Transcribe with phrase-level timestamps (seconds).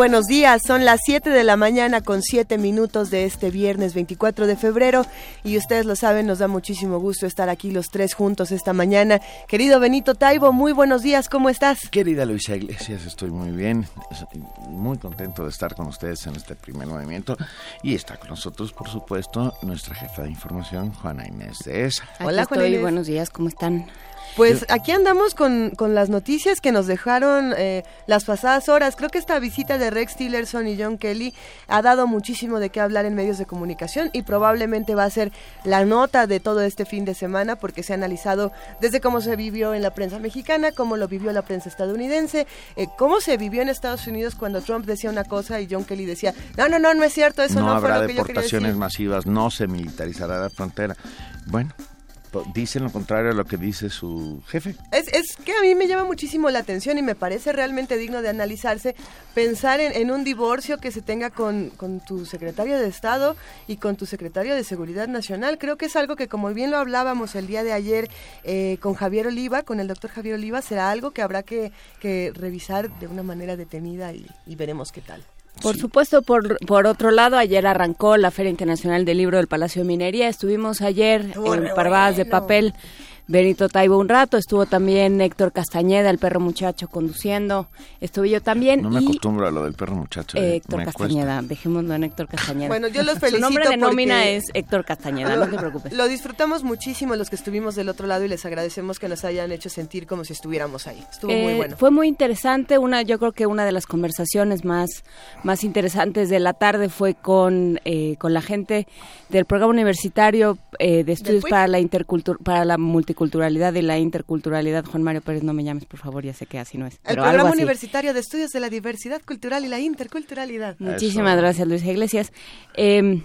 [0.00, 4.46] Buenos días, son las 7 de la mañana con 7 minutos de este viernes 24
[4.46, 5.04] de febrero
[5.44, 9.20] y ustedes lo saben, nos da muchísimo gusto estar aquí los tres juntos esta mañana.
[9.46, 11.90] Querido Benito Taibo, muy buenos días, ¿cómo estás?
[11.90, 13.86] Querida Luisa Iglesias, estoy muy bien,
[14.70, 17.36] muy contento de estar con ustedes en este primer movimiento
[17.82, 22.08] y está con nosotros, por supuesto, nuestra jefa de información, Juana Inés de ESA.
[22.20, 22.80] Hola, Juana Inés.
[22.80, 23.84] buenos días, ¿cómo están?
[24.36, 28.96] Pues aquí andamos con, con las noticias que nos dejaron eh, las pasadas horas.
[28.96, 31.34] Creo que esta visita de Rex Tillerson y John Kelly
[31.66, 35.32] ha dado muchísimo de qué hablar en medios de comunicación y probablemente va a ser
[35.64, 39.36] la nota de todo este fin de semana porque se ha analizado desde cómo se
[39.36, 43.62] vivió en la prensa mexicana, cómo lo vivió la prensa estadounidense, eh, cómo se vivió
[43.62, 46.94] en Estados Unidos cuando Trump decía una cosa y John Kelly decía, no, no, no,
[46.94, 50.50] no es cierto, eso no, habrá fue lo que deportaciones masivas, no se militarizará la
[50.50, 50.96] frontera.
[51.46, 51.74] Bueno,
[52.54, 54.74] dicen lo contrario a lo que dice su jefe.
[54.92, 58.22] Es, es, que a mí me llama muchísimo la atención y me parece realmente digno
[58.22, 58.94] de analizarse
[59.34, 61.72] pensar en, un divorcio que se tenga con,
[62.06, 63.36] tu secretario de Estado
[63.66, 65.58] y con tu secretario de Seguridad Nacional.
[65.58, 68.10] Creo que es algo que, como bien lo hablábamos el día de ayer
[68.44, 71.72] eh, con Javier Oliva, con el doctor Javier Oliva, será algo que habrá que
[72.34, 75.24] revisar de una manera detenida y veremos qué tal.
[75.62, 79.82] Por supuesto, por, por otro lado, ayer arrancó la Feria Internacional del Libro del Palacio
[79.82, 80.28] de Minería.
[80.28, 82.74] Estuvimos ayer en Parvadas de Papel
[83.26, 87.68] Benito Taibo un rato, estuvo también Héctor Castañeda, el perro muchacho, conduciendo,
[88.00, 88.82] estuve yo también.
[88.82, 90.36] No me acostumbro a lo del perro muchacho.
[90.36, 92.68] Eh, Héctor Castañeda, dejémoslo en Héctor Castañeda.
[92.68, 93.38] Bueno, yo los felicito.
[93.46, 95.92] Su nombre de nómina es Héctor Castañeda, no te preocupes.
[95.92, 99.52] Lo disfrutamos muchísimo los que estuvimos del otro lado y les agradecemos que nos hayan
[99.52, 101.04] hecho sentir como si estuviéramos ahí.
[101.10, 101.76] Estuvo muy eh, bueno.
[101.76, 105.04] Fue muy interesante, una, yo creo que una de las conversaciones más,
[105.44, 108.88] más interesantes de la tarde fue con, eh, con la gente
[109.28, 114.86] del programa universitario de estudios para la, intercultura, para la multiculturalidad culturalidad y la interculturalidad.
[114.86, 116.98] Juan Mario Pérez, no me llames, por favor, ya sé que así no es.
[117.04, 120.76] El programa universitario de estudios de la diversidad cultural y la interculturalidad.
[120.78, 122.32] Muchísimas gracias, Luis Iglesias.
[122.72, 123.22] Em,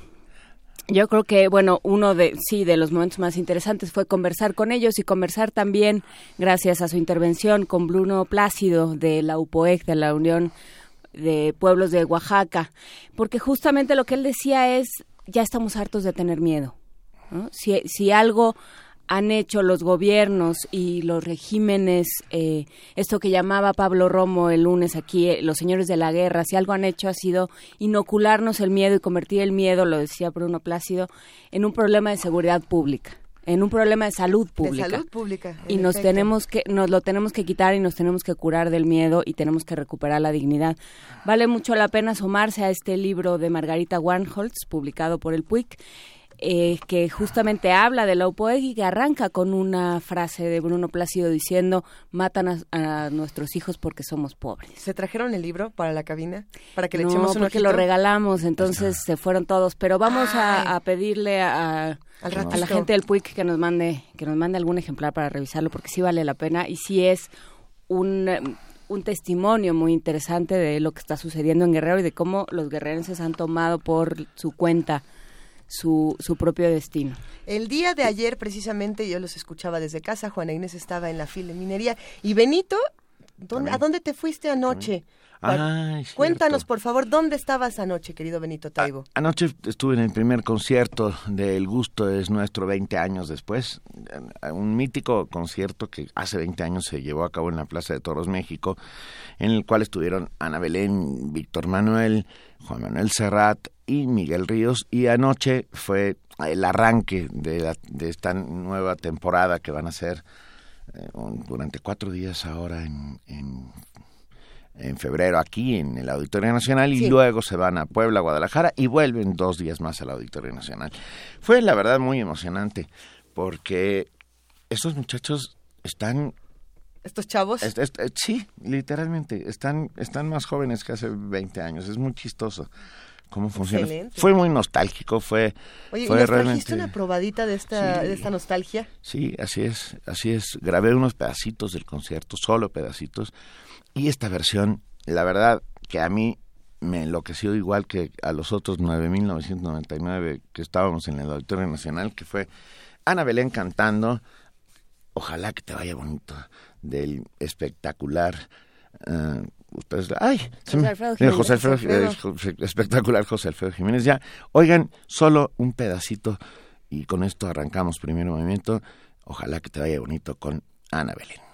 [0.90, 4.74] yo creo que, bueno, uno de, sí, de los momentos más interesantes fue conversar con
[4.74, 6.04] ellos y conversar también,
[6.38, 10.52] gracias a su intervención, con Bruno Plácido de la UPOEC, de la Unión
[11.14, 12.70] de Pueblos de Oaxaca,
[13.16, 14.90] porque justamente lo que él decía es,
[15.26, 16.76] ya estamos hartos de tener miedo.
[17.54, 18.58] Si, si algo
[19.08, 24.96] han hecho los gobiernos y los regímenes, eh, esto que llamaba Pablo Romo el lunes
[24.96, 27.50] aquí, eh, los señores de la guerra, si algo han hecho ha sido
[27.80, 31.08] inocularnos el miedo y convertir el miedo, lo decía Bruno Plácido,
[31.52, 34.86] en un problema de seguridad pública en un problema de salud pública.
[34.86, 35.56] De salud pública.
[35.68, 38.86] Y nos tenemos que nos lo tenemos que quitar y nos tenemos que curar del
[38.86, 40.78] miedo y tenemos que recuperar la dignidad.
[41.26, 45.78] Vale mucho la pena asomarse a este libro de Margarita Warnholz publicado por el PUIC
[46.38, 50.90] eh, que justamente habla de la UPOEG y que arranca con una frase de Bruno
[50.90, 54.72] Plácido diciendo matan a, nuestros hijos porque somos pobres.
[54.76, 56.46] ¿Se trajeron el libro para la cabina?
[56.74, 59.76] ¿Para que le echemos un porque lo regalamos, entonces se fueron todos.
[59.76, 64.36] Pero vamos a, pedirle a, a la gente del PUIC que nos mande que nos
[64.36, 67.30] mande algún ejemplar para revisarlo porque sí vale la pena y sí es
[67.88, 68.58] un
[68.88, 72.70] un testimonio muy interesante de lo que está sucediendo en Guerrero y de cómo los
[72.70, 75.04] guerrerenses han tomado por su cuenta
[75.68, 77.16] su, su propio destino.
[77.46, 81.28] El día de ayer, precisamente, yo los escuchaba desde casa, Juana Inés estaba en la
[81.28, 82.78] fila de minería, y Benito,
[83.72, 85.04] ¿a dónde te fuiste anoche?
[86.16, 89.04] Cuéntanos, por favor, ¿dónde estabas anoche, querido Benito Taibo?
[89.14, 93.82] anoche estuve en el primer concierto de El Gusto es Nuestro 20 años después,
[94.52, 98.00] un mítico concierto que hace 20 años se llevó a cabo en la Plaza de
[98.00, 98.78] Toros, México,
[99.38, 102.26] en el cual estuvieron Ana Belén, Víctor Manuel,
[102.68, 109.60] Juan Manuel Serrat y Miguel Ríos, y anoche fue el arranque de, esta nueva temporada
[109.60, 110.24] que van a ser
[110.94, 111.08] eh,
[111.48, 113.20] durante cuatro días ahora en
[114.78, 118.88] en febrero aquí en el Auditorio Nacional y luego se van a Puebla, Guadalajara y
[118.88, 120.92] vuelven dos días más al Auditorio Nacional.
[121.40, 122.88] Fue la verdad muy emocionante
[123.34, 124.08] porque
[124.70, 126.34] estos muchachos están...
[127.04, 127.62] ¿Estos chavos?
[127.62, 127.72] Eh,
[128.16, 132.70] sí, literalmente, están, están más jóvenes que hace 20 años, es muy chistoso
[133.36, 133.86] cómo funciona.
[134.16, 135.54] Fue muy nostálgico, fue...
[135.92, 136.74] Oye, fue realmente...
[136.74, 138.88] una probadita de esta, de esta nostalgia?
[139.02, 140.58] Sí, así es, así es.
[140.62, 143.34] Grabé unos pedacitos del concierto, solo pedacitos,
[143.94, 146.40] y esta versión, la verdad que a mí
[146.80, 152.24] me enloqueció igual que a los otros 9.999 que estábamos en el Auditorio Nacional, que
[152.24, 152.48] fue
[153.04, 154.22] Ana Belén cantando,
[155.14, 156.36] ojalá que te vaya bonito,
[156.82, 158.48] del espectacular
[159.08, 159.46] uh,
[159.78, 161.36] ustedes, ay, José me- Alfredo mira, Jiménez.
[161.38, 162.36] José Alfredo, José Alfredo.
[162.52, 164.04] eh, espectacular José Alfredo Jiménez.
[164.04, 166.38] Ya, oigan, solo un pedacito
[166.90, 168.82] y con esto arrancamos primer movimiento.
[169.26, 171.45] Ojalá que te vaya bonito con Ana Belén.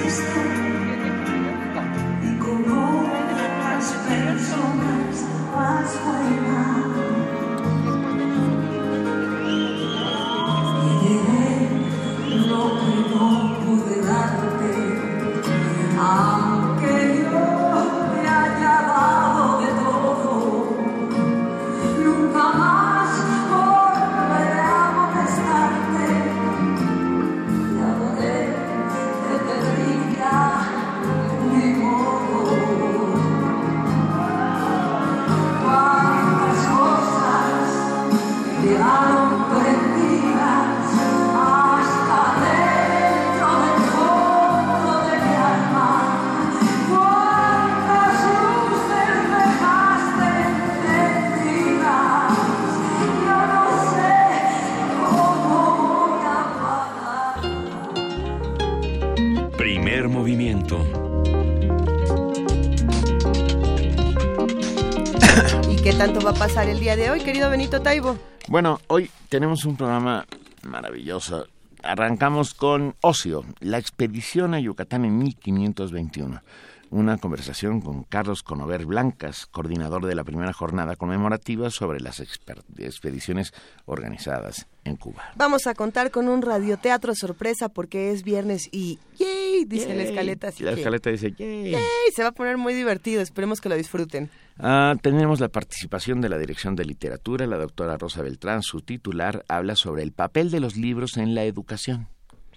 [0.00, 0.71] Ya
[67.42, 68.18] querido Benito Taibo?
[68.46, 70.26] Bueno, hoy tenemos un programa
[70.62, 71.48] maravilloso.
[71.82, 76.40] Arrancamos con Ocio, la expedición a Yucatán en 1521.
[76.90, 83.52] Una conversación con Carlos Conover Blancas, coordinador de la primera jornada conmemorativa sobre las expediciones
[83.86, 85.32] organizadas en Cuba.
[85.34, 89.64] Vamos a contar con un radioteatro sorpresa porque es viernes y ¡yay!
[89.64, 90.48] Dice la escaleta.
[90.48, 91.70] Así La que, escaleta dice, "Yay".
[91.72, 91.82] ¡yay!
[92.14, 94.30] Se va a poner muy divertido, esperemos que lo disfruten.
[94.58, 97.46] Ah, tenemos la participación de la Dirección de Literatura.
[97.46, 101.44] La doctora Rosa Beltrán, su titular, habla sobre el papel de los libros en la
[101.44, 102.08] educación.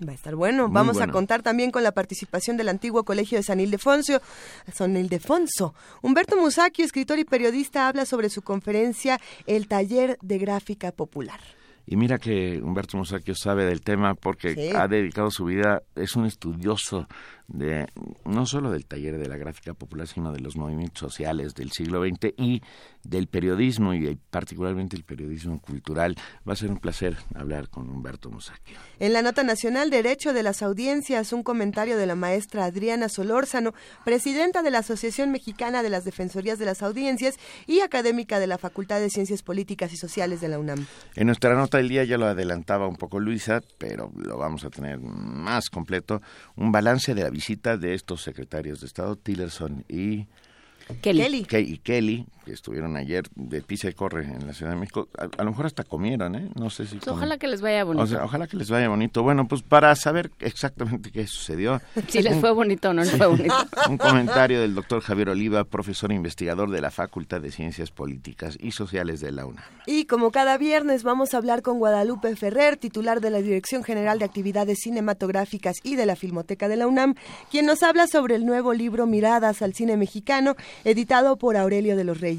[0.05, 0.67] Va a estar bueno.
[0.67, 1.09] Muy Vamos bueno.
[1.09, 4.21] a contar también con la participación del antiguo colegio de San Ildefonso.
[4.73, 5.73] San Ildefonso.
[6.01, 11.39] Humberto Musacchio, escritor y periodista, habla sobre su conferencia El taller de gráfica popular.
[11.87, 14.75] Y mira que Humberto Musacchio sabe del tema porque Sí.
[14.75, 17.07] ha dedicado su vida, es un estudioso
[17.47, 17.87] de
[18.25, 22.03] no solo del taller de la gráfica popular, sino de los movimientos sociales del siglo
[22.03, 22.61] XX y
[23.03, 26.15] del periodismo y particularmente el periodismo cultural.
[26.47, 28.77] Va a ser un placer hablar con Humberto Musacchio.
[28.99, 33.73] En la nota nacional Derecho de las Audiencias, un comentario de la maestra Adriana Solórzano,
[34.03, 37.35] presidenta de la Asociación Mexicana de las Defensorías de las Audiencias
[37.67, 40.85] y académica de la Facultad de Ciencias Políticas y Sociales de la UNAM.
[41.15, 44.69] En nuestra nota del día ya lo adelantaba un poco Luisa, pero lo vamos a
[44.69, 46.21] tener más completo,
[46.55, 50.27] un balance de la visita de estos secretarios de Estado, Tillerson y
[51.01, 51.43] Kelly.
[51.43, 51.77] Kelly.
[51.79, 55.09] Kelly, que estuvieron ayer de pisa y corre en la Ciudad de México.
[55.17, 56.49] A, a lo mejor hasta comieron, ¿eh?
[56.55, 56.97] No sé si...
[56.97, 58.03] Pues ojalá que les vaya bonito.
[58.03, 59.23] O sea, ojalá que les vaya bonito.
[59.23, 63.27] Bueno, pues para saber exactamente qué sucedió, si les fue bonito o no les fue
[63.27, 63.55] bonito.
[63.89, 68.71] un comentario del doctor Javier Oliva, profesor investigador de la Facultad de Ciencias Políticas y
[68.71, 69.63] Sociales de la UNAM.
[69.87, 74.19] Y como cada viernes vamos a hablar con Guadalupe Ferrer, titular de la Dirección General
[74.19, 77.15] de Actividades Cinematográficas y de la Filmoteca de la UNAM,
[77.49, 82.03] quien nos habla sobre el nuevo libro Miradas al Cine Mexicano, editado por Aurelio de
[82.03, 82.34] los Reyes.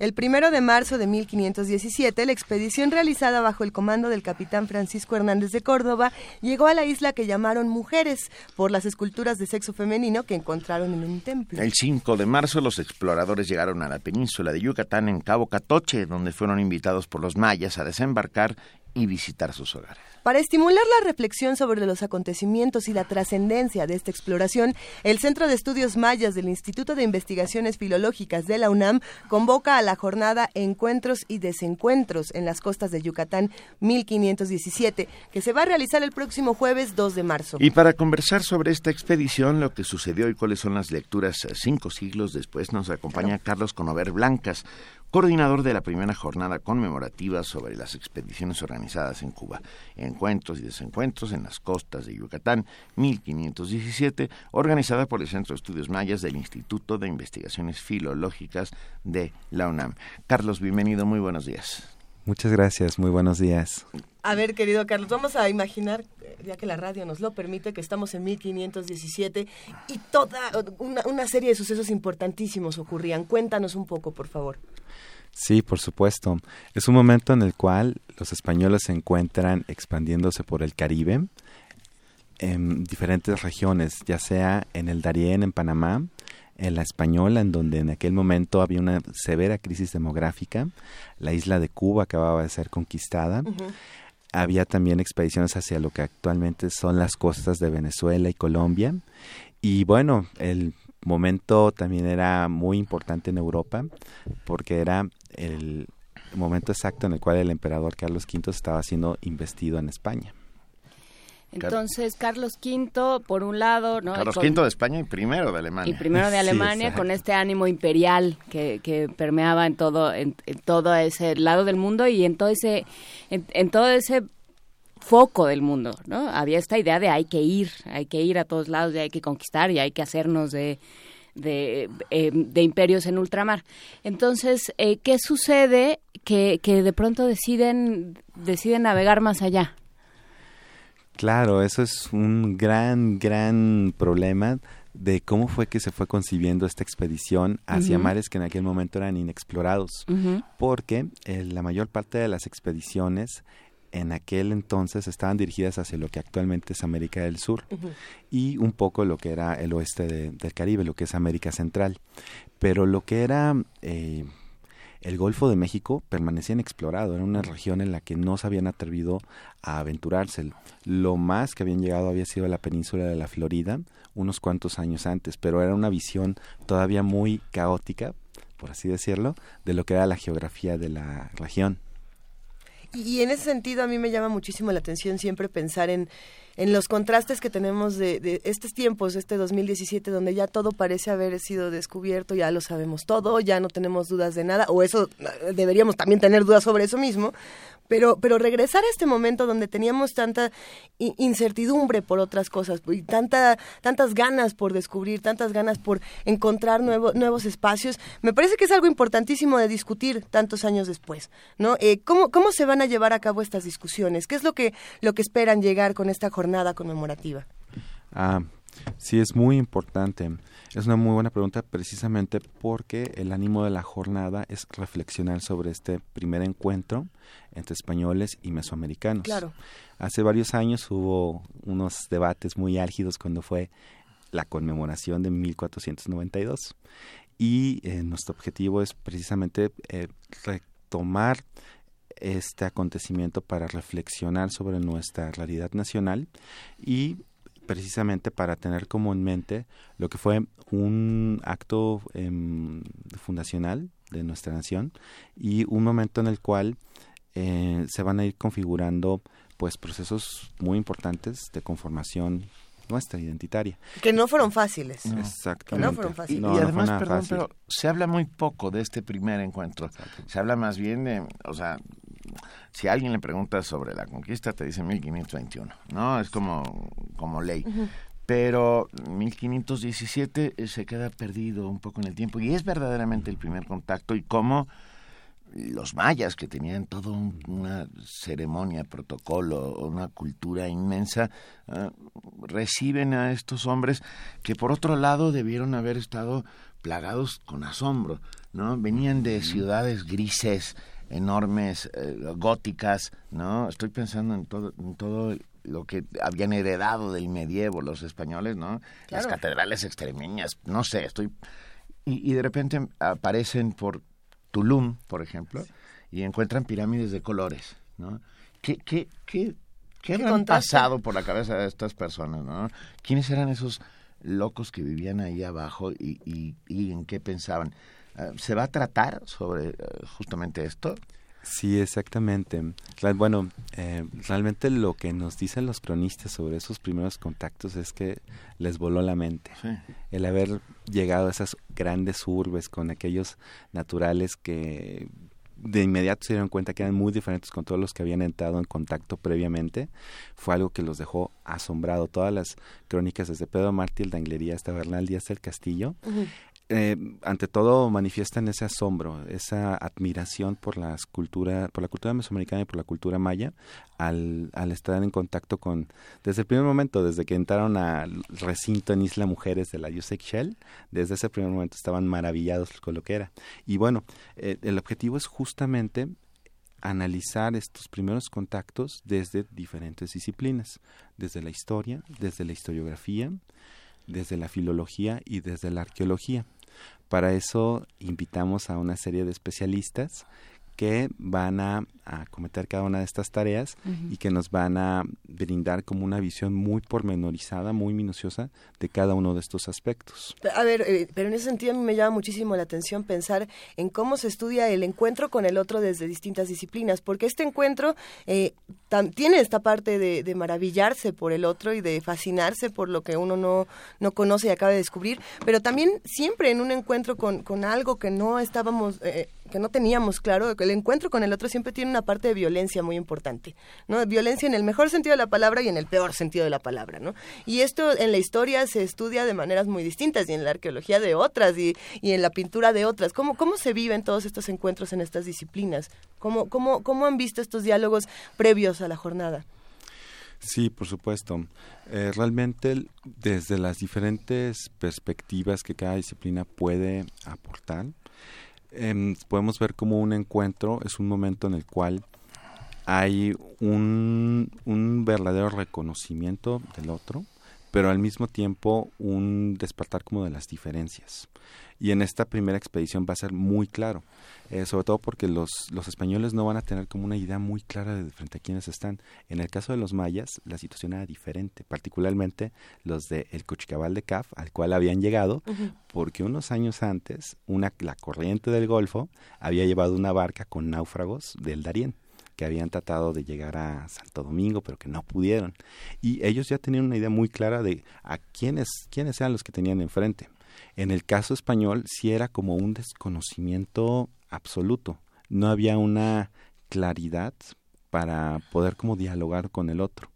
[0.00, 5.14] El primero de marzo de 1517, la expedición realizada bajo el comando del capitán Francisco
[5.14, 9.74] Hernández de Córdoba llegó a la isla que llamaron Mujeres por las esculturas de sexo
[9.74, 11.60] femenino que encontraron en un templo.
[11.60, 16.06] El 5 de marzo los exploradores llegaron a la península de Yucatán en Cabo Catoche,
[16.06, 18.56] donde fueron invitados por los mayas a desembarcar
[18.94, 20.09] y visitar sus hogares.
[20.22, 25.48] Para estimular la reflexión sobre los acontecimientos y la trascendencia de esta exploración, el Centro
[25.48, 30.50] de Estudios Mayas del Instituto de Investigaciones Filológicas de la UNAM convoca a la jornada
[30.52, 33.50] Encuentros y Desencuentros en las costas de Yucatán
[33.80, 37.56] 1517, que se va a realizar el próximo jueves 2 de marzo.
[37.58, 41.88] Y para conversar sobre esta expedición, lo que sucedió y cuáles son las lecturas cinco
[41.88, 44.66] siglos después, nos acompaña Carlos Conover Blancas,
[45.10, 49.60] coordinador de la primera jornada conmemorativa sobre las expediciones organizadas en Cuba,
[50.10, 55.88] encuentros y desencuentros en las costas de Yucatán 1517, organizada por el Centro de Estudios
[55.88, 58.72] Mayas del Instituto de Investigaciones Filológicas
[59.04, 59.94] de la UNAM.
[60.26, 61.88] Carlos, bienvenido, muy buenos días.
[62.26, 63.86] Muchas gracias, muy buenos días.
[64.22, 67.72] A ver, querido Carlos, vamos a imaginar, eh, ya que la radio nos lo permite,
[67.72, 69.46] que estamos en 1517
[69.88, 70.38] y toda
[70.78, 73.24] una, una serie de sucesos importantísimos ocurrían.
[73.24, 74.58] Cuéntanos un poco, por favor.
[75.32, 76.38] Sí, por supuesto.
[76.74, 81.26] Es un momento en el cual los españoles se encuentran expandiéndose por el Caribe
[82.38, 86.02] en diferentes regiones, ya sea en el Darién, en Panamá,
[86.56, 90.68] en la Española, en donde en aquel momento había una severa crisis demográfica,
[91.18, 93.42] la isla de Cuba acababa de ser conquistada,
[94.32, 98.94] había también expediciones hacia lo que actualmente son las costas de Venezuela y Colombia,
[99.62, 103.84] y bueno, el momento también era muy importante en Europa,
[104.44, 105.86] porque era el
[106.34, 110.34] momento exacto en el cual el emperador Carlos V estaba siendo investido en España.
[111.52, 114.12] Entonces, Carlos V, por un lado, ¿no?
[114.14, 115.92] Carlos Con- V de España y primero de Alemania.
[115.92, 117.00] y primero de Sí, Alemania exacto.
[117.02, 121.74] con este ánimo imperial que, que permeaba en todo en, en todo ese lado del
[121.74, 122.84] mundo y en todo ese
[123.30, 124.22] en, en todo ese
[125.00, 128.44] foco del mundo no había esta idea de hay que ir hay que ir a
[128.44, 130.78] todos lados y hay que conquistar y hay que hacernos de
[131.34, 133.64] de, eh, de imperios en ultramar.
[134.04, 139.74] Entonces eh, qué sucede que, que de pronto deciden deciden navegar más allá
[141.20, 144.58] Claro, eso es un gran, gran problema
[144.94, 148.96] de cómo fue que se fue concibiendo esta expedición hacia mares que en aquel momento
[148.96, 150.06] eran inexplorados,
[150.58, 153.44] porque eh, la mayor parte de las expediciones
[153.92, 157.64] en aquel entonces estaban dirigidas hacia lo que actualmente es América del Sur
[158.30, 161.50] y un poco lo que era el oeste de- del Caribe, lo que es América
[161.52, 161.98] Central.
[162.58, 164.24] Pero lo que era eh,
[165.00, 168.66] el Golfo de México permanecía inexplorado, era una región en la que no se habían
[168.66, 169.18] atrevido
[169.62, 170.52] a aventurarse.
[170.84, 173.80] Lo más que habían llegado había sido la península de la Florida
[174.14, 178.12] unos cuantos años antes, pero era una visión todavía muy caótica,
[178.58, 181.78] por así decirlo, de lo que era la geografía de la región.
[182.92, 186.08] Y, en ese sentido a mí me llama muchísimo la atención siempre pensar en,
[186.56, 191.10] en los contrastes que tenemos de, de estos tiempos, este 2017, donde ya todo parece
[191.10, 195.08] haber sido descubierto, ya lo sabemos todo, ya no tenemos dudas de nada, o eso
[195.20, 197.32] eh, deberíamos también tener dudas sobre eso mismo,
[197.90, 200.52] pero, pero regresar a este momento donde teníamos tanta
[201.18, 207.12] incertidumbre por otras cosas y tanta, tantas ganas por descubrir, tantas ganas por encontrar nuevo-
[207.14, 211.76] nuevos espacios, me parece que es algo importantísimo de discutir tantos años después, ¿no?
[211.80, 214.26] Eh, ¿cómo, ¿Cómo se van a llevar a cabo estas discusiones?
[214.26, 217.46] ¿Qué es lo que, lo que esperan llegar con esta jornada conmemorativa?
[218.12, 218.40] Ah,
[218.98, 220.30] sí, es muy importante.
[220.74, 225.72] Es una muy buena pregunta precisamente porque el ánimo de la jornada es reflexionar sobre
[225.72, 227.08] este primer encuentro
[227.52, 229.24] entre españoles y mesoamericanos.
[229.24, 229.52] Claro.
[229.98, 233.68] Hace varios años hubo unos debates muy álgidos cuando fue
[234.30, 236.76] la conmemoración de 1492
[237.36, 240.06] y eh, nuestro objetivo es precisamente eh,
[240.44, 241.44] retomar
[242.14, 246.28] este acontecimiento para reflexionar sobre nuestra realidad nacional
[246.78, 247.24] y
[247.70, 249.64] precisamente para tener como en mente
[249.96, 250.40] lo que fue
[250.72, 252.82] un acto em,
[253.16, 254.92] fundacional de nuestra nación
[255.36, 256.76] y un momento en el cual
[257.36, 259.22] eh, se van a ir configurando
[259.56, 262.46] pues procesos muy importantes de conformación
[262.88, 263.78] nuestra identitaria.
[264.02, 265.06] Que no fueron fáciles.
[265.06, 265.86] Exactamente.
[265.86, 266.40] No fueron Y, fáciles.
[266.40, 267.28] y No, no además, perdón, fácil.
[267.36, 269.90] pero se habla muy poco de este primer encuentro.
[270.26, 271.76] Se habla más bien de, o sea,
[272.72, 276.20] si alguien le pregunta sobre la conquista, te dice 1521, ¿no?
[276.20, 277.64] Es como, como ley.
[278.26, 283.36] Pero 1517 eh, se queda perdido un poco en el tiempo y es verdaderamente el
[283.36, 284.68] primer contacto y cómo
[285.52, 291.30] los mayas que tenían toda una ceremonia, protocolo, una cultura inmensa,
[291.68, 291.90] ah,
[292.42, 294.02] reciben a estos hombres
[294.42, 296.44] que por otro lado debieron haber estado
[296.82, 298.20] plagados con asombro,
[298.52, 298.78] ¿no?
[298.78, 300.76] Venían de ciudades grises,
[301.10, 303.68] enormes, eh, góticas, ¿no?
[303.68, 308.80] Estoy pensando en todo, en todo lo que habían heredado del medievo los españoles, ¿no?
[309.10, 311.30] Las catedrales extremeñas, no sé, estoy...
[312.06, 314.02] Y, y de repente aparecen por
[314.50, 315.64] Tulum, por ejemplo,
[316.10, 318.20] y encuentran pirámides de colores, ¿no?
[318.62, 319.54] ¿Qué, qué, qué,
[320.00, 320.66] qué habrán contraste.
[320.66, 322.68] pasado por la cabeza de estas personas, no?
[323.02, 323.80] ¿Quiénes eran esos
[324.22, 327.74] locos que vivían ahí abajo y, y, y en qué pensaban?
[328.16, 329.74] Ah, ¿Se va a tratar sobre eh,
[330.16, 330.94] justamente esto?
[331.42, 332.62] Sí, exactamente.
[333.14, 338.18] Bueno, eh, realmente lo que nos dicen los cronistas sobre esos primeros contactos es que
[338.58, 339.50] les voló la mente.
[339.62, 339.68] Sí.
[340.10, 343.38] El haber llegado a esas grandes urbes con aquellos
[343.72, 345.08] naturales que
[345.62, 348.58] de inmediato se dieron cuenta que eran muy diferentes con todos los que habían entrado
[348.58, 349.88] en contacto previamente,
[350.34, 352.08] fue algo que los dejó asombrado.
[352.08, 352.56] Todas las
[352.88, 355.94] crónicas desde Pedro Martí el de Anglería hasta Bernal Díaz del Castillo
[356.72, 362.62] eh, ante todo manifiestan ese asombro, esa admiración por las cultura, por la cultura mesoamericana
[362.62, 363.52] y por la cultura maya,
[363.98, 365.88] al, al estar en contacto con,
[366.22, 370.22] desde el primer momento, desde que entraron al recinto en Isla Mujeres de la Yusek
[370.22, 370.56] Shell,
[370.92, 373.32] desde ese primer momento estaban maravillados con lo que era.
[373.66, 374.04] Y bueno,
[374.36, 376.08] eh, el objetivo es justamente
[376.82, 380.78] analizar estos primeros contactos desde diferentes disciplinas,
[381.16, 383.32] desde la historia, desde la historiografía,
[384.06, 386.46] desde la filología y desde la arqueología.
[387.10, 390.26] Para eso invitamos a una serie de especialistas
[390.76, 393.76] que van a, a cometer cada una de estas tareas
[394.10, 398.50] y que nos van a brindar como una visión muy pormenorizada, muy minuciosa
[398.80, 400.34] de cada uno de estos aspectos.
[400.56, 403.48] A ver, eh, pero en ese sentido a mí me llama muchísimo la atención pensar
[403.76, 407.94] en cómo se estudia el encuentro con el otro desde distintas disciplinas, porque este encuentro
[408.26, 408.54] eh,
[408.90, 413.02] tam- tiene esta parte de, de maravillarse por el otro y de fascinarse por lo
[413.02, 413.68] que uno no,
[414.00, 417.98] no conoce y acaba de descubrir, pero también siempre en un encuentro con, con algo
[418.00, 418.98] que no estábamos...
[419.02, 422.28] eh, que no teníamos claro, que el encuentro con el otro siempre tiene una parte
[422.28, 423.54] de violencia muy importante,
[423.88, 424.04] ¿no?
[424.06, 426.58] Violencia en el mejor sentido de la palabra y en el peor sentido de la
[426.58, 427.14] palabra, ¿no?
[427.46, 431.00] Y esto en la historia se estudia de maneras muy distintas y en la arqueología
[431.00, 433.12] de otras y, y en la pintura de otras.
[433.12, 435.90] ¿Cómo, ¿Cómo se viven todos estos encuentros en estas disciplinas?
[436.18, 438.04] ¿Cómo, cómo, ¿Cómo han visto estos diálogos
[438.36, 439.44] previos a la jornada?
[440.40, 441.46] Sí, por supuesto.
[441.90, 447.86] Eh, realmente desde las diferentes perspectivas que cada disciplina puede aportar,
[448.72, 452.04] em, podemos ver como un encuentro es un momento en el cual
[452.86, 454.50] hay un
[455.04, 457.24] verdadero reconocimiento del otro,
[457.70, 461.28] pero al mismo tiempo un despertar como de las diferencias.
[461.78, 464.02] Y en esta primera expedición va a ser muy claro,
[464.50, 467.62] eh, sobre todo porque los, los españoles no van a tener como una idea muy
[467.62, 469.00] clara de frente a quiénes están.
[469.30, 472.52] En el caso de los mayas, la situación era diferente, particularmente
[472.84, 475.42] los de el Cuchicabal de Caf, al cual habían llegado,
[475.90, 481.34] porque unos años antes, una, la corriente del Golfo había llevado una barca con náufragos
[481.40, 481.94] del Darién
[482.40, 485.52] que habían tratado de llegar a Santo Domingo, pero que no pudieron.
[486.00, 489.52] Y ellos ya tenían una idea muy clara de a quiénes, quiénes eran los que
[489.52, 490.30] tenían enfrente.
[490.74, 494.98] En el caso español, sí era como un desconocimiento absoluto.
[495.28, 496.30] No había una
[496.70, 497.34] claridad
[497.90, 500.10] para poder como dialogar con el otro.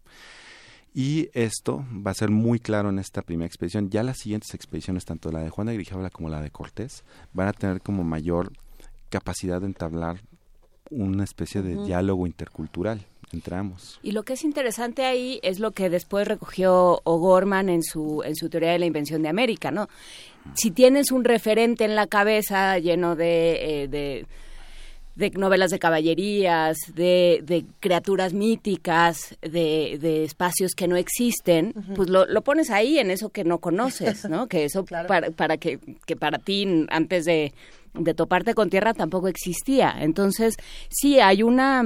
[0.95, 3.91] Y esto va a ser muy claro en esta primera expedición.
[3.91, 7.49] Ya las siguientes expediciones, tanto la de Juan de Grijalva como la de Cortés, van
[7.49, 8.51] a tener como mayor
[9.09, 10.23] capacidad de entablar
[10.89, 13.01] una especie de diálogo intercultural
[13.33, 13.99] entre ambos.
[14.03, 18.35] Y lo que es interesante ahí es lo que después recogió O'Gorman en su, en
[18.35, 19.89] su teoría de la invención de América, ¿no?
[20.53, 24.25] Si tienes un referente en la cabeza lleno de, eh, de,
[25.15, 32.09] de novelas de caballerías, de, de criaturas míticas, de, de espacios que no existen, pues
[32.09, 34.47] lo, lo pones ahí en eso que no conoces, ¿no?
[34.49, 35.07] Que eso Claro.
[35.07, 37.53] para, para que, que para ti antes de,
[37.97, 39.95] de toparte con tierra tampoco existía.
[39.99, 40.55] Entonces,
[40.89, 41.83] sí, hay una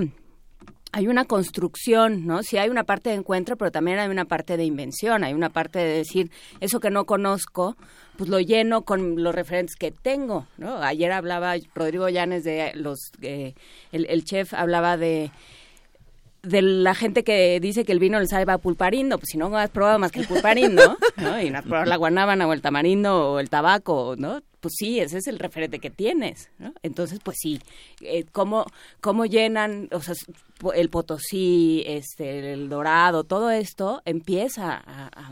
[0.91, 2.41] hay una construcción, ¿no?
[2.41, 5.49] Sí hay una parte de encuentro, pero también hay una parte de invención, hay una
[5.49, 7.77] parte de decir, eso que no conozco,
[8.17, 10.81] pues lo lleno con los referentes que tengo, ¿no?
[10.81, 13.53] Ayer hablaba Rodrigo Llanes de los, eh,
[13.91, 15.31] el, el chef hablaba de
[16.41, 19.55] de la gente que dice que el vino le sabe a pulparindo, pues si no
[19.57, 21.41] has probado más que el pulparindo, ¿no?
[21.41, 24.41] Y no has probado la guanábana o el tamarindo o el tabaco, ¿no?
[24.59, 26.73] Pues sí, ese es el referente que tienes, ¿no?
[26.83, 27.61] Entonces, pues sí,
[28.01, 28.65] eh, ¿cómo,
[29.01, 30.15] ¿cómo llenan, o sea,
[30.73, 35.31] el potosí, este, el dorado, todo esto empieza a,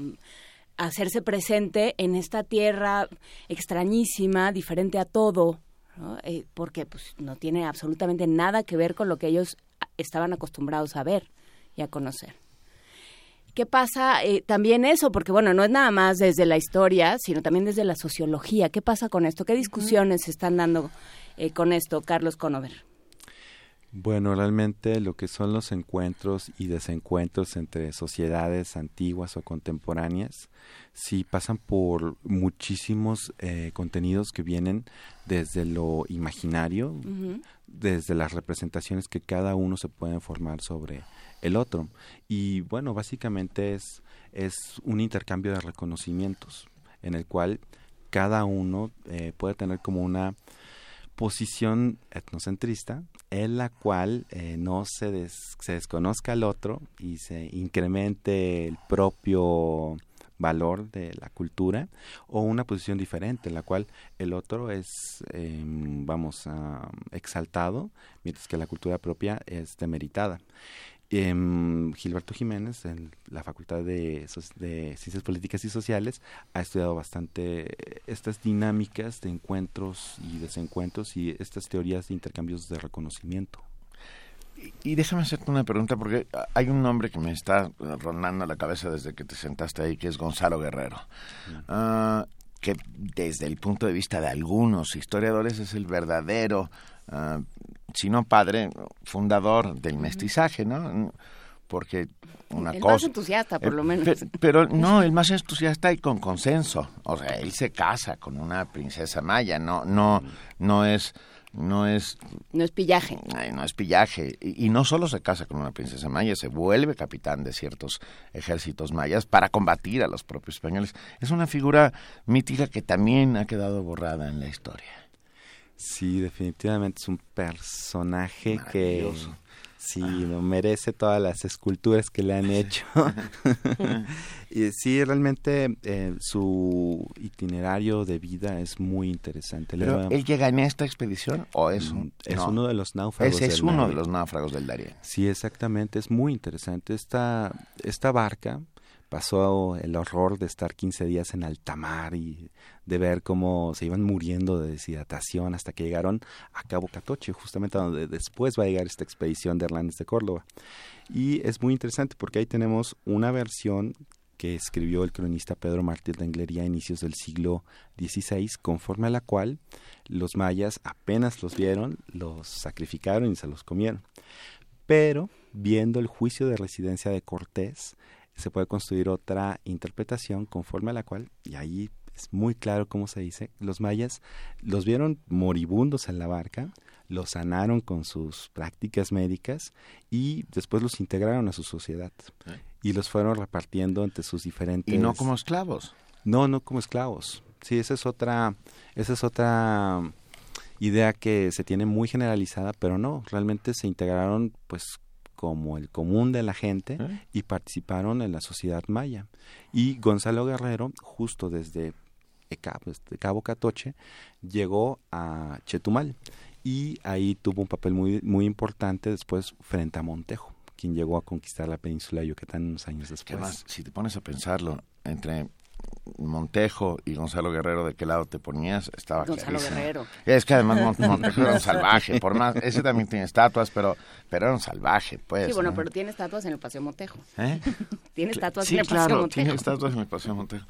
[0.78, 3.10] hacerse presente en esta tierra
[3.50, 5.60] extrañísima, diferente a todo,
[5.96, 6.20] ¿no?
[6.22, 9.58] Eh, porque pues, no tiene absolutamente nada que ver con lo que ellos
[9.98, 11.30] estaban acostumbrados a ver
[11.76, 12.36] y a conocer.
[13.54, 14.24] ¿Qué pasa?
[14.24, 17.84] Eh, también eso, porque bueno, no es nada más desde la historia, sino también desde
[17.84, 18.70] la sociología.
[18.70, 19.46] ¿Qué pasa con esto?
[19.46, 20.92] ¿Qué discusiones se están dando
[21.38, 22.86] eh, con esto, Carlos Conover?
[23.93, 30.50] Bueno, realmente lo que son los encuentros y desencuentros entre sociedades antiguas o contemporáneas,
[30.93, 34.84] sí pasan por muchísimos eh, contenidos que vienen
[35.26, 36.93] desde lo imaginario,
[37.65, 41.04] desde las representaciones que cada uno se pueden formar sobre
[41.41, 41.88] el otro.
[42.28, 46.67] Y bueno, básicamente es, es un intercambio de reconocimientos
[47.02, 47.62] en el cual
[48.10, 50.36] cada uno eh, puede tener como una
[51.18, 57.50] posición etnocentrista en la cual eh, no se, des- se desconozca al otro y se
[57.52, 59.98] incremente el propio
[60.40, 61.88] valor de la cultura
[62.28, 63.88] o una posición diferente en la cual
[64.20, 64.86] el otro es
[65.34, 67.90] eh, vamos ah, exaltado
[68.24, 70.38] mientras que la cultura propia es demeritada
[71.10, 76.22] Em, Gilberto Jiménez, en la Facultad de, Ciencias Políticas y Sociales,
[76.54, 82.67] ha estudiado bastante eh, estas dinámicas de encuentros y desencuentros y estas teorías de intercambios
[82.67, 83.62] de reconocimiento.
[84.84, 88.89] Y déjame hacerte una pregunta, porque hay un nombre que me está rondando la cabeza
[88.89, 90.98] desde que te sentaste ahí, que es Gonzalo Guerrero.
[91.67, 92.26] Ah,
[92.60, 96.72] que desde el punto de vista de algunos historiadores es el verdadero,
[97.08, 97.39] ah,
[97.98, 98.70] si no padre,
[99.04, 101.12] fundador del mestizaje, ¿no?
[101.68, 102.08] Porque
[102.50, 102.94] una el cosa...
[102.94, 104.06] más entusiasta, por Eh, lo menos.
[104.06, 106.90] pe- Pero no, el más entusiasta y con consenso.
[107.04, 110.22] O sea, él se casa con una princesa maya, no, no,
[110.60, 111.14] no es,
[111.52, 112.18] no es,
[112.54, 113.18] No es pillaje.
[113.36, 114.38] ay, no es pillaje.
[114.40, 118.00] Y, y no solo se casa con una princesa maya, se vuelve capitán de ciertos
[118.32, 120.94] ejércitos mayas para combatir a los propios españoles.
[121.20, 121.92] Es una figura
[122.28, 124.88] mítica que también ha quedado borrada en la historia.
[125.78, 129.13] Sí, definitivamente es un personaje que
[129.78, 132.84] sí no merece todas las esculturas que le han hecho.
[134.50, 139.78] y sí, realmente eh, su itinerario de vida es muy interesante.
[139.78, 142.50] Pero, ¿él llega en esta expedición o es, un- es no.
[142.50, 143.36] uno de los náufragos.
[143.36, 144.94] Ese es del uno de los náufragos del Darién.
[145.02, 146.94] Sí, exactamente, es muy interesante.
[146.94, 147.52] Esta,
[147.84, 148.62] esta barca
[149.10, 152.52] pasó el horror de estar 15 días en alta mar y
[152.86, 156.22] de ver cómo se iban muriendo de deshidratación hasta que llegaron
[156.54, 160.46] a Cabo Catoche, justamente donde después va a llegar esta expedición de Hernández de Córdoba.
[161.10, 163.96] Y es muy interesante porque ahí tenemos una versión
[164.38, 167.63] que escribió el cronista Pedro Martí de Anglería a inicios del siglo
[167.98, 169.58] XVI, conforme a la cual
[170.08, 174.04] los mayas apenas los vieron, los sacrificaron y se los comieron.
[174.86, 177.97] Pero, viendo el juicio de residencia de Cortés,
[178.38, 183.08] se puede construir otra interpretación conforme a la cual, y ahí es muy claro cómo
[183.08, 184.21] se dice, los mayas
[184.62, 186.69] los vieron moribundos en la barca,
[187.10, 189.73] los sanaron con sus prácticas médicas
[190.10, 192.12] y después los integraron a su sociedad
[192.47, 192.60] ¿Eh?
[192.84, 195.93] y los fueron repartiendo entre sus diferentes Y no como esclavos.
[196.23, 197.43] no, no como esclavos.
[197.62, 198.56] Sí, esa es otra,
[198.95, 200.12] esa es otra
[200.80, 205.00] idea que se tiene muy generalizada, pero no, realmente se integraron pues
[205.38, 207.21] como el común de la gente ¿Eh?
[207.32, 209.28] y participaron en la sociedad maya.
[209.71, 211.93] Y Gonzalo Guerrero, justo desde
[212.50, 213.93] Ecab- desde Cabo Catoche,
[214.41, 216.15] llegó a Chetumal
[216.63, 221.21] y ahí tuvo un papel muy, muy importante después frente a Montejo, quien llegó a
[221.21, 223.36] conquistar la península de Yucatán unos años después.
[223.38, 225.50] además, si te pones a pensarlo, entre
[226.17, 228.89] Montejo y Gonzalo Guerrero, ¿de qué lado te ponías?
[228.97, 229.76] Estaba Gonzalo clarísimo.
[229.78, 230.08] Guerrero.
[230.26, 233.95] Es que además Mon- Montejo era un salvaje, por más, ese también tiene estatuas, pero,
[234.30, 235.47] pero era un salvaje, pues.
[235.47, 235.76] Sí, bueno, ¿no?
[235.76, 237.19] pero tiene estatuas en el Paseo Montejo.
[237.38, 237.60] ¿Eh?
[238.13, 239.43] Tiene estatuas Sí, en el Paseo claro, Montejo.
[239.43, 240.65] tiene estatuas en el Paseo Montejo.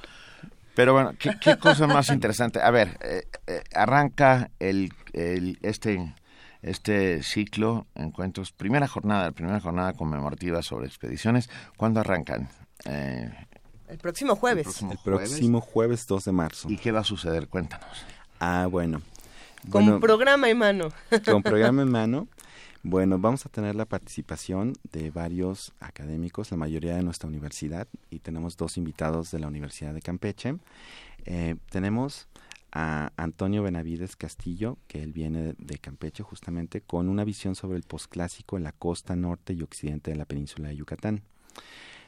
[0.75, 2.61] Pero bueno, ¿qué, qué cosa más interesante?
[2.61, 6.13] A ver, eh, eh, arranca el, el este
[6.61, 11.49] este ciclo, encuentros, primera jornada, primera jornada conmemorativa sobre expediciones.
[11.77, 12.49] ¿Cuándo arrancan?
[12.85, 13.31] Eh,
[13.87, 14.63] El próximo jueves.
[14.63, 15.29] próximo El jueves.
[15.29, 16.69] próximo jueves 2 de marzo.
[16.69, 17.47] ¿Y qué va a suceder?
[17.47, 17.87] Cuéntanos.
[18.39, 19.01] Ah, bueno.
[19.69, 20.89] Con Bueno, programa en mano.
[21.25, 22.27] con programa en mano.
[22.83, 28.19] Bueno, vamos a tener la participación de varios académicos, la mayoría de nuestra universidad, y
[28.19, 30.55] tenemos dos invitados de la Universidad de Campeche.
[31.25, 32.27] Eh, tenemos
[32.71, 37.77] a Antonio Benavides Castillo, que él viene de, de Campeche justamente, con una visión sobre
[37.77, 41.23] el posclásico en la costa norte y occidente de la península de Yucatán.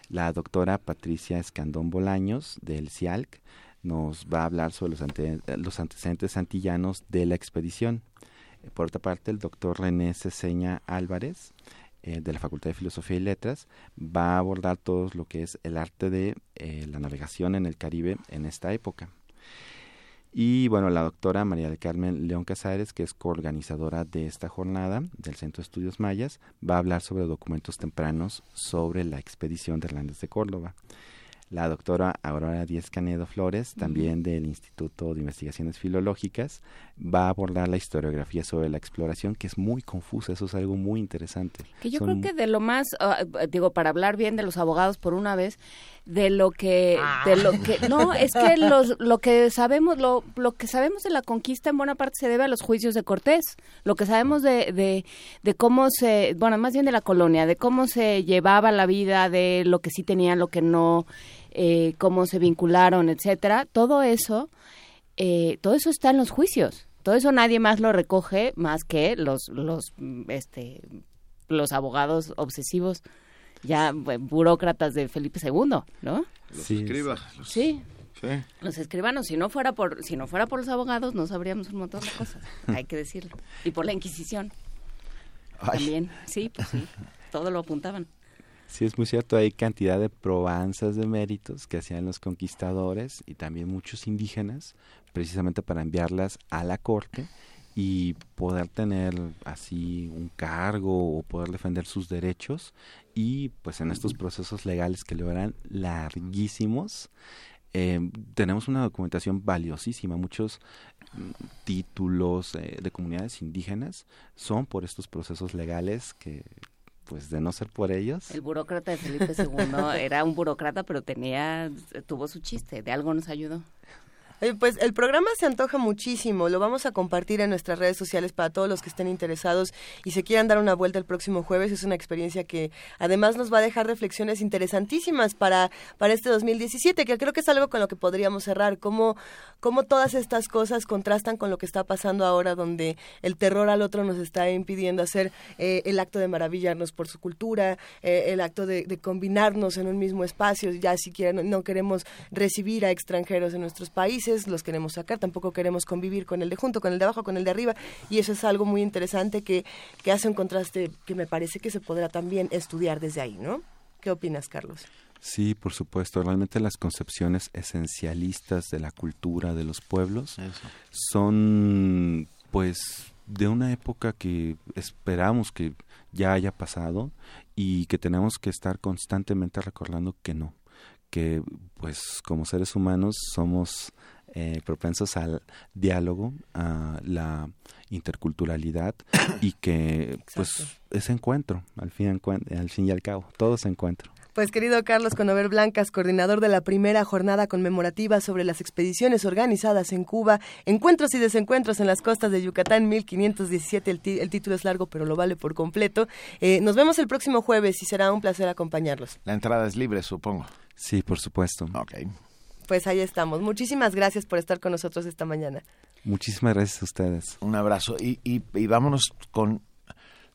[0.09, 3.39] La doctora Patricia Escandón Bolaños, del CIALC,
[3.83, 8.01] nos va a hablar sobre los, ante- los antecedentes antillanos de la expedición.
[8.73, 11.53] Por otra parte, el doctor René Ceseña Álvarez,
[12.01, 13.67] eh, de la Facultad de Filosofía y Letras,
[13.97, 17.77] va a abordar todo lo que es el arte de eh, la navegación en el
[17.77, 19.09] Caribe en esta época.
[20.31, 25.01] Y bueno, la doctora María del Carmen León Casares, que es coorganizadora de esta jornada
[25.17, 29.87] del Centro de Estudios Mayas, va a hablar sobre documentos tempranos sobre la expedición de
[29.87, 30.75] Hernández de Córdoba.
[31.49, 36.61] La doctora Aurora Díez Canedo Flores, también del Instituto de Investigaciones Filológicas,
[37.01, 40.75] va a abordar la historiografía sobre la exploración, que es muy confusa, eso es algo
[40.75, 41.63] muy interesante.
[41.81, 44.57] Que yo Son- creo que de lo más, ah, digo, para hablar bien de los
[44.57, 45.57] abogados por una vez,
[46.05, 50.51] de lo que, de lo que, no, es que los, lo que sabemos, lo, lo
[50.53, 53.45] que sabemos de la conquista en buena parte se debe a los juicios de Cortés.
[53.83, 55.05] Lo que sabemos de, de,
[55.43, 59.29] de cómo se, bueno, más bien de la colonia, de cómo se llevaba la vida,
[59.29, 61.05] de lo que sí tenían, lo que no,
[61.51, 63.65] eh, cómo se vincularon, etcétera.
[63.71, 64.49] Todo eso,
[65.17, 66.88] eh, todo eso está en los juicios.
[67.09, 70.79] Todo eso nadie más lo recoge más que los, los, mm, este,
[71.47, 73.01] los abogados obsesivos,
[73.63, 75.51] ya eh, burócratas de Felipe II,
[76.03, 76.25] ¿no?
[76.51, 77.17] Los Sí, escriba.
[77.35, 77.81] los- Sí,
[78.21, 78.27] sí.
[78.61, 79.25] los escribanos.
[79.25, 82.11] Si no fuera por, si no fuera por los abogados, no sabríamos un montón de
[82.15, 82.43] cosas.
[82.67, 83.35] Hay que decirlo.
[83.65, 84.51] Y por la Inquisición
[85.61, 86.11] Ay, también.
[86.27, 86.87] Sí, pues sí.
[87.31, 88.05] Todo lo apuntaban.
[88.69, 93.34] Sí, es muy cierto, hay cantidad de probanzas de méritos que hacían los conquistadores y
[93.34, 94.75] también muchos indígenas,
[95.12, 97.27] precisamente para enviarlas a la corte
[97.73, 102.75] y poder tener así un cargo o poder defender sus derechos.
[103.15, 107.10] Y pues en estos procesos legales que lo eran larguísimos
[107.73, 107.99] eh,
[108.34, 110.17] tenemos una documentación valiosísima.
[110.17, 110.60] Muchos
[111.13, 111.32] mm,
[111.65, 114.05] títulos eh, de comunidades indígenas
[114.36, 116.43] son por estos procesos legales que
[117.09, 121.01] pues de no ser por ellos El burócrata de Felipe II era un burócrata, pero
[121.01, 121.71] tenía,
[122.05, 122.83] tuvo su chiste.
[122.83, 123.63] De algo nos ayudó.
[124.58, 128.49] Pues el programa se antoja muchísimo, lo vamos a compartir en nuestras redes sociales para
[128.49, 129.73] todos los que estén interesados
[130.06, 131.73] y se quieran dar una vuelta el próximo jueves.
[131.73, 137.04] Es una experiencia que además nos va a dejar reflexiones interesantísimas para, para este 2017,
[137.04, 139.17] que creo que es algo con lo que podríamos cerrar, cómo,
[139.60, 143.82] cómo todas estas cosas contrastan con lo que está pasando ahora, donde el terror al
[143.82, 148.39] otro nos está impidiendo hacer eh, el acto de maravillarnos por su cultura, eh, el
[148.39, 153.54] acto de, de combinarnos en un mismo espacio, ya siquiera no queremos recibir a extranjeros
[153.54, 156.99] en nuestros países, los queremos sacar, tampoco queremos convivir con el de junto, con el
[156.99, 157.75] de abajo, con el de arriba,
[158.09, 159.65] y eso es algo muy interesante que,
[160.03, 163.61] que hace un contraste que me parece que se podrá también estudiar desde ahí, ¿no?
[164.01, 164.85] ¿Qué opinas, Carlos?
[165.19, 166.23] Sí, por supuesto.
[166.23, 170.67] Realmente las concepciones esencialistas de la cultura de los pueblos Eso.
[170.89, 175.73] son, pues, de una época que esperamos que
[176.11, 177.11] ya haya pasado
[177.55, 180.53] y que tenemos que estar constantemente recordando que no,
[181.09, 181.43] que,
[181.75, 183.91] pues, como seres humanos somos
[184.33, 185.41] eh, propensos al
[185.73, 187.49] diálogo, a la
[187.89, 188.95] interculturalidad
[189.41, 192.21] y que, pues, es encuentro, al fin,
[192.57, 194.11] al fin y al cabo, todo es encuentro.
[194.33, 199.91] Pues querido Carlos Conover Blancas, coordinador de la primera jornada conmemorativa sobre las expediciones organizadas
[199.91, 204.55] en Cuba, encuentros y desencuentros en las costas de Yucatán 1517, el, ti- el título
[204.55, 206.07] es largo pero lo vale por completo.
[206.39, 209.19] Eh, nos vemos el próximo jueves y será un placer acompañarlos.
[209.25, 210.45] La entrada es libre, supongo.
[210.75, 211.65] Sí, por supuesto.
[211.73, 211.93] Ok.
[212.69, 213.41] Pues ahí estamos.
[213.41, 215.63] Muchísimas gracias por estar con nosotros esta mañana.
[216.03, 217.38] Muchísimas gracias a ustedes.
[217.41, 217.95] Un abrazo.
[217.99, 219.62] Y, y, y vámonos con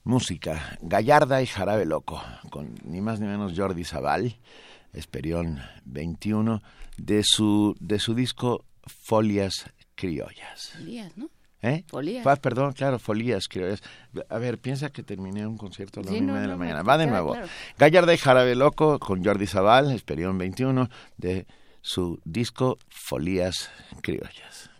[0.02, 0.76] música.
[0.82, 2.20] Gallarda y Jarabe Loco,
[2.50, 4.36] con ni más ni menos Jordi Zaval,
[4.92, 6.60] Esperión 21,
[6.96, 10.72] de su, de su disco Folias Criollas.
[10.76, 11.30] Folías, ¿no?
[11.62, 11.84] ¿Eh?
[11.86, 12.24] Folías.
[12.24, 13.80] Fa- perdón, claro, Folías Criollas.
[14.28, 16.82] A ver, piensa que terminé un concierto a la Sí, no, de la no, mañana.
[16.82, 17.30] Va de nuevo.
[17.32, 17.46] claro.
[17.78, 21.46] Gallarda y Jarabe Loco con Jordi Zaval, Esperión 21, de
[21.84, 23.70] su disco Folías
[24.00, 24.70] Criollas.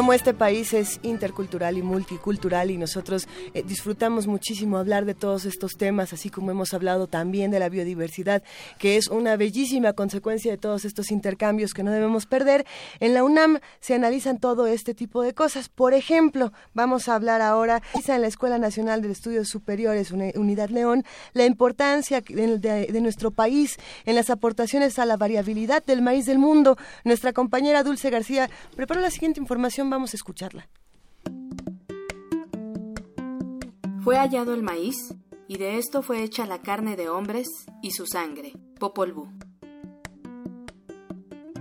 [0.00, 5.44] Como este país es intercultural y multicultural y nosotros eh, disfrutamos muchísimo hablar de todos
[5.44, 8.42] estos temas, así como hemos hablado también de la biodiversidad,
[8.78, 12.64] que es una bellísima consecuencia de todos estos intercambios que no debemos perder,
[12.98, 15.68] en la UNAM se analizan todo este tipo de cosas.
[15.68, 21.04] Por ejemplo, vamos a hablar ahora, en la Escuela Nacional de Estudios Superiores, Unidad León,
[21.34, 26.38] la importancia de, de nuestro país en las aportaciones a la variabilidad del maíz del
[26.38, 26.78] mundo.
[27.04, 30.68] Nuestra compañera Dulce García preparó la siguiente información vamos a escucharla.
[34.02, 35.14] Fue hallado el maíz,
[35.46, 37.48] y de esto fue hecha la carne de hombres
[37.82, 38.54] y su sangre.
[38.78, 39.28] Popol Vuh.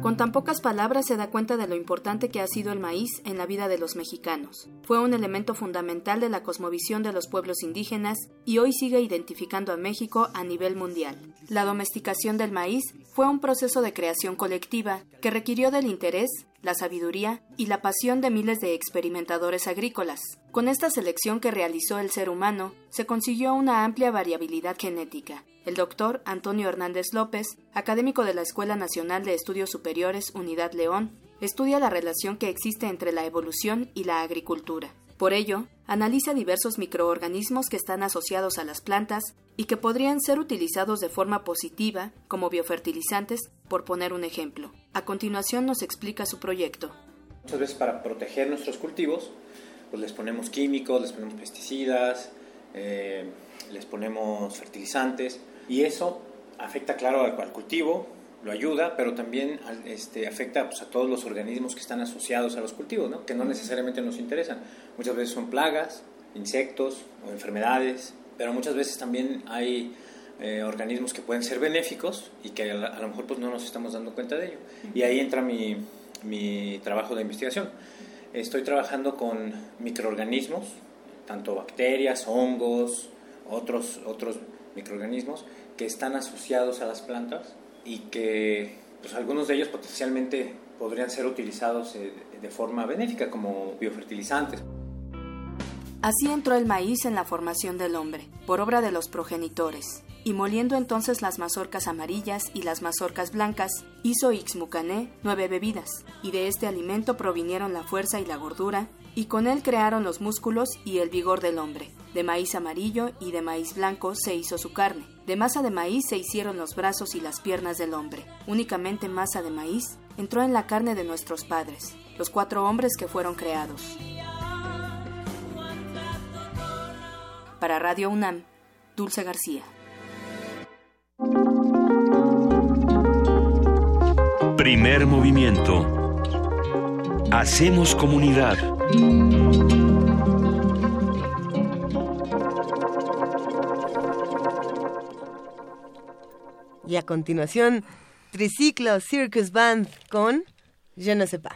[0.01, 3.09] Con tan pocas palabras se da cuenta de lo importante que ha sido el maíz
[3.25, 4.69] en la vida de los mexicanos.
[4.83, 9.73] Fue un elemento fundamental de la cosmovisión de los pueblos indígenas y hoy sigue identificando
[9.73, 11.17] a México a nivel mundial.
[11.49, 16.29] La domesticación del maíz fue un proceso de creación colectiva que requirió del interés,
[16.61, 20.19] la sabiduría y la pasión de miles de experimentadores agrícolas.
[20.51, 25.43] Con esta selección que realizó el ser humano, se consiguió una amplia variabilidad genética.
[25.65, 31.11] El doctor Antonio Hernández López, académico de la Escuela Nacional de Estudios Superiores Unidad León,
[31.41, 34.93] estudia la relación que existe entre la evolución y la agricultura.
[35.17, 39.23] Por ello, analiza diversos microorganismos que están asociados a las plantas
[39.57, 44.71] y que podrían ser utilizados de forma positiva como biofertilizantes, por poner un ejemplo.
[44.93, 46.91] A continuación nos explica su proyecto.
[47.41, 49.31] Muchas veces para proteger nuestros cultivos,
[49.89, 52.29] pues les ponemos químicos, les ponemos pesticidas,
[52.75, 53.27] eh,
[53.71, 56.21] les ponemos fertilizantes y eso
[56.59, 58.05] afecta claro al, cultivo,
[58.43, 62.61] lo ayuda, pero también este, afecta pues, a todos los organismos que están asociados a
[62.61, 63.25] los cultivos, ¿no?
[63.25, 64.59] que no necesariamente nos interesan.
[64.97, 66.03] Muchas veces son plagas,
[66.35, 69.93] insectos o enfermedades, pero muchas veces también hay
[70.39, 73.93] eh, organismos que pueden ser benéficos y que a, lo mejor pues, no nos estamos
[73.93, 74.57] dando cuenta de ello.
[74.93, 75.75] Y ahí entra mi,
[76.23, 77.69] mi trabajo de investigación.
[78.31, 80.65] Estoy trabajando con microorganismos,
[81.27, 83.09] tanto bacterias, hongos,
[83.49, 84.37] otros, otros
[84.75, 85.43] microorganismos
[85.75, 91.25] que están asociados a las plantas y que pues, algunos de ellos potencialmente podrían ser
[91.25, 94.61] utilizados eh, de forma benéfica como biofertilizantes.
[96.01, 100.31] Así entró el maíz en la formación del hombre, por obra de los progenitores, y
[100.31, 105.89] moliendo entonces las mazorcas amarillas y las mazorcas blancas, hizo Ixmucané nueve bebidas,
[106.23, 110.21] y de este alimento provinieron la fuerza y la gordura, y con él crearon los
[110.21, 111.91] músculos y el vigor del hombre.
[112.13, 115.05] De maíz amarillo y de maíz blanco se hizo su carne.
[115.29, 118.25] De masa de maíz se hicieron los brazos y las piernas del hombre.
[118.47, 123.07] Únicamente masa de maíz entró en la carne de nuestros padres, los cuatro hombres que
[123.07, 123.95] fueron creados.
[127.59, 128.41] Para Radio UNAM,
[128.95, 129.61] Dulce García.
[134.57, 135.85] Primer movimiento.
[137.29, 138.57] Hacemos comunidad.
[146.89, 147.83] Y a continuación,
[148.31, 150.43] Triciclo Circus Band con
[150.97, 151.53] Je ne sais pas.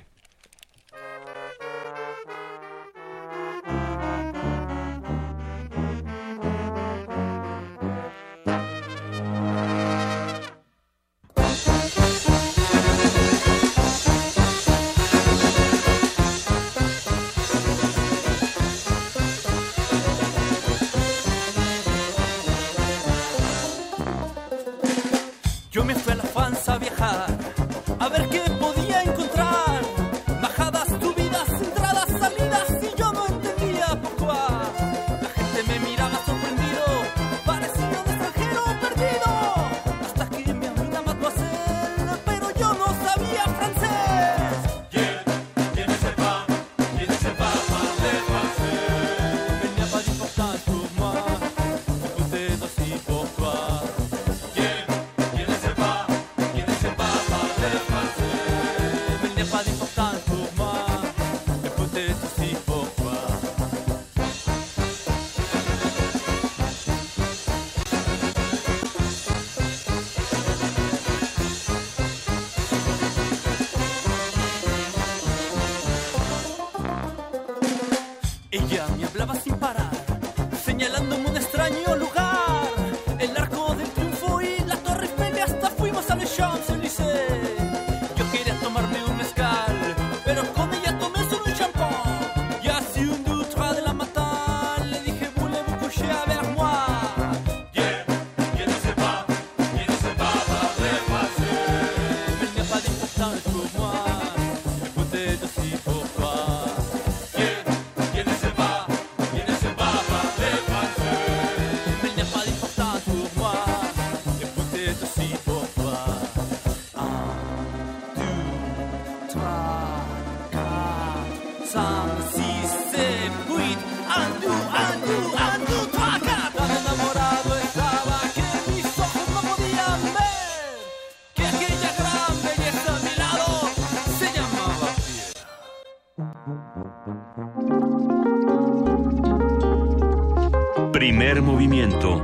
[141.42, 142.22] Movimiento.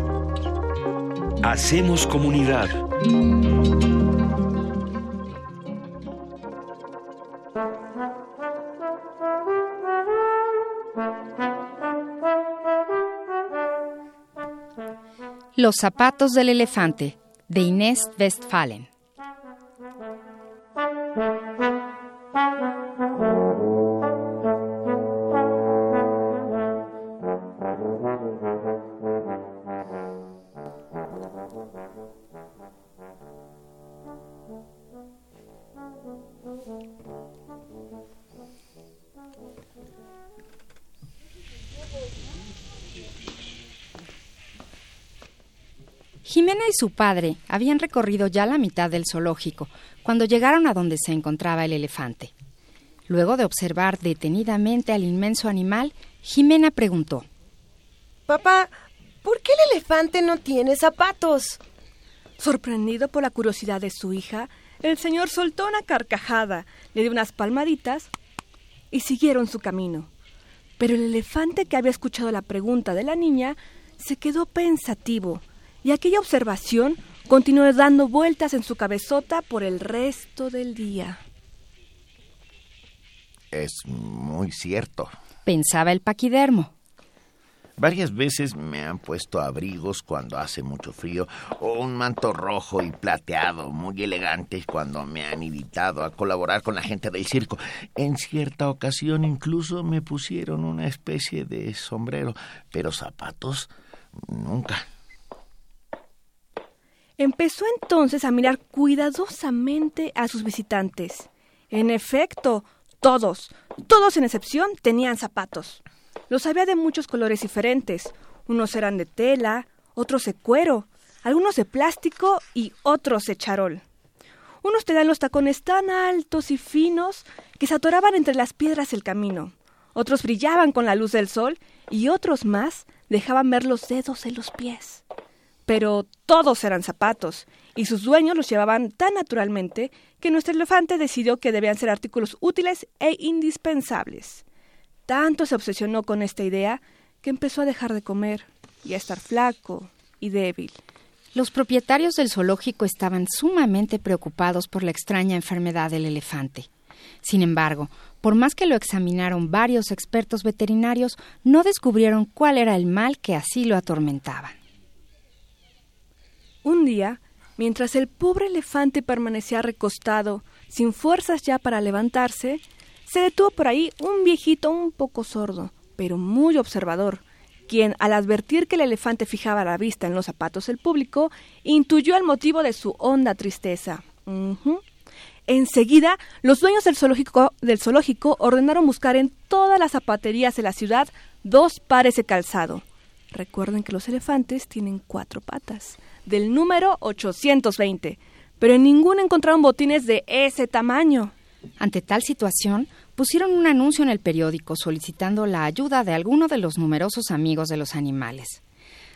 [1.41, 2.67] Hacemos comunidad.
[15.55, 18.88] Los zapatos del elefante, de Inés Westphalen.
[46.79, 49.67] Su padre habían recorrido ya la mitad del zoológico
[50.01, 52.33] cuando llegaron a donde se encontraba el elefante.
[53.07, 57.25] Luego de observar detenidamente al inmenso animal, Jimena preguntó
[58.25, 58.69] Papá,
[59.23, 61.59] ¿por qué el elefante no tiene zapatos?
[62.37, 64.47] Sorprendido por la curiosidad de su hija,
[64.81, 68.09] el señor soltó una carcajada, le dio unas palmaditas
[68.89, 70.07] y siguieron su camino.
[70.77, 73.57] Pero el elefante que había escuchado la pregunta de la niña
[73.97, 75.41] se quedó pensativo
[75.83, 81.19] y aquella observación continuó dando vueltas en su cabezota por el resto del día.
[83.51, 85.09] Es muy cierto.
[85.43, 86.73] Pensaba el paquidermo.
[87.79, 91.29] Varias veces me han puesto abrigos cuando hace mucho frío
[91.61, 96.75] o un manto rojo y plateado muy elegante cuando me han invitado a colaborar con
[96.75, 97.57] la gente del circo.
[97.95, 102.33] En cierta ocasión incluso me pusieron una especie de sombrero,
[102.69, 103.69] pero zapatos
[104.27, 104.85] nunca.
[107.19, 111.29] Empezó entonces a mirar cuidadosamente a sus visitantes.
[111.69, 112.63] En efecto,
[113.01, 113.53] todos,
[113.87, 115.83] todos sin excepción, tenían zapatos.
[116.29, 118.13] Los había de muchos colores diferentes.
[118.47, 120.87] Unos eran de tela, otros de cuero,
[121.21, 123.81] algunos de plástico y otros de charol.
[124.63, 127.25] Unos tenían los tacones tan altos y finos
[127.57, 127.75] que se
[128.15, 129.51] entre las piedras del camino.
[129.91, 131.59] Otros brillaban con la luz del sol
[131.89, 135.03] y otros más dejaban ver los dedos de los pies
[135.69, 137.45] pero todos eran zapatos,
[137.75, 142.37] y sus dueños los llevaban tan naturalmente que nuestro elefante decidió que debían ser artículos
[142.39, 144.45] útiles e indispensables.
[145.05, 146.81] Tanto se obsesionó con esta idea
[147.21, 148.45] que empezó a dejar de comer
[148.83, 150.71] y a estar flaco y débil.
[151.35, 156.65] Los propietarios del zoológico estaban sumamente preocupados por la extraña enfermedad del elefante.
[157.21, 157.91] Sin embargo,
[158.21, 163.35] por más que lo examinaron varios expertos veterinarios, no descubrieron cuál era el mal que
[163.35, 164.49] así lo atormentaba.
[166.69, 167.19] Un día,
[167.57, 172.61] mientras el pobre elefante permanecía recostado, sin fuerzas ya para levantarse,
[173.05, 177.21] se detuvo por ahí un viejito un poco sordo, pero muy observador,
[177.67, 181.31] quien, al advertir que el elefante fijaba la vista en los zapatos del público,
[181.63, 184.03] intuyó el motivo de su honda tristeza.
[185.47, 190.73] Enseguida, los dueños del zoológico, del zoológico ordenaron buscar en todas las zapaterías de la
[190.73, 191.09] ciudad
[191.41, 192.83] dos pares de calzado.
[193.31, 195.97] Recuerden que los elefantes tienen cuatro patas
[196.29, 198.19] del número 820,
[198.59, 201.31] pero en ninguno encontraron botines de ese tamaño.
[201.77, 206.59] Ante tal situación, pusieron un anuncio en el periódico solicitando la ayuda de alguno de
[206.59, 208.61] los numerosos amigos de los animales.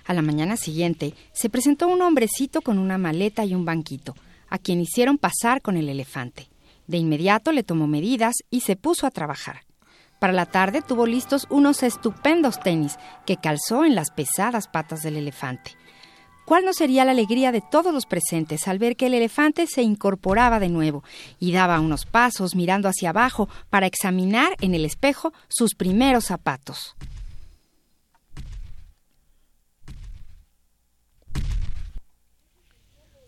[0.05, 4.15] A la mañana siguiente, se presentó un hombrecito con una maleta y un banquito,
[4.49, 6.49] a quien hicieron pasar con el elefante.
[6.87, 9.61] De inmediato le tomó medidas y se puso a trabajar.
[10.19, 15.17] Para la tarde tuvo listos unos estupendos tenis que calzó en las pesadas patas del
[15.17, 15.71] elefante.
[16.45, 19.81] ¿Cuál no sería la alegría de todos los presentes al ver que el elefante se
[19.81, 21.03] incorporaba de nuevo
[21.39, 26.95] y daba unos pasos mirando hacia abajo para examinar en el espejo sus primeros zapatos?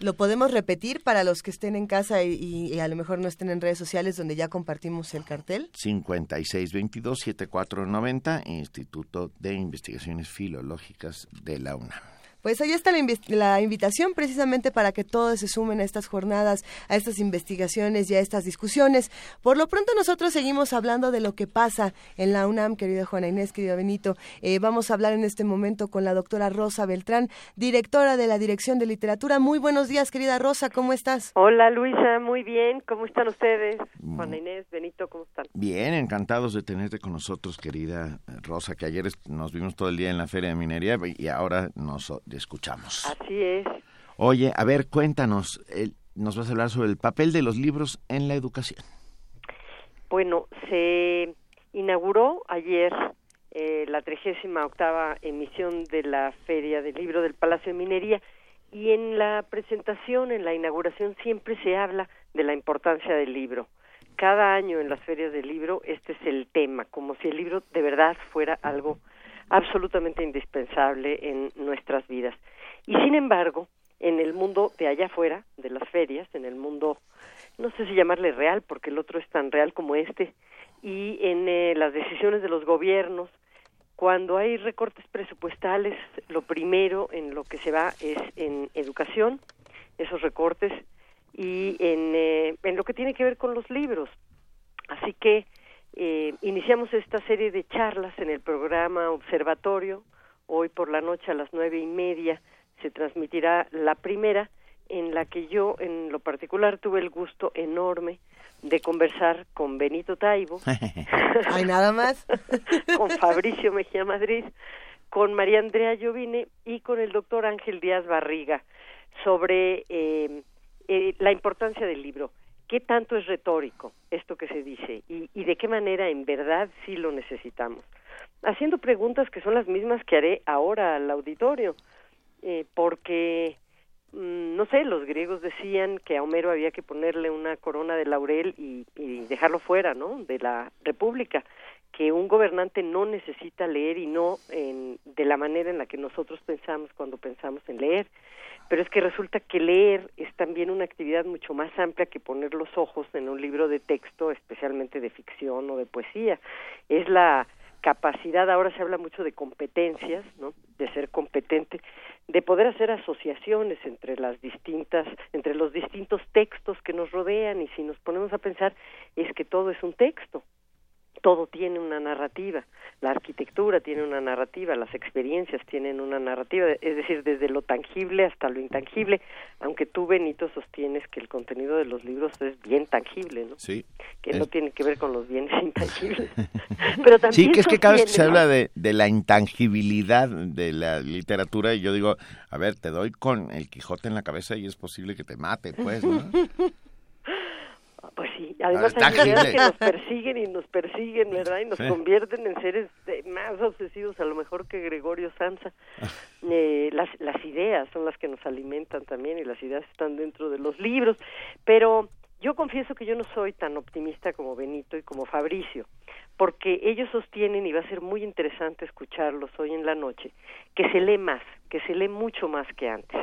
[0.00, 2.34] Lo podemos repetir para los que estén en casa y,
[2.72, 5.70] y- a lo mejor no estén en redes sociales donde ya compartimos el cartel.
[5.82, 11.98] 5622-7490, Instituto de Investigaciones Filológicas de la UNAM.
[12.42, 16.06] Pues ahí está la, invi- la invitación precisamente para que todos se sumen a estas
[16.06, 19.10] jornadas, a estas investigaciones y a estas discusiones.
[19.42, 23.28] Por lo pronto nosotros seguimos hablando de lo que pasa en la UNAM, querida Juana
[23.28, 24.16] Inés, querido Benito.
[24.40, 28.38] Eh, vamos a hablar en este momento con la doctora Rosa Beltrán, directora de la
[28.38, 29.38] Dirección de Literatura.
[29.38, 31.32] Muy buenos días, querida Rosa, ¿cómo estás?
[31.34, 33.76] Hola Luisa, muy bien, ¿cómo están ustedes?
[34.00, 34.16] Mm.
[34.16, 35.46] Juana Inés, Benito, ¿cómo están?
[35.54, 40.10] Bien, encantados de tenerte con nosotros, querida Rosa, que ayer nos vimos todo el día
[40.10, 43.06] en la Feria de Minería y ahora nos o- escuchamos.
[43.06, 43.66] Así es.
[44.16, 48.00] Oye, a ver, cuéntanos, el- nos vas a hablar sobre el papel de los libros
[48.08, 48.80] en la educación.
[50.10, 51.34] Bueno, se
[51.72, 52.92] inauguró ayer
[53.52, 58.20] eh, la 38 emisión de la Feria del Libro del Palacio de Minería
[58.72, 63.66] y en la presentación, en la inauguración, siempre se habla de la importancia del libro.
[64.16, 67.62] Cada año en las ferias del libro este es el tema, como si el libro
[67.72, 68.98] de verdad fuera algo
[69.50, 72.34] absolutamente indispensable en nuestras vidas.
[72.86, 73.68] Y sin embargo,
[74.00, 76.98] en el mundo de allá afuera, de las ferias, en el mundo,
[77.58, 80.32] no sé si llamarle real, porque el otro es tan real como este,
[80.82, 83.28] y en eh, las decisiones de los gobiernos,
[83.96, 89.40] cuando hay recortes presupuestales, lo primero en lo que se va es en educación,
[89.98, 90.72] esos recortes,
[91.32, 94.08] y en, eh, en lo que tiene que ver con los libros.
[94.88, 95.46] Así que
[96.00, 100.04] eh, iniciamos esta serie de charlas en el programa Observatorio.
[100.46, 102.40] Hoy por la noche a las nueve y media
[102.80, 104.48] se transmitirá la primera,
[104.88, 108.20] en la que yo en lo particular tuve el gusto enorme
[108.62, 110.60] de conversar con Benito Taibo,
[111.52, 112.24] Hay nada más.
[112.96, 114.44] con Fabricio Mejía Madrid,
[115.10, 118.62] con María Andrea Llovine y con el doctor Ángel Díaz Barriga
[119.24, 120.42] sobre eh,
[120.86, 122.30] eh, la importancia del libro.
[122.68, 126.96] ¿Qué tanto es retórico esto que se dice y, de qué manera en verdad sí
[126.96, 127.82] lo necesitamos?
[128.42, 131.74] Haciendo preguntas que son las mismas que haré ahora al auditorio,
[132.42, 133.56] eh, porque
[134.12, 138.04] mm, no sé, los griegos decían que a Homero había que ponerle una corona de
[138.04, 140.22] laurel y, y dejarlo fuera, ¿no?
[140.24, 141.44] De la República,
[141.98, 145.96] que un gobernante no necesita leer y no en, de la manera en la que
[145.96, 148.06] nosotros pensamos cuando pensamos en leer.
[148.68, 152.54] Pero es que resulta que leer es también una actividad mucho más amplia que poner
[152.54, 156.38] los ojos en un libro de texto, especialmente de ficción o de poesía.
[156.88, 157.48] Es la
[157.80, 160.54] capacidad, ahora se habla mucho de competencias, ¿no?
[160.78, 161.80] De ser competente,
[162.28, 167.66] de poder hacer asociaciones entre las distintas, entre los distintos textos que nos rodean y
[167.74, 168.72] si nos ponemos a pensar
[169.16, 170.44] es que todo es un texto.
[171.22, 172.64] Todo tiene una narrativa.
[173.00, 178.24] La arquitectura tiene una narrativa, las experiencias tienen una narrativa, es decir, desde lo tangible
[178.24, 179.20] hasta lo intangible,
[179.60, 183.54] aunque tú, Benito, sostienes que el contenido de los libros es bien tangible, ¿no?
[183.56, 183.84] Sí.
[184.20, 186.30] Que no tiene que ver con los bienes intangibles.
[187.04, 190.28] Pero también Sí, que es que cada vez que se habla de, de la intangibilidad
[190.28, 192.16] de la literatura, y yo digo,
[192.50, 195.36] a ver, te doy con el Quijote en la cabeza y es posible que te
[195.36, 196.22] mate, pues, ¿no?
[198.14, 201.60] Pues sí, además hay ideas que nos persiguen y nos persiguen, ¿verdad?
[201.60, 201.88] Y nos Sí.
[201.88, 202.90] convierten en seres
[203.26, 205.72] más obsesivos a lo mejor que Gregorio Sansa.
[206.50, 210.50] Eh, las, las ideas son las que nos alimentan también y las ideas están dentro
[210.50, 211.16] de los libros.
[211.64, 212.08] Pero
[212.40, 215.86] yo confieso que yo no soy tan optimista como Benito y como Fabricio,
[216.36, 220.30] porque ellos sostienen, y va a ser muy interesante escucharlos hoy en la noche,
[220.76, 223.18] que se lee más, que se lee mucho más que antes.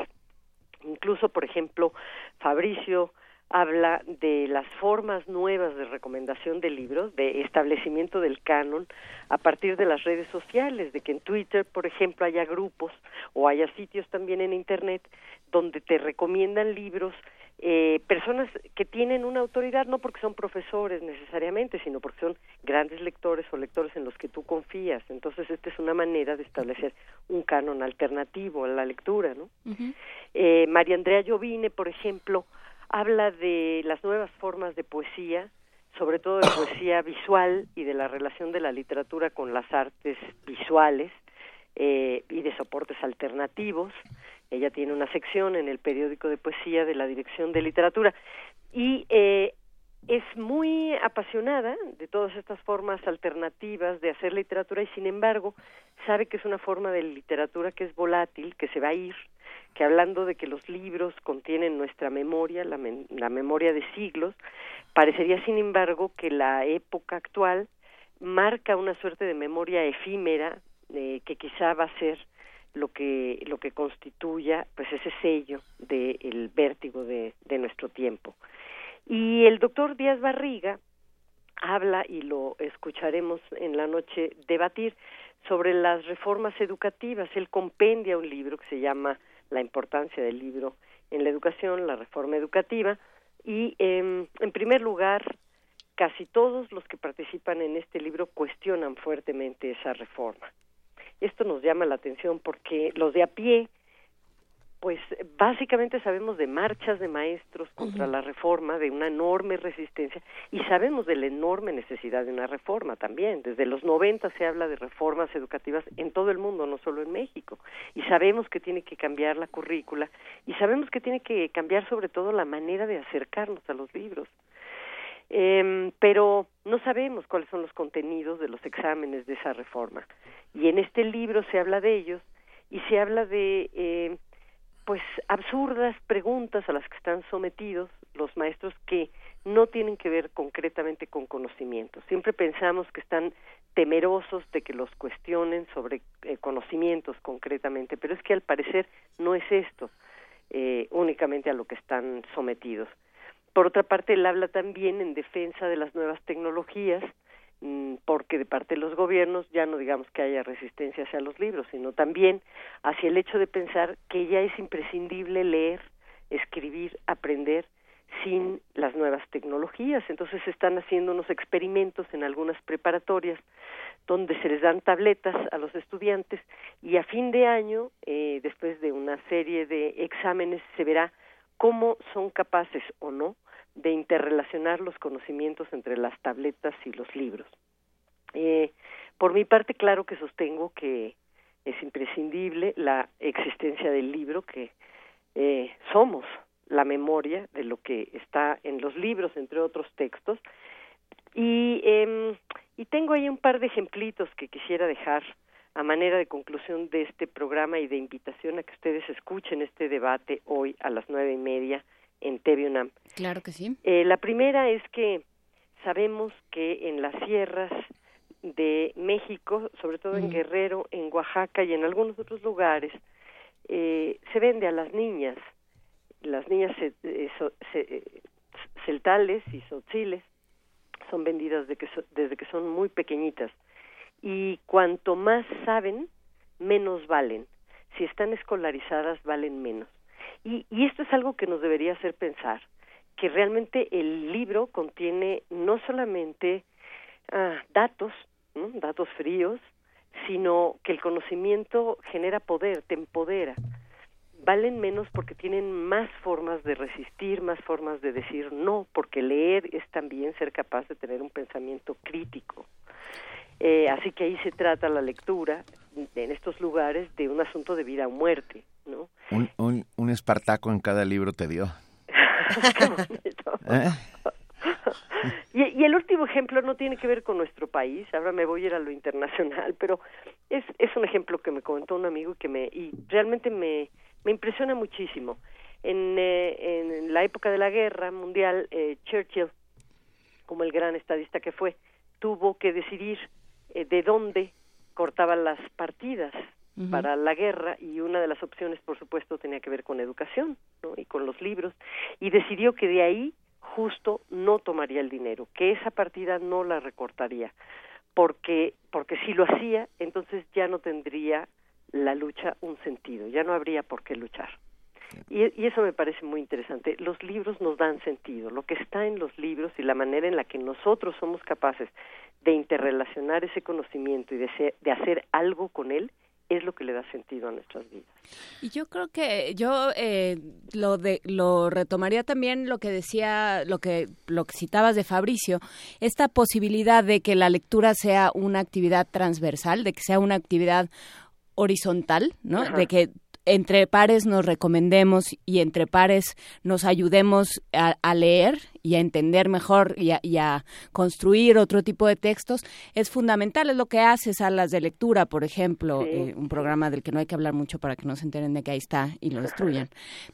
[0.83, 1.93] Incluso, por ejemplo,
[2.39, 3.13] Fabricio
[3.49, 8.87] habla de las formas nuevas de recomendación de libros, de establecimiento del canon
[9.29, 12.91] a partir de las redes sociales, de que en Twitter, por ejemplo, haya grupos
[13.33, 15.07] o haya sitios también en Internet
[15.51, 17.13] donde te recomiendan libros
[17.59, 22.99] eh, personas que tienen una autoridad, no porque son profesores necesariamente, sino porque son grandes
[22.99, 25.01] lectores o lectores en los que tú confías.
[25.09, 26.93] Entonces, esta es una manera de establecer
[27.29, 29.49] un canon alternativo a la lectura, ¿no?
[30.33, 32.45] Eh, María Andrea Llovine, por ejemplo,
[32.95, 35.49] habla de las nuevas formas de poesía,
[35.97, 40.17] sobre todo de poesía visual y de la relación de la literatura con las artes
[40.45, 41.11] visuales
[41.75, 43.91] eh, y de soportes alternativos.
[44.49, 48.13] Ella tiene una sección en el periódico de poesía de la Dirección de Literatura
[48.71, 49.53] y eh,
[50.07, 55.53] es muy apasionada de todas estas formas alternativas de hacer literatura y sin embargo
[56.05, 59.15] sabe que es una forma de literatura que es volátil, que se va a ir,
[59.75, 64.33] que hablando de que los libros contienen nuestra memoria, la, la memoria de siglos,
[64.93, 67.67] parecería sin embargo que la época actual
[68.21, 70.59] marca una suerte de memoria efímera
[70.93, 72.17] eh, que quizá va a ser
[72.73, 78.35] lo que lo que constituya pues ese sello del vértigo de, de nuestro tiempo.
[79.05, 80.79] Y el doctor Díaz Barriga
[81.61, 84.95] habla y lo escucharemos en la noche debatir
[85.47, 87.29] sobre las reformas educativas.
[87.35, 89.19] Él compendia un libro que se llama
[89.49, 90.75] la importancia del libro
[91.11, 92.97] en la educación la reforma educativa
[93.43, 95.37] y em, en primer lugar
[95.95, 100.51] casi todos los que participan en este libro cuestionan fuertemente esa reforma.
[101.21, 103.69] Esto nos llama la atención porque los de a pie,
[104.85, 104.99] pues
[105.39, 110.21] básicamente sabemos de marchas de maestros contra la reforma, de una enorme resistencia,
[110.51, 113.41] y sabemos de la enorme necesidad de una reforma también.
[113.41, 117.11] Desde los 90 se habla de reformas educativas en todo el mundo, no solo en
[117.11, 117.57] México,
[117.95, 120.07] y sabemos que tiene que cambiar la currícula,
[120.45, 124.27] y sabemos que tiene que cambiar sobre todo la manera de acercarnos a los libros.
[125.31, 130.05] Em, pero no sabemos cuáles son los contenidos de los exámenes de esa reforma.
[130.53, 132.21] Y en este libro se habla de ellos
[132.69, 134.17] y se habla de, eh,
[134.85, 139.09] pues, absurdas preguntas a las que están sometidos los maestros que
[139.43, 142.03] no tienen que ver concretamente con conocimientos.
[142.07, 143.33] Siempre pensamos que están
[143.73, 148.87] temerosos de que los cuestionen sobre eh, conocimientos concretamente, pero es que al parecer
[149.19, 149.89] no es esto
[150.49, 152.87] eh, únicamente a lo que están sometidos.
[153.53, 157.03] Por otra parte, él habla también en defensa de las nuevas tecnologías,
[158.05, 161.65] porque de parte de los gobiernos ya no digamos que haya resistencia hacia los libros,
[161.71, 162.41] sino también
[162.83, 165.81] hacia el hecho de pensar que ya es imprescindible leer,
[166.29, 167.65] escribir, aprender
[168.23, 170.03] sin las nuevas tecnologías.
[170.09, 173.39] Entonces se están haciendo unos experimentos en algunas preparatorias
[174.07, 176.39] donde se les dan tabletas a los estudiantes
[176.81, 181.11] y a fin de año, eh, después de una serie de exámenes, se verá
[181.57, 183.35] cómo son capaces o no
[183.75, 187.47] de interrelacionar los conocimientos entre las tabletas y los libros.
[188.33, 188.71] Eh,
[189.17, 191.15] por mi parte, claro que sostengo que
[191.65, 194.71] es imprescindible la existencia del libro, que
[195.35, 196.25] eh, somos
[196.67, 200.39] la memoria de lo que está en los libros, entre otros textos.
[201.33, 202.37] Y, eh,
[202.77, 205.23] y tengo ahí un par de ejemplitos que quisiera dejar
[205.73, 209.89] a manera de conclusión de este programa y de invitación a que ustedes escuchen este
[209.89, 211.83] debate hoy a las nueve y media
[212.27, 212.91] en TV UNAM.
[213.15, 213.77] Claro que sí.
[213.83, 215.21] Eh, la primera es que
[215.83, 217.71] sabemos que en las sierras
[218.41, 220.31] de México, sobre todo en Mm.
[220.31, 222.91] Guerrero, en Oaxaca y en algunos otros lugares,
[223.67, 225.37] eh, se vende a las niñas,
[226.21, 228.21] las niñas ce- eh, so- ce- eh,
[228.85, 230.23] celtales y sotziles
[231.09, 233.51] son vendidas de que so- desde que son muy pequeñitas
[234.21, 236.07] y cuanto más saben,
[236.59, 237.45] menos valen.
[237.97, 239.87] Si están escolarizadas, valen menos.
[240.43, 242.61] Y, y esto es algo que nos debería hacer pensar,
[243.17, 246.63] que realmente el libro contiene no solamente
[247.31, 248.11] ah, datos,
[248.53, 249.59] datos fríos,
[250.27, 253.55] sino que el conocimiento genera poder, te empodera.
[254.43, 259.73] Valen menos porque tienen más formas de resistir, más formas de decir no, porque leer
[259.73, 262.65] es también ser capaz de tener un pensamiento crítico.
[263.59, 265.63] Eh, así que ahí se trata la lectura
[265.95, 269.09] en estos lugares de un asunto de vida o muerte, ¿no?
[269.31, 271.67] Un, un, un Espartaco en cada libro te dio.
[272.07, 273.59] Qué bonito.
[273.69, 273.89] ¿Eh?
[275.53, 278.63] Y, y el último ejemplo no tiene que ver con nuestro país, ahora me voy
[278.63, 279.99] a ir a lo internacional, pero
[280.49, 283.89] es, es un ejemplo que me comentó un amigo y que me y realmente me,
[284.23, 285.37] me impresiona muchísimo.
[285.83, 289.49] En, eh, en la época de la guerra mundial, eh, Churchill,
[290.45, 291.75] como el gran estadista que fue,
[292.19, 293.19] tuvo que decidir
[293.73, 294.51] eh, de dónde
[294.95, 296.33] cortaban las partidas
[296.91, 300.57] Para la guerra y una de las opciones, por supuesto, tenía que ver con educación
[300.97, 301.73] y con los libros
[302.19, 306.81] y decidió que de ahí justo no tomaría el dinero, que esa partida no la
[306.81, 307.53] recortaría,
[308.13, 311.47] porque porque si lo hacía, entonces ya no tendría
[311.91, 314.49] la lucha un sentido, ya no habría por qué luchar.
[315.29, 316.97] Y, eso me parece muy interesante.
[316.99, 318.49] Los libros nos dan sentido.
[318.49, 321.87] Lo que está en los libros y la manera en la que nosotros somos capaces
[322.41, 326.11] de interrelacionar ese conocimiento y de hacer algo con él
[326.49, 328.07] es lo que le da sentido a nuestras vidas.
[328.61, 330.39] Y yo creo que yo eh,
[330.73, 335.59] lo de lo retomaría también lo que decía, lo que lo que citabas de Fabricio,
[335.99, 340.89] esta posibilidad de que la lectura sea una actividad transversal, de que sea una actividad
[341.55, 342.61] horizontal, ¿no?
[342.61, 342.77] Ajá.
[342.77, 343.09] De que
[343.45, 349.49] entre pares nos recomendemos y entre pares nos ayudemos a, a leer y a entender
[349.49, 352.61] mejor y a, y a construir otro tipo de textos
[352.93, 353.69] es fundamental.
[353.69, 356.09] Es lo que hace salas de lectura, por ejemplo, Sí.
[356.11, 358.53] eh, un programa del que no hay que hablar mucho para que no se enteren
[358.53, 359.89] de que ahí está y lo destruyan,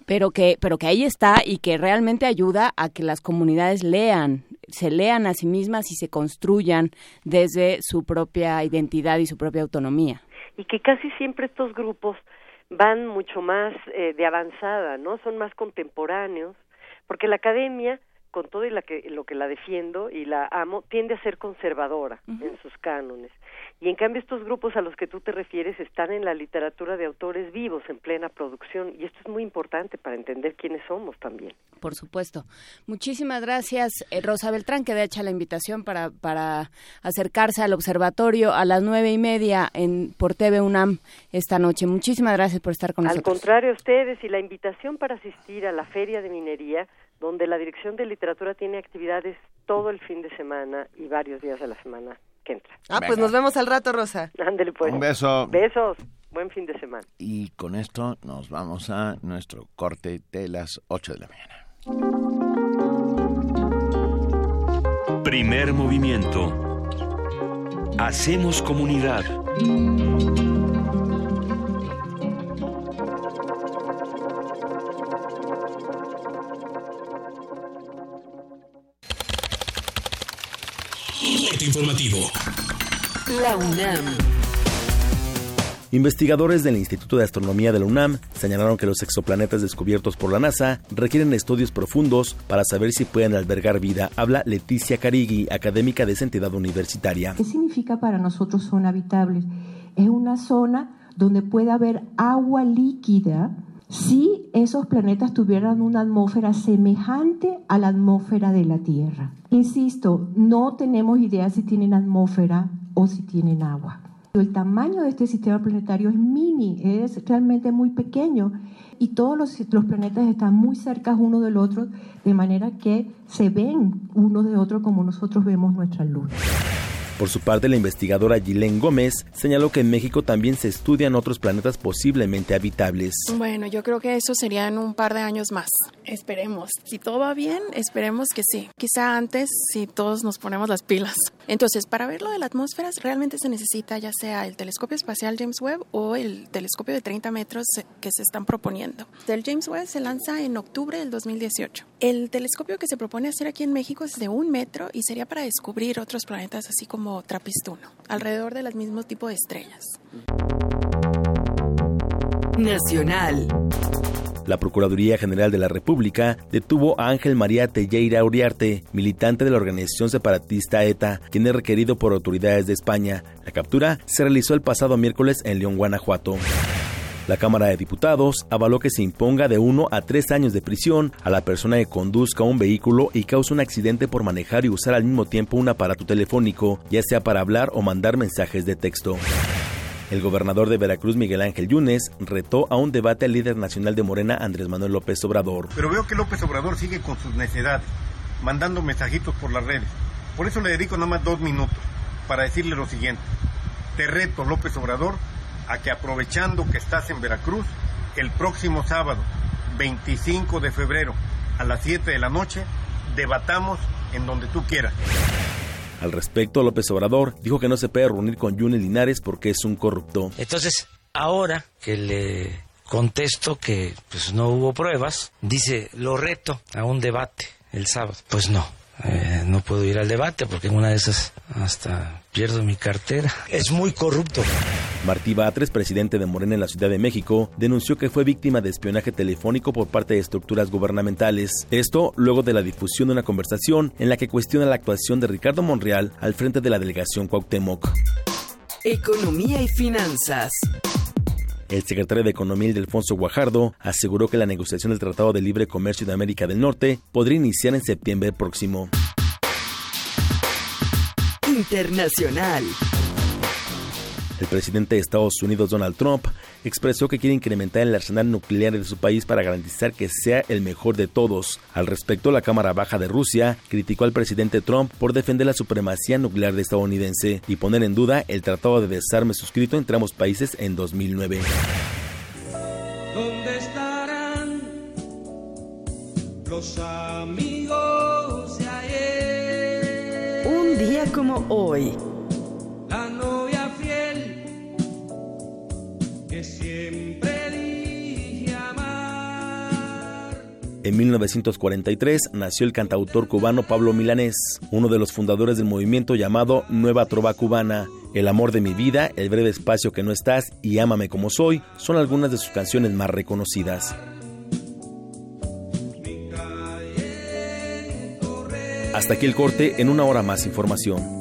[0.05, 4.43] pero que, pero que ahí está y que realmente ayuda a que las comunidades lean,
[4.67, 6.91] se lean a sí mismas y se construyan
[7.23, 10.21] desde su propia identidad y su propia autonomía.
[10.57, 12.17] y que casi siempre estos grupos
[12.71, 15.17] van mucho más eh, de avanzada, ¿no?
[15.19, 16.55] Son más contemporáneos,
[17.05, 17.99] porque la academia,
[18.31, 21.37] con todo y la que, lo que la defiendo y la amo, tiende a ser
[21.37, 23.31] conservadora en sus cánones.
[23.79, 26.97] Y en cambio estos grupos a los que tú te refieres están en la literatura
[26.97, 31.17] de autores vivos, en plena producción, y esto es muy importante para entender quiénes somos
[31.19, 31.53] también.
[31.79, 32.43] Por supuesto.
[32.85, 36.69] Muchísimas gracias, eh, Rosa Beltrán, que da hecha la invitación para, para
[37.01, 40.99] acercarse al observatorio a las nueve y media en, por TV UNAM
[41.31, 41.87] esta noche.
[41.87, 43.39] Muchísimas gracias por estar con Al nosotros.
[43.39, 46.87] contrario, ustedes y la invitación para asistir a la Feria de Minería,
[47.21, 51.59] donde la Dirección de Literatura tiene actividades todo el fin de semana y varios días
[51.59, 52.77] de la semana que entra.
[52.89, 54.31] Ah, pues nos vemos al rato, Rosa.
[54.45, 54.91] Ándele pues.
[54.91, 55.47] Un beso.
[55.47, 55.97] Besos.
[56.31, 57.05] Buen fin de semana.
[57.19, 61.61] Y con esto nos vamos a nuestro corte de las 8 de la mañana.
[65.23, 66.87] Primer movimiento.
[67.99, 69.23] Hacemos comunidad.
[81.61, 82.17] Informativo.
[83.41, 84.05] La UNAM.
[85.91, 90.39] Investigadores del Instituto de Astronomía de la UNAM señalaron que los exoplanetas descubiertos por la
[90.39, 94.09] NASA requieren estudios profundos para saber si pueden albergar vida.
[94.15, 97.35] Habla Leticia Carigui, académica de esa entidad universitaria.
[97.35, 99.43] ¿Qué significa para nosotros zona habitable?
[99.95, 103.51] Es una zona donde puede haber agua líquida
[103.91, 109.33] si esos planetas tuvieran una atmósfera semejante a la atmósfera de la Tierra.
[109.49, 113.99] Insisto, no tenemos idea si tienen atmósfera o si tienen agua.
[114.33, 118.53] El tamaño de este sistema planetario es mini, es realmente muy pequeño
[118.97, 121.89] y todos los, los planetas están muy cerca uno del otro,
[122.23, 126.31] de manera que se ven uno de otro como nosotros vemos nuestra luz.
[127.21, 131.37] Por su parte, la investigadora Gilén Gómez señaló que en México también se estudian otros
[131.37, 133.13] planetas posiblemente habitables.
[133.37, 135.69] Bueno, yo creo que eso sería en un par de años más.
[136.03, 136.71] Esperemos.
[136.83, 138.71] Si todo va bien, esperemos que sí.
[138.75, 141.13] Quizá antes, si todos nos ponemos las pilas.
[141.47, 145.35] Entonces, para ver lo de la atmósfera, realmente se necesita ya sea el telescopio espacial
[145.37, 147.67] James Webb o el telescopio de 30 metros
[147.99, 149.05] que se están proponiendo.
[149.27, 151.85] El James Webb se lanza en octubre del 2018.
[151.99, 155.27] El telescopio que se propone hacer aquí en México es de un metro y sería
[155.27, 159.99] para descubrir otros planetas así como Trapistuno, alrededor del mismo tipo de estrellas.
[162.57, 163.47] Nacional.
[164.47, 169.57] La Procuraduría General de la República detuvo a Ángel María Telleira Uriarte, militante de la
[169.57, 173.23] organización separatista ETA, quien es requerido por autoridades de España.
[173.45, 176.37] La captura se realizó el pasado miércoles en León, Guanajuato.
[177.31, 181.13] La Cámara de Diputados avaló que se imponga de 1 a 3 años de prisión
[181.23, 184.95] a la persona que conduzca un vehículo y cause un accidente por manejar y usar
[184.95, 189.15] al mismo tiempo un aparato telefónico, ya sea para hablar o mandar mensajes de texto.
[190.11, 194.03] El gobernador de Veracruz, Miguel Ángel Yunes, retó a un debate al líder nacional de
[194.03, 195.69] Morena, Andrés Manuel López Obrador.
[195.73, 197.87] Pero veo que López Obrador sigue con sus necedades,
[198.43, 199.87] mandando mensajitos por las redes.
[200.35, 201.77] Por eso le dedico nada más dos minutos
[202.27, 203.21] para decirle lo siguiente.
[203.95, 205.15] Te reto, López Obrador,
[205.67, 207.65] a que aprovechando que estás en Veracruz,
[208.15, 209.21] el próximo sábado,
[209.77, 211.13] 25 de febrero,
[211.57, 212.63] a las 7 de la noche,
[213.15, 213.79] debatamos
[214.13, 214.93] en donde tú quieras.
[216.01, 219.63] Al respecto, López Obrador dijo que no se puede reunir con Yunes Linares porque es
[219.63, 220.31] un corrupto.
[220.37, 226.99] Entonces, ahora que le contesto que pues no hubo pruebas, dice, lo reto a un
[226.99, 228.17] debate el sábado.
[228.29, 228.65] Pues no,
[229.03, 233.33] eh, no puedo ir al debate porque en una de esas hasta pierdo mi cartera.
[233.49, 234.43] Es muy corrupto.
[235.05, 238.69] Martí Batres, presidente de Morena en la Ciudad de México, denunció que fue víctima de
[238.69, 241.67] espionaje telefónico por parte de estructuras gubernamentales.
[241.71, 245.27] Esto luego de la difusión de una conversación en la que cuestiona la actuación de
[245.27, 247.89] Ricardo Monreal al frente de la delegación Cuauhtémoc.
[248.83, 250.51] Economía y finanzas.
[251.71, 256.05] El secretario de Economía, Ildefonso Guajardo, aseguró que la negociación del Tratado de Libre Comercio
[256.05, 258.89] de América del Norte podría iniciar en septiembre próximo.
[261.47, 262.63] Internacional.
[264.41, 266.25] El presidente de Estados Unidos, Donald Trump,
[266.63, 270.61] expresó que quiere incrementar el arsenal nuclear de su país para garantizar que sea el
[270.61, 271.59] mejor de todos.
[271.75, 276.17] Al respecto, la Cámara Baja de Rusia criticó al presidente Trump por defender la supremacía
[276.17, 280.57] nuclear de estadounidense y poner en duda el tratado de desarme suscrito entre ambos países
[280.59, 281.39] en 2009.
[283.13, 284.61] ¿Dónde estarán
[286.49, 290.47] los amigos de ayer?
[290.47, 291.93] Un día como hoy.
[292.89, 293.50] La novia
[300.83, 304.35] En 1943 nació el cantautor cubano Pablo Milanés,
[304.71, 307.87] uno de los fundadores del movimiento llamado Nueva Trova Cubana.
[308.15, 311.61] El amor de mi vida, El breve espacio que no estás y Ámame como soy
[311.77, 313.95] son algunas de sus canciones más reconocidas.
[318.93, 321.20] Hasta aquí el corte, en una hora más información.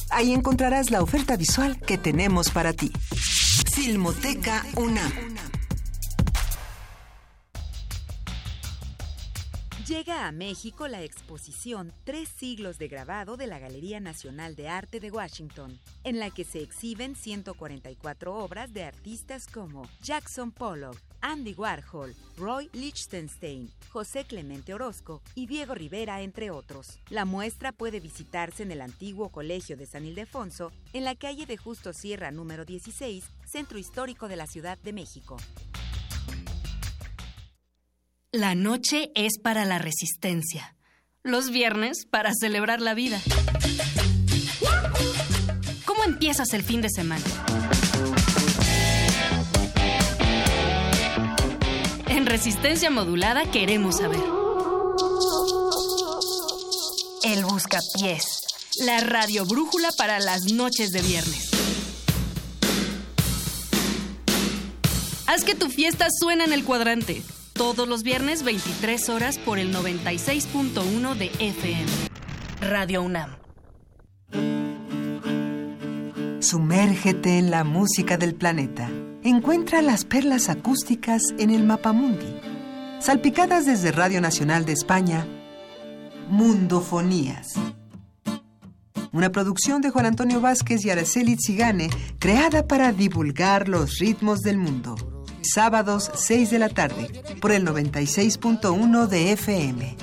[0.10, 2.92] Ahí encontrarás la oferta visual que tenemos para ti.
[3.74, 5.14] Filmoteca UNAM.
[9.92, 15.02] Llega a México la exposición Tres siglos de grabado de la Galería Nacional de Arte
[15.02, 21.54] de Washington, en la que se exhiben 144 obras de artistas como Jackson Pollock, Andy
[21.54, 27.00] Warhol, Roy Lichtenstein, José Clemente Orozco y Diego Rivera, entre otros.
[27.10, 31.58] La muestra puede visitarse en el antiguo Colegio de San Ildefonso, en la calle de
[31.58, 35.38] Justo Sierra número 16, Centro Histórico de la Ciudad de México.
[38.34, 40.76] La noche es para la resistencia.
[41.22, 43.22] Los viernes para celebrar la vida.
[45.86, 47.26] ¿Cómo empiezas el fin de semana?
[52.12, 54.20] En resistencia modulada queremos saber.
[57.24, 58.42] El Buscapiés.
[58.82, 61.52] La radio brújula para las noches de viernes.
[65.26, 67.24] Haz que tu fiesta suene en el cuadrante.
[67.54, 71.86] Todos los viernes 23 horas por el 96.1 de FM.
[72.60, 73.38] Radio UNAM.
[76.42, 78.90] Sumérgete en la música del planeta.
[79.24, 82.40] Encuentra las perlas acústicas en el Mapamundi.
[83.00, 85.28] Salpicadas desde Radio Nacional de España,
[86.28, 87.54] Mundofonías.
[89.12, 94.58] Una producción de Juan Antonio Vázquez y Araceli Zigane, creada para divulgar los ritmos del
[94.58, 94.96] mundo.
[95.44, 97.08] Sábados 6 de la tarde,
[97.42, 99.98] por el 96.1 de FM.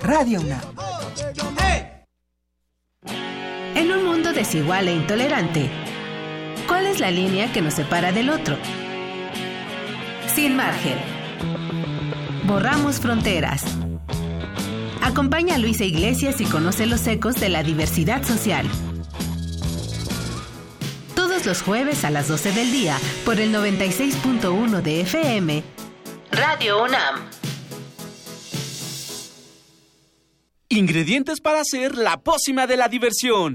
[0.00, 0.62] Radio UNAM.
[3.74, 5.70] En un mundo desigual e intolerante,
[6.66, 8.56] ¿cuál es la línea que nos separa del otro?
[10.34, 10.98] Sin margen.
[12.44, 13.64] Borramos fronteras.
[15.02, 18.66] Acompaña a Luisa Iglesias y conoce los ecos de la diversidad social.
[21.14, 25.62] Todos los jueves a las 12 del día por el 96.1 de FM.
[26.32, 27.30] Radio UNAM.
[30.68, 33.54] Ingredientes para hacer la pócima de la diversión.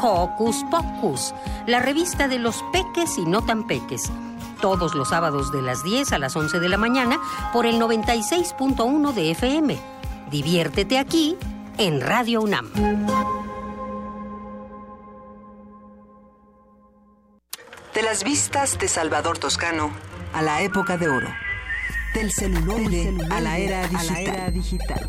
[0.00, 1.34] Hocus Pocus,
[1.66, 4.10] la revista de los peques y no tan peques.
[4.60, 7.18] Todos los sábados de las 10 a las 11 de la mañana
[7.52, 9.78] por el 96.1 de FM.
[10.30, 11.36] Diviértete aquí
[11.78, 12.70] en Radio UNAM.
[17.94, 19.90] De las vistas de Salvador Toscano
[20.32, 21.28] a la época de oro.
[22.14, 22.80] Del celular
[23.30, 23.86] a la era
[24.50, 25.08] digital.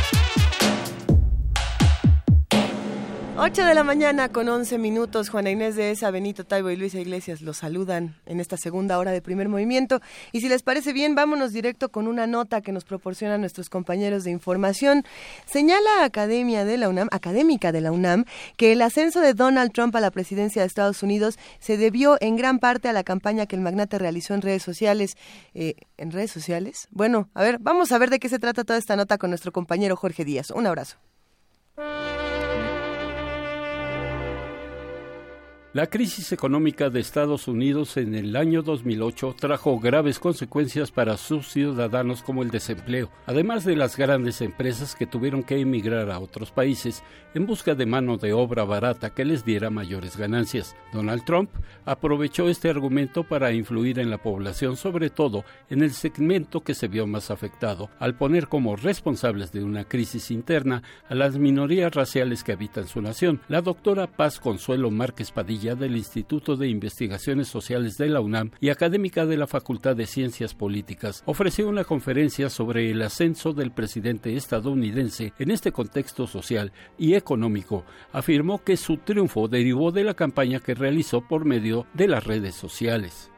[3.43, 5.29] 8 de la mañana con 11 minutos.
[5.29, 9.09] Juana Inés de Esa, Benito Taibo y Luisa Iglesias los saludan en esta segunda hora
[9.09, 9.99] de primer movimiento.
[10.31, 14.25] Y si les parece bien, vámonos directo con una nota que nos proporcionan nuestros compañeros
[14.25, 15.05] de información.
[15.47, 18.25] Señala Academia de la UNAM, académica de la UNAM,
[18.57, 22.35] que el ascenso de Donald Trump a la presidencia de Estados Unidos se debió en
[22.35, 25.17] gran parte a la campaña que el magnate realizó en redes sociales.
[25.55, 26.87] Eh, ¿En redes sociales?
[26.91, 29.51] Bueno, a ver, vamos a ver de qué se trata toda esta nota con nuestro
[29.51, 30.51] compañero Jorge Díaz.
[30.51, 30.97] Un abrazo.
[35.73, 41.47] La crisis económica de Estados Unidos en el año 2008 trajo graves consecuencias para sus
[41.47, 46.51] ciudadanos como el desempleo, además de las grandes empresas que tuvieron que emigrar a otros
[46.51, 47.03] países
[47.33, 50.75] en busca de mano de obra barata que les diera mayores ganancias.
[50.91, 51.49] Donald Trump
[51.85, 56.89] aprovechó este argumento para influir en la población, sobre todo en el segmento que se
[56.89, 62.43] vio más afectado, al poner como responsables de una crisis interna a las minorías raciales
[62.43, 63.39] que habitan su nación.
[63.47, 68.69] La doctora Paz Consuelo Márquez Padilla del Instituto de Investigaciones Sociales de la UNAM y
[68.69, 74.35] académica de la Facultad de Ciencias Políticas, ofreció una conferencia sobre el ascenso del presidente
[74.35, 77.85] estadounidense en este contexto social y económico.
[78.11, 82.55] Afirmó que su triunfo derivó de la campaña que realizó por medio de las redes
[82.55, 83.31] sociales.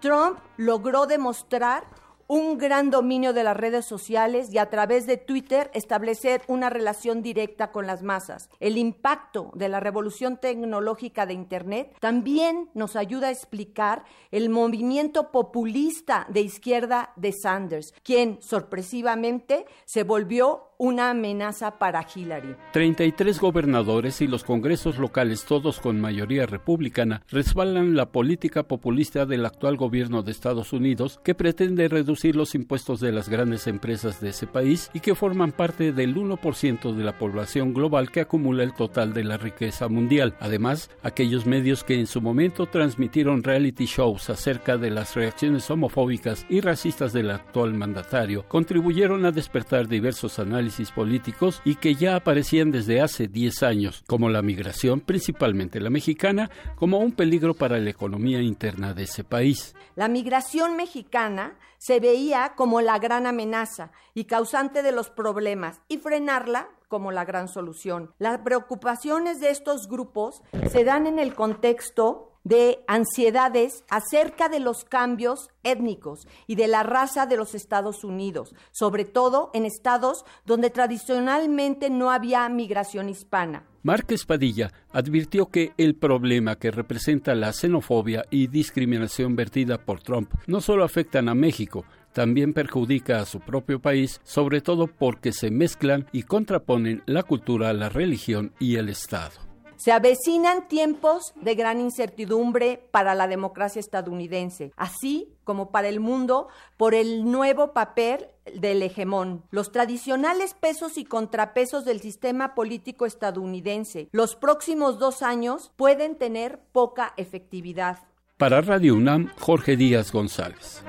[0.00, 1.84] Trump logró demostrar
[2.28, 7.22] un gran dominio de las redes sociales y a través de Twitter establecer una relación
[7.22, 8.50] directa con las masas.
[8.60, 15.30] El impacto de la revolución tecnológica de Internet también nos ayuda a explicar el movimiento
[15.30, 22.54] populista de izquierda de Sanders, quien sorpresivamente se volvió una amenaza para Hillary.
[22.72, 29.46] 33 gobernadores y los congresos locales, todos con mayoría republicana, respaldan la política populista del
[29.46, 34.30] actual gobierno de Estados Unidos que pretende reducir los impuestos de las grandes empresas de
[34.30, 38.74] ese país y que forman parte del 1% de la población global que acumula el
[38.74, 40.34] total de la riqueza mundial.
[40.40, 46.44] Además, aquellos medios que en su momento transmitieron reality shows acerca de las reacciones homofóbicas
[46.48, 52.70] y racistas del actual mandatario contribuyeron a despertar diversos análisis políticos y que ya aparecían
[52.70, 57.90] desde hace 10 años, como la migración, principalmente la mexicana, como un peligro para la
[57.90, 59.74] economía interna de ese país.
[59.94, 65.98] La migración mexicana se veía como la gran amenaza y causante de los problemas y
[65.98, 68.12] frenarla como la gran solución.
[68.18, 74.84] Las preocupaciones de estos grupos se dan en el contexto de ansiedades acerca de los
[74.84, 80.70] cambios étnicos y de la raza de los Estados Unidos, sobre todo en estados donde
[80.70, 83.64] tradicionalmente no había migración hispana.
[83.82, 90.30] Márquez Padilla advirtió que el problema que representa la xenofobia y discriminación vertida por Trump
[90.46, 95.50] no solo afectan a México, también perjudica a su propio país, sobre todo porque se
[95.50, 99.45] mezclan y contraponen la cultura, la religión y el Estado.
[99.76, 106.48] Se avecinan tiempos de gran incertidumbre para la democracia estadounidense, así como para el mundo
[106.76, 114.08] por el nuevo papel del hegemón, los tradicionales pesos y contrapesos del sistema político estadounidense.
[114.12, 117.98] Los próximos dos años pueden tener poca efectividad.
[118.36, 120.82] Para Radio UNAM, Jorge Díaz González.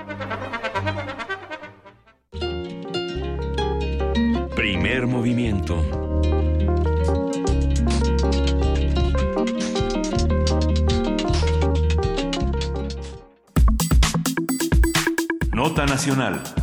[4.54, 6.07] Primer movimiento.
[15.58, 16.57] Nota Nacional.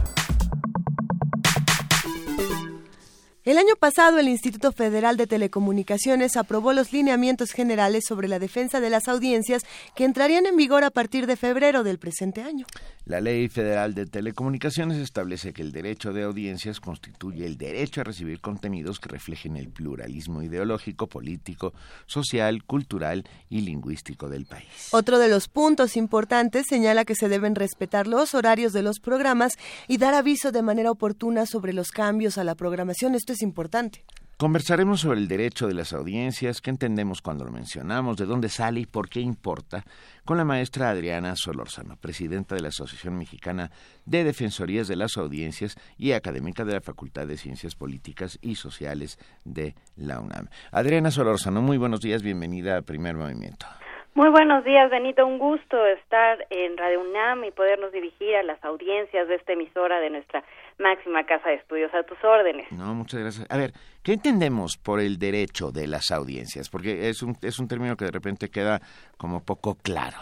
[3.46, 8.80] El año pasado, el Instituto Federal de Telecomunicaciones aprobó los lineamientos generales sobre la defensa
[8.80, 9.62] de las audiencias
[9.96, 12.66] que entrarían en vigor a partir de febrero del presente año.
[13.06, 18.04] La Ley Federal de Telecomunicaciones establece que el derecho de audiencias constituye el derecho a
[18.04, 21.72] recibir contenidos que reflejen el pluralismo ideológico, político,
[22.08, 24.90] social, cultural y lingüístico del país.
[24.90, 29.54] Otro de los puntos importantes señala que se deben respetar los horarios de los programas
[29.88, 33.14] y dar aviso de manera oportuna sobre los cambios a la programación.
[33.14, 34.04] Esto es importante.
[34.38, 38.82] Conversaremos sobre el derecho de las audiencias, qué entendemos cuando lo mencionamos, de dónde sale
[38.82, 39.84] y por qué importa,
[40.26, 43.72] con la maestra Adriana Solórzano, presidenta de la Asociación Mexicana
[44.06, 49.18] de Defensorías de las Audiencias y académica de la Facultad de Ciencias Políticas y Sociales
[49.46, 50.50] de la UNAM.
[50.74, 53.68] Adriana Solórzano, muy buenos días, bienvenida a Primer Movimiento.
[54.16, 55.26] Muy buenos días, Benito.
[55.28, 60.00] Un gusto estar en Radio UNAM y podernos dirigir a las audiencias de esta emisora
[60.00, 60.42] de nuestra
[60.80, 61.94] máxima casa de estudios.
[61.94, 62.72] A tus órdenes.
[62.72, 63.48] No, muchas gracias.
[63.50, 63.72] A ver,
[64.04, 66.70] ¿qué entendemos por el derecho de las audiencias?
[66.70, 68.80] Porque es un, es un término que de repente queda
[69.18, 70.18] como poco claro.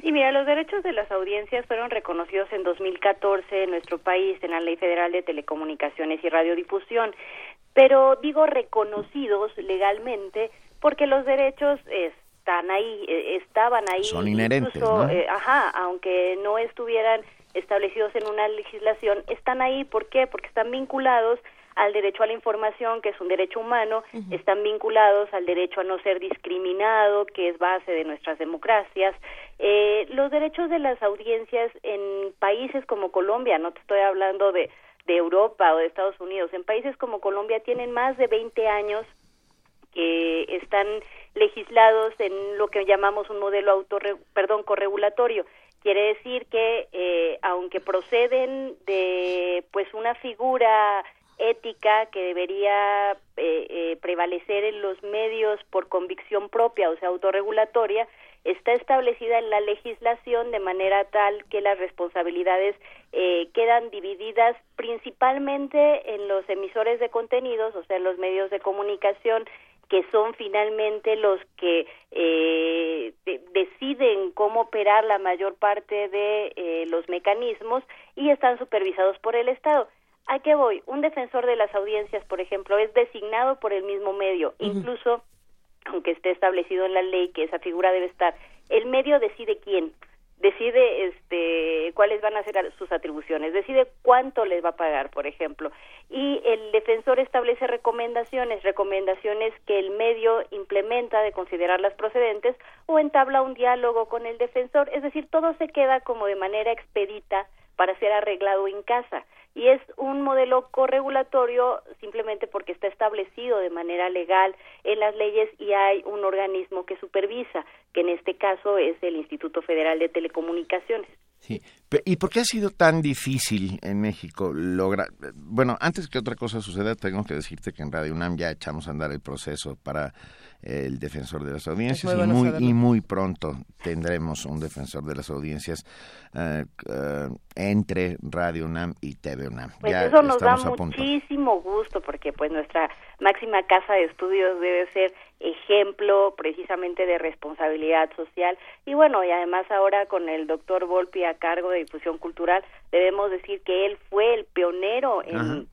[0.00, 4.52] Sí, mira, los derechos de las audiencias fueron reconocidos en 2014 en nuestro país en
[4.52, 7.14] la Ley Federal de Telecomunicaciones y Radiodifusión,
[7.74, 10.50] pero digo reconocidos legalmente
[10.80, 14.02] porque los derechos es, están ahí, eh, estaban ahí.
[14.04, 15.10] Son inherentes, incluso, ¿no?
[15.10, 17.20] eh, ajá, aunque no estuvieran
[17.54, 20.26] establecidos en una legislación, están ahí, ¿por qué?
[20.26, 21.38] Porque están vinculados
[21.76, 25.84] al derecho a la información, que es un derecho humano, están vinculados al derecho a
[25.84, 29.14] no ser discriminado, que es base de nuestras democracias.
[29.58, 34.68] Eh, los derechos de las audiencias en países como Colombia, no te estoy hablando de,
[35.06, 39.06] de Europa o de Estados Unidos, en países como Colombia tienen más de 20 años
[39.94, 40.86] que están
[41.34, 43.98] legislados en lo que llamamos un modelo auto,
[44.34, 45.46] perdón, corregulatorio.
[45.82, 51.04] Quiere decir que eh, aunque proceden de pues una figura
[51.40, 58.06] ética que debería eh, eh, prevalecer en los medios por convicción propia, o sea, autorregulatoria,
[58.44, 62.76] está establecida en la legislación de manera tal que las responsabilidades
[63.12, 68.60] eh, quedan divididas principalmente en los emisores de contenidos, o sea, en los medios de
[68.60, 69.44] comunicación
[69.90, 73.12] que son finalmente los que eh,
[73.52, 77.82] deciden cómo operar la mayor parte de eh, los mecanismos
[78.14, 79.88] y están supervisados por el Estado.
[80.26, 80.80] ¿A qué voy?
[80.86, 85.22] Un defensor de las audiencias, por ejemplo, es designado por el mismo medio, incluso
[85.86, 88.34] aunque esté establecido en la ley que esa figura debe estar,
[88.68, 89.92] el medio decide quién
[90.40, 95.26] decide este cuáles van a ser sus atribuciones, decide cuánto les va a pagar, por
[95.26, 95.70] ejemplo,
[96.08, 102.56] y el defensor establece recomendaciones, recomendaciones que el medio implementa de considerarlas procedentes
[102.86, 106.72] o entabla un diálogo con el defensor, es decir, todo se queda como de manera
[106.72, 107.46] expedita
[107.76, 113.70] para ser arreglado en casa y es un modelo corregulatorio simplemente porque está establecido de
[113.70, 114.54] manera legal
[114.84, 119.16] en las leyes y hay un organismo que supervisa, que en este caso es el
[119.16, 121.10] Instituto Federal de Telecomunicaciones.
[121.40, 121.60] Sí.
[122.04, 125.08] ¿Y por qué ha sido tan difícil en México lograr?
[125.34, 128.86] Bueno, antes que otra cosa suceda, tengo que decirte que en Radio UNAM ya echamos
[128.86, 130.12] a andar el proceso para
[130.62, 135.30] el defensor de las audiencias y, muy, y muy pronto tendremos un defensor de las
[135.30, 135.84] audiencias
[136.34, 139.70] eh, eh, entre Radio UNAM y TV UNAM.
[139.80, 145.14] Pues eso nos da muchísimo gusto porque pues nuestra máxima casa de estudios debe ser
[145.40, 148.58] ejemplo precisamente de responsabilidad social.
[148.84, 152.62] Y bueno y además ahora con el doctor Volpi a cargo de difusión cultural
[152.92, 155.66] debemos decir que él fue el pionero en,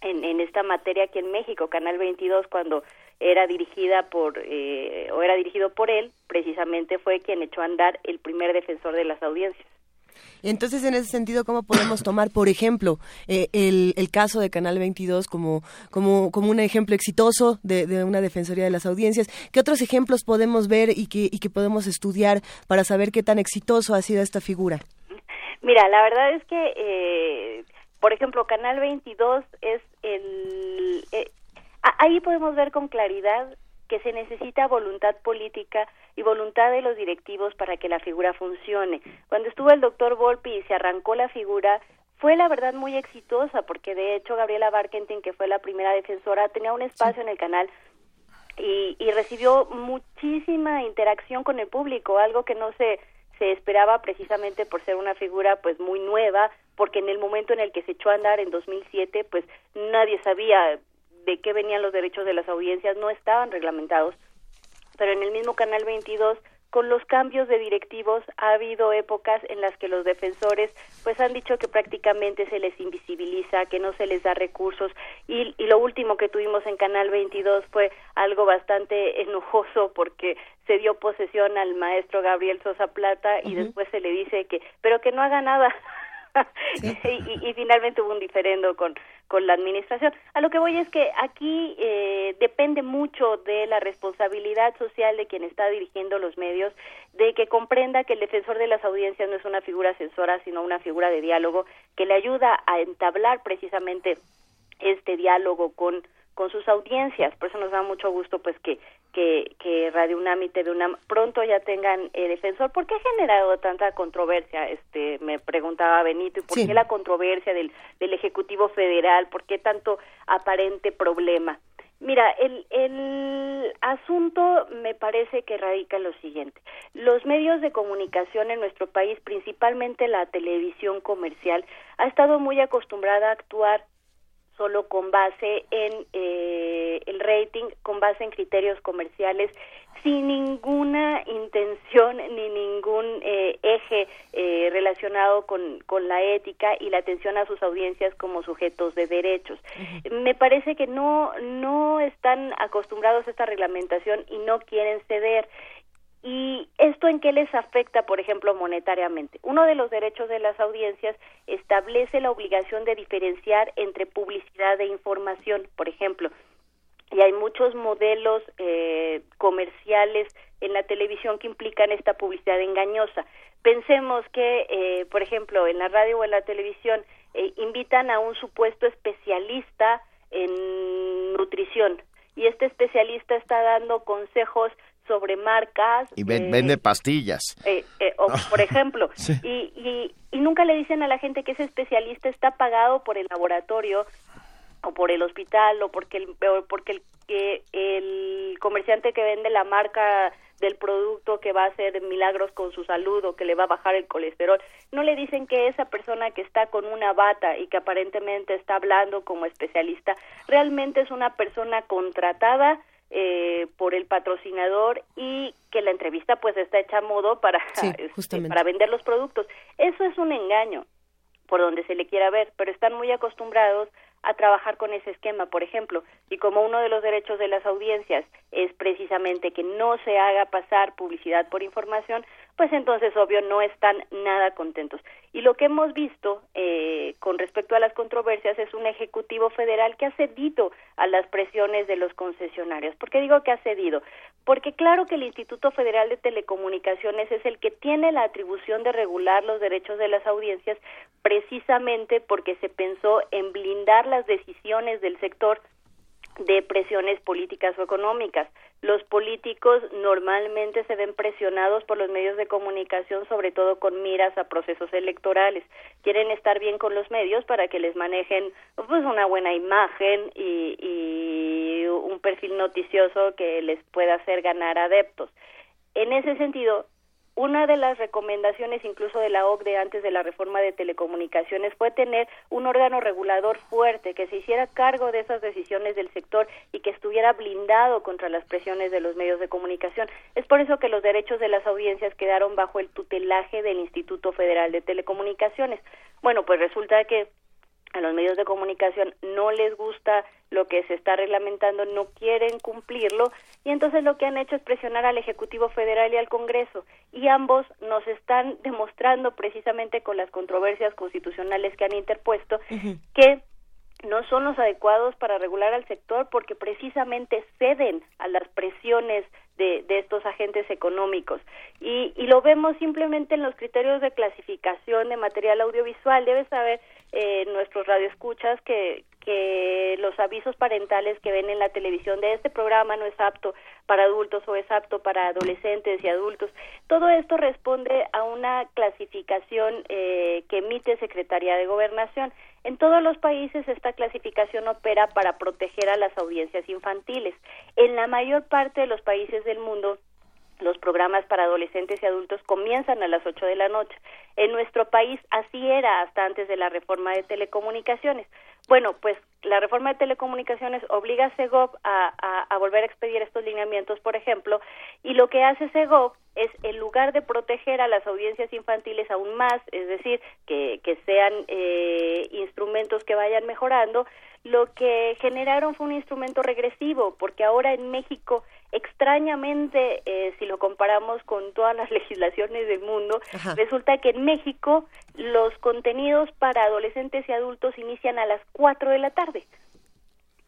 [0.00, 2.82] en, en esta materia aquí en México Canal 22 cuando
[3.22, 8.00] era dirigida por eh, o era dirigido por él precisamente fue quien echó a andar
[8.04, 9.66] el primer defensor de las audiencias
[10.42, 14.78] entonces, en ese sentido, ¿cómo podemos tomar, por ejemplo, eh, el, el, caso de Canal
[14.78, 19.28] 22 como, como, como un ejemplo exitoso de, de, una defensoría de las audiencias?
[19.52, 23.38] ¿Qué otros ejemplos podemos ver y que, y que podemos estudiar para saber qué tan
[23.38, 24.80] exitoso ha sido esta figura?
[25.62, 27.64] Mira, la verdad es que, eh,
[28.00, 31.04] por ejemplo, Canal 22 es el...
[31.12, 31.30] Eh,
[31.82, 33.56] ahí podemos ver con claridad
[33.88, 35.86] que se necesita voluntad política
[36.16, 39.02] y voluntad de los directivos para que la figura funcione.
[39.28, 41.80] Cuando estuvo el doctor Volpi y se arrancó la figura,
[42.16, 46.48] fue la verdad muy exitosa, porque de hecho Gabriela Barkentin, que fue la primera defensora,
[46.48, 47.68] tenía un espacio en el canal
[48.56, 53.00] y, y recibió muchísima interacción con el público, algo que no se
[53.38, 57.58] se esperaba precisamente por ser una figura pues muy nueva, porque en el momento en
[57.58, 59.44] el que se echó a andar en 2007, pues
[59.74, 60.78] nadie sabía
[61.24, 64.14] de qué venían los derechos de las audiencias no estaban reglamentados,
[64.98, 66.38] pero en el mismo Canal 22
[66.72, 70.70] con los cambios de directivos ha habido épocas en las que los defensores
[71.04, 74.90] pues han dicho que prácticamente se les invisibiliza, que no se les da recursos
[75.28, 80.78] y, y, lo último que tuvimos en Canal 22 fue algo bastante enojoso porque se
[80.78, 85.12] dio posesión al maestro Gabriel Sosa Plata y después se le dice que pero que
[85.12, 85.68] no haga nada
[86.82, 88.94] y, y, finalmente hubo un diferendo con,
[89.28, 90.12] con la administración.
[90.34, 95.26] A lo que voy es que aquí eh, depende mucho de la responsabilidad social de
[95.26, 96.72] quien está dirigiendo los medios,
[97.12, 100.62] de que comprenda que el defensor de las audiencias no es una figura censora, sino
[100.62, 104.18] una figura de diálogo que le ayuda a entablar precisamente
[104.80, 106.02] este diálogo con
[106.34, 107.34] con sus audiencias.
[107.36, 108.78] Por eso nos da mucho gusto pues que,
[109.12, 112.70] que, que Radio UNAM y TV UNAM pronto ya tengan eh, defensor.
[112.72, 114.68] ¿Por qué ha generado tanta controversia?
[114.68, 119.28] Este, me preguntaba Benito, ¿y por qué la controversia del, del Ejecutivo Federal?
[119.28, 121.58] ¿Por qué tanto aparente problema?
[122.02, 126.60] Mira, el, el asunto me parece que radica en lo siguiente.
[126.94, 131.64] Los medios de comunicación en nuestro país, principalmente la televisión comercial,
[131.98, 133.84] ha estado muy acostumbrada a actuar
[134.56, 139.50] solo con base en eh, el rating, con base en criterios comerciales,
[140.02, 146.98] sin ninguna intención ni ningún eh, eje eh, relacionado con, con la ética y la
[146.98, 149.58] atención a sus audiencias como sujetos de derechos.
[150.10, 155.48] Me parece que no, no están acostumbrados a esta reglamentación y no quieren ceder.
[156.22, 159.40] ¿Y esto en qué les afecta, por ejemplo, monetariamente?
[159.42, 161.16] Uno de los derechos de las audiencias
[161.48, 166.30] establece la obligación de diferenciar entre publicidad e información, por ejemplo.
[167.10, 173.26] Y hay muchos modelos eh, comerciales en la televisión que implican esta publicidad engañosa.
[173.62, 177.02] Pensemos que, eh, por ejemplo, en la radio o en la televisión
[177.34, 182.00] eh, invitan a un supuesto especialista en nutrición
[182.36, 184.72] y este especialista está dando consejos
[185.06, 186.08] sobre marcas.
[186.16, 187.56] Y ven- eh, vende pastillas.
[187.64, 189.34] eh, eh, o, por ejemplo, Sí.
[189.42, 193.18] y, y, y nunca le dicen a la gente que ese especialista está pagado por
[193.18, 194.06] el laboratorio
[194.82, 199.48] o por el hospital o porque el, o porque el, que el comerciante que vende
[199.50, 203.56] la marca del producto que va a hacer milagros con su salud o que le
[203.56, 204.60] va a bajar el colesterol,
[204.92, 208.76] no le dicen que esa persona que está con una bata y que aparentemente está
[208.76, 210.14] hablando como especialista,
[210.46, 212.80] realmente es una persona contratada
[213.14, 217.92] eh, por el patrocinador y que la entrevista pues está hecha a modo para, Sí,
[218.16, 219.46] este, para vender los productos.
[219.76, 220.86] Eso es un engaño
[221.46, 223.90] por donde se le quiera ver, pero están muy acostumbrados
[224.22, 227.64] a trabajar con ese esquema, por ejemplo, y como uno de los derechos de las
[227.66, 232.24] audiencias es precisamente que no se haga pasar publicidad por información,
[232.56, 235.00] pues entonces obvio no están nada contentos.
[235.32, 239.96] Y lo que hemos visto eh, con respecto a las controversias es un ejecutivo federal
[239.96, 242.94] que ha cedido a las presiones de los concesionarios.
[242.96, 244.02] ¿Por qué digo que ha cedido?
[244.44, 248.92] Porque claro que el Instituto Federal de Telecomunicaciones es el que tiene la atribución de
[248.92, 250.78] regular los derechos de las audiencias
[251.22, 255.60] precisamente porque se pensó en blindar las decisiones del sector
[256.38, 258.48] de presiones políticas o económicas.
[258.80, 264.36] Los políticos normalmente se ven presionados por los medios de comunicación, sobre todo con miras
[264.36, 265.62] a procesos electorales.
[266.02, 270.76] Quieren estar bien con los medios para que les manejen pues una buena imagen y,
[270.78, 275.30] y un perfil noticioso que les pueda hacer ganar adeptos.
[275.94, 276.86] En ese sentido,
[277.34, 281.90] una de las recomendaciones incluso de la OCDE antes de la reforma de telecomunicaciones fue
[281.90, 286.80] tener un órgano regulador fuerte que se hiciera cargo de esas decisiones del sector y
[286.80, 290.08] que estuviera blindado contra las presiones de los medios de comunicación.
[290.34, 294.32] Es por eso que los derechos de las audiencias quedaron bajo el tutelaje del Instituto
[294.32, 295.80] Federal de Telecomunicaciones.
[296.20, 297.28] Bueno, pues resulta que
[297.92, 302.58] a los medios de comunicación no les gusta lo que se está reglamentando, no quieren
[302.60, 303.32] cumplirlo
[303.64, 307.28] y entonces lo que han hecho es presionar al Ejecutivo Federal y al Congreso y
[307.28, 312.60] ambos nos están demostrando precisamente con las controversias constitucionales que han interpuesto
[313.14, 313.42] que
[314.08, 319.24] no son los adecuados para regular al sector porque precisamente ceden a las presiones
[319.58, 321.40] de, de estos agentes económicos
[321.80, 326.24] y, y lo vemos simplemente en los criterios de clasificación de material audiovisual.
[326.24, 326.80] Debes saber,
[327.12, 332.50] eh, nuestros radioescuchas, que, que los avisos parentales que ven en la televisión de este
[332.50, 333.54] programa no es apto
[333.86, 336.50] para adultos o es apto para adolescentes y adultos.
[336.86, 342.32] Todo esto responde a una clasificación eh, que emite Secretaría de Gobernación.
[342.64, 347.34] En todos los países esta clasificación opera para proteger a las audiencias infantiles.
[347.76, 349.98] En la mayor parte de los países del mundo
[350.62, 353.94] los programas para adolescentes y adultos comienzan a las 8 de la noche.
[354.36, 358.26] En nuestro país así era hasta antes de la reforma de telecomunicaciones.
[358.68, 363.44] Bueno, pues la reforma de telecomunicaciones obliga a Segov a, a, volver a expedir estos
[363.44, 364.60] lineamientos, por ejemplo,
[365.02, 369.34] y lo que hace Segov es, en lugar de proteger a las audiencias infantiles aún
[369.34, 374.06] más, es decir, que, que sean eh, instrumentos que vayan mejorando,
[374.44, 378.42] lo que generaron fue un instrumento regresivo, porque ahora en México,
[378.72, 383.54] extrañamente, eh, si lo comparamos con todas las legislaciones del mundo, Ajá.
[383.54, 388.98] resulta que en México los contenidos para adolescentes y adultos inician a las 4 de
[388.98, 389.44] la tarde.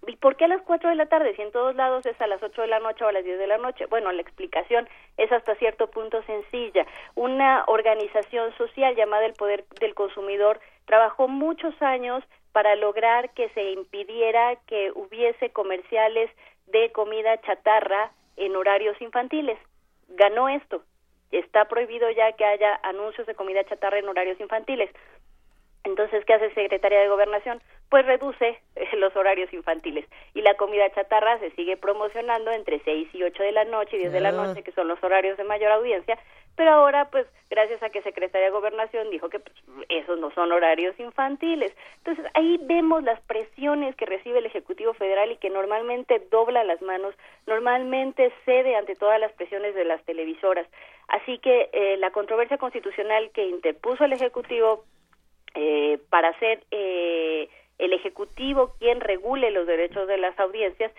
[0.06, 1.34] ¿Y por qué a las 4 de la tarde?
[1.36, 3.38] Si en todos lados es a las 8 de la noche o a las 10
[3.38, 3.86] de la noche.
[3.86, 6.86] Bueno, la explicación es hasta cierto punto sencilla.
[7.14, 12.22] Una organización social llamada el Poder del Consumidor trabajó muchos años
[12.52, 16.30] para lograr que se impidiera que hubiese comerciales
[16.66, 19.58] de comida chatarra en horarios infantiles.
[20.08, 20.82] Ganó esto.
[21.32, 24.90] Está prohibido ya que haya anuncios de comida chatarra en horarios infantiles.
[25.84, 27.60] Entonces, ¿qué hace Secretaría de Gobernación?
[27.90, 33.08] Pues reduce eh, los horarios infantiles y la comida chatarra se sigue promocionando entre 6
[33.12, 34.32] y 8 de la noche y 10 de la Ah.
[34.32, 36.18] noche, que son los horarios de mayor audiencia,
[36.56, 39.54] pero ahora, pues, gracias a que Secretaría de Gobernación dijo que pues,
[39.90, 41.74] esos no son horarios infantiles.
[41.98, 46.80] Entonces, ahí vemos las presiones que recibe el Ejecutivo Federal y que normalmente dobla las
[46.80, 47.14] manos,
[47.46, 50.66] normalmente cede ante todas las presiones de las televisoras.
[51.08, 54.84] Así que eh, la controversia constitucional que interpuso el Ejecutivo
[55.54, 57.48] eh, para ser eh,
[57.78, 60.92] el Ejecutivo quien regule los derechos de las audiencias,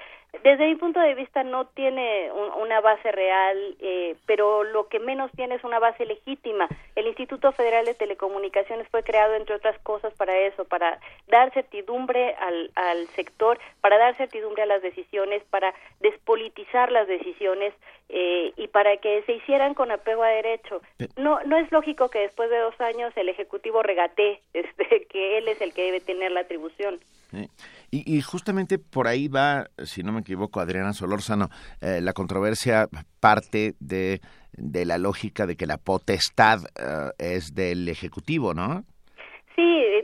[0.44, 5.00] desde mi punto de vista no tiene un- una base real, eh, pero lo que
[5.00, 6.68] menos tiene es una base legítima.
[6.96, 12.36] El Instituto Federal de Telecomunicaciones fue creado, entre otras cosas, para eso, para dar certidumbre
[12.40, 17.74] al, al sector, para dar certidumbre a las decisiones, para despolitizar las decisiones
[18.10, 20.82] eh, y para que se hicieran con apego a derecho.
[21.18, 25.48] No, no es lógico que después de dos años el Ejecutivo regatee este, que él
[25.48, 27.00] es el que debe tener la atribución.
[27.32, 27.50] Sí.
[27.92, 31.50] Y, justamente por ahí va, si no me equivoco, Adriana Solórzano,
[31.82, 32.88] eh, la controversia
[33.20, 34.20] parte de,
[34.54, 38.84] de, la lógica de que la potestad eh, es del Ejecutivo, ¿no?
[39.56, 39.62] Sí,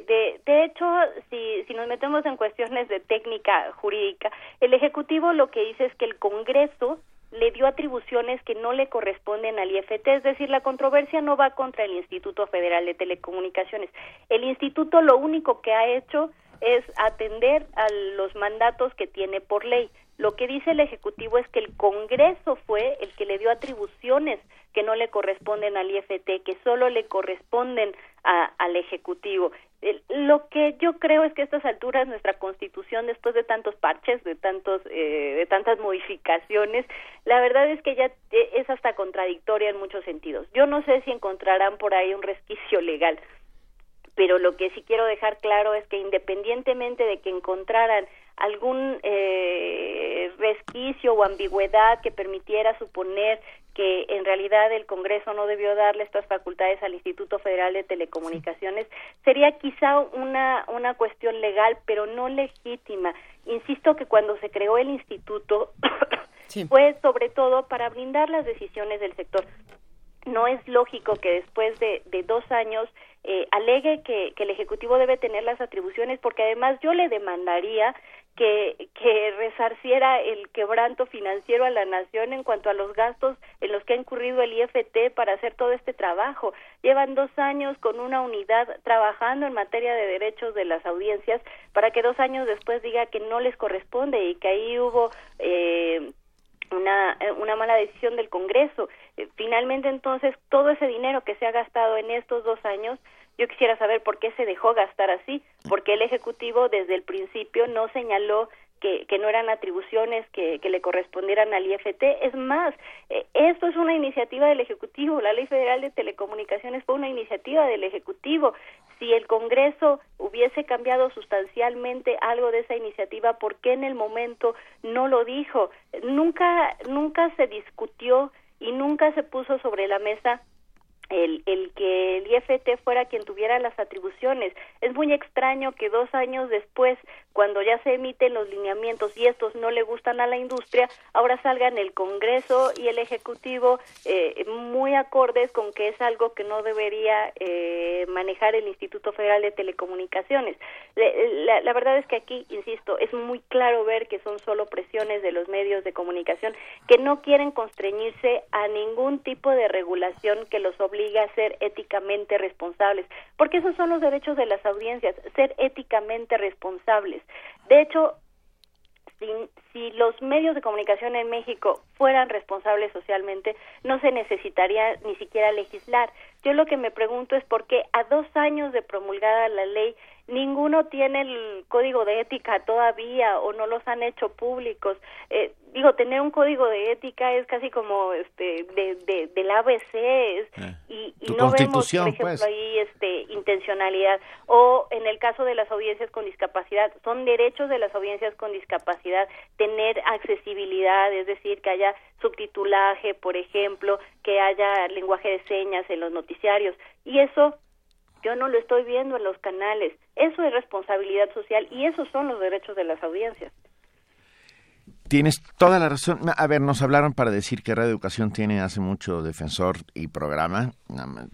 [0.08, 0.86] de, de hecho,
[1.30, 4.32] si, si nos metemos en cuestiones de técnica jurídica,
[4.62, 7.00] el Ejecutivo lo que dice es que el Congreso
[7.32, 11.52] le dio atribuciones que no le corresponden al IFT, es decir, la controversia no va
[11.52, 13.90] contra el Instituto Federal de Telecomunicaciones.
[14.30, 16.32] El instituto lo único que ha hecho
[16.62, 19.90] es atender a los mandatos que tiene por ley.
[20.18, 24.40] Lo que dice el Ejecutivo es que el Congreso fue el que le dio atribuciones
[24.74, 27.94] que no le corresponden al IFT, que solo le corresponden
[28.24, 29.52] al Ejecutivo.
[30.10, 34.24] Lo que yo creo es que a estas alturas nuestra Constitución, después de tantos parches,
[34.24, 36.86] de tantos, eh, de tantas modificaciones,
[37.26, 40.48] la verdad es que ya eh, es hasta contradictoria en muchos sentidos.
[40.54, 43.20] Yo no sé si encontrarán por ahí un resquicio legal,
[44.16, 48.06] pero lo que sí quiero dejar claro es que independientemente de que encontraran
[48.38, 53.40] algún eh, resquicio o ambigüedad que permitiera suponer
[53.74, 58.86] que en realidad el Congreso no debió darle estas facultades al Instituto Federal de Telecomunicaciones,
[59.24, 63.14] sería quizá una, una cuestión legal, pero no legítima.
[63.46, 65.72] Insisto que cuando se creó el instituto
[66.70, 69.46] fue sobre todo para blindar las decisiones del sector.
[70.26, 72.88] No es lógico que después de, dos años
[73.24, 77.96] eh, alegue que, el Ejecutivo debe tener las atribuciones, porque además yo le demandaría
[78.36, 83.72] que, que resarciera el quebranto financiero a la nación en cuanto a los gastos en
[83.72, 86.54] los que ha incurrido el IFT para hacer todo este trabajo.
[86.82, 91.42] Llevan dos años con una unidad trabajando en materia de derechos de las audiencias
[91.74, 96.12] para que dos años después diga que no les corresponde y que ahí hubo eh,
[96.72, 98.90] una, una mala decisión del Congreso.
[99.18, 103.00] Eh, finalmente, entonces, todo ese dinero que se ha gastado en estos dos años
[103.38, 107.66] yo quisiera saber por qué se dejó gastar así, porque el Ejecutivo desde el principio
[107.68, 108.50] no señaló
[108.82, 112.04] que, que no eran atribuciones que, le correspondieran al IFT.
[112.24, 112.74] Es más,
[113.10, 115.22] eh, esto es una iniciativa del Ejecutivo.
[115.22, 118.54] La Ley Federal de Telecomunicaciones fue una iniciativa del Ejecutivo.
[119.00, 124.56] Si el Congreso hubiese cambiado sustancialmente algo de esa iniciativa, ¿por qué en el momento
[124.84, 125.70] no lo dijo?
[126.04, 130.42] Nunca, nunca se discutió y nunca se puso sobre la mesa
[131.12, 134.54] el, el que el IFT fuera quien tuviera las atribuciones.
[134.80, 136.98] Es muy extraño que dos años después,
[137.34, 141.42] cuando ya se emiten los lineamientos y estos no le gustan a la industria, ahora
[141.44, 146.64] salgan el Congreso y el Ejecutivo eh, muy acordes con que es algo que no
[146.64, 150.58] debería eh, manejar el Instituto Federal de Telecomunicaciones.
[150.96, 155.22] La, la verdad es que aquí, insisto, es muy claro ver que son solo presiones
[155.22, 156.56] de los medios de comunicación
[156.88, 162.38] que no quieren constreñirse a ningún tipo de regulación que los obligue a ser éticamente
[162.38, 163.06] responsables,
[163.38, 167.22] porque esos son los derechos de las audiencias, ser éticamente responsables.
[167.68, 168.16] De hecho,
[169.20, 169.28] si,
[169.72, 175.52] si, los medios de comunicación en México fueran responsables socialmente, no se necesitaría ni siquiera
[175.52, 176.12] legislar.
[176.44, 179.96] Yo lo que me pregunto es por qué a dos años de promulgada la ley
[180.32, 184.98] ninguno tiene el código de ética todavía o no los han hecho públicos.
[185.30, 189.94] Eh, digo, tener un código de ética es casi como este de, de del ABC
[189.94, 192.44] es, eh, y, y no vemos, por ejemplo, pues.
[192.44, 197.80] ahí este intencionalidad o en el caso de las audiencias con discapacidad, son derechos de
[197.80, 199.28] las audiencias con discapacidad
[199.58, 206.00] tener accesibilidad, es decir, que haya subtitulaje, por ejemplo, que haya lenguaje de señas en
[206.00, 206.76] los noticiarios
[207.06, 207.56] y eso
[208.24, 209.94] yo no lo estoy viendo en los canales.
[210.16, 213.52] Eso es responsabilidad social y esos son los derechos de las audiencias.
[215.12, 216.22] Tienes toda la razón.
[216.34, 220.72] A ver, nos hablaron para decir que Radio Educación tiene hace mucho defensor y programa.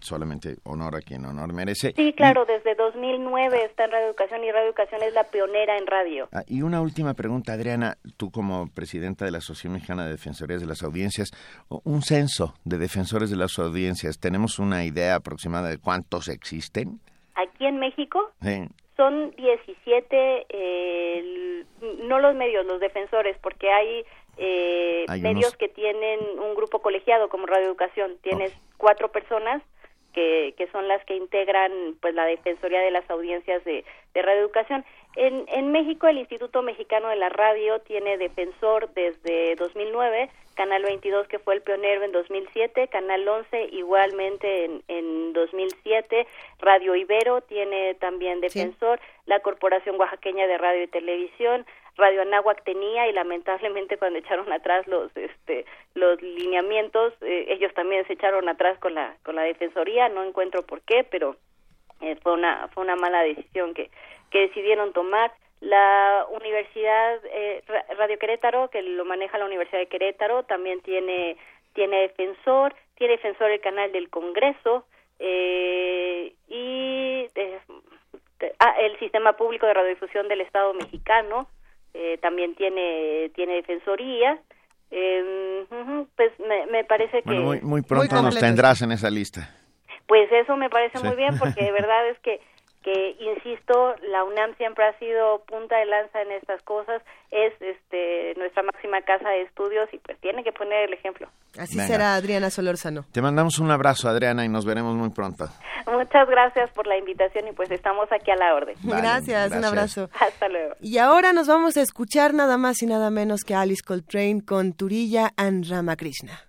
[0.00, 1.92] Solamente honor a quien honor merece.
[1.94, 5.86] Sí, claro, desde 2009 está en Radio Educación y Radio Educación es la pionera en
[5.86, 6.28] radio.
[6.32, 7.98] Ah, y una última pregunta, Adriana.
[8.16, 11.30] Tú como presidenta de la Asociación Mexicana de Defensorías de las Audiencias,
[11.68, 14.18] un censo de defensores de las audiencias.
[14.18, 16.98] ¿Tenemos una idea aproximada de cuántos existen?
[17.38, 18.30] Aquí en México.
[18.42, 21.64] Sí son 17, eh,
[22.02, 24.04] no los medios, los defensores, porque hay,
[24.36, 28.18] eh, medios que tienen un grupo colegiado como Radio Educación.
[28.22, 29.62] Tienes cuatro personas
[30.12, 31.70] que, que son las que integran
[32.00, 33.84] pues la Defensoría de las Audiencias de,
[34.14, 34.84] de Radio Educación.
[35.14, 40.28] En, en México, el Instituto Mexicano de la Radio tiene defensor desde 2009
[40.58, 46.26] Canal 22 que fue el pionero en 2007, Canal 11 igualmente en, en 2007,
[46.58, 51.64] Radio Ibero tiene también defensor, la Corporación Oaxaqueña de Radio y Televisión,
[51.96, 55.64] Radio Anáhuac tenía y lamentablemente cuando echaron atrás los este
[55.94, 60.66] los lineamientos eh, ellos también se echaron atrás con la con la defensoría no encuentro
[60.66, 61.36] por qué pero
[62.00, 63.90] eh, fue una fue una mala decisión que
[64.32, 67.62] que decidieron tomar La Universidad eh,
[67.96, 71.36] Radio Querétaro, que lo maneja la Universidad de Querétaro, también tiene,
[71.74, 74.84] tiene defensor, tiene defensor el canal del Congreso
[75.18, 77.26] eh, y
[78.60, 81.48] ah, el Sistema Público de Radiodifusión del Estado Mexicano
[81.94, 84.38] eh, también tiene, tiene defensoría.
[84.90, 85.64] Eh,
[86.16, 87.30] pues me, me parece que...
[87.30, 89.54] muy, muy pronto nos tendrás en esa lista.
[90.06, 92.40] Pues eso me parece muy bien porque de verdad es que
[92.88, 98.34] que insisto la UNAM siempre ha sido punta de lanza en estas cosas es este
[98.38, 101.28] nuestra máxima casa de estudios y pues tiene que poner el ejemplo.
[101.58, 103.04] Así será Adriana Solórzano.
[103.12, 105.48] Te mandamos un abrazo Adriana y nos veremos muy pronto.
[105.86, 108.74] Muchas gracias por la invitación y pues estamos aquí a la orden.
[108.82, 110.08] Gracias, un abrazo.
[110.18, 110.74] Hasta luego.
[110.80, 114.72] Y ahora nos vamos a escuchar nada más y nada menos que Alice Coltrane con
[114.72, 116.48] Turilla and Ramakrishna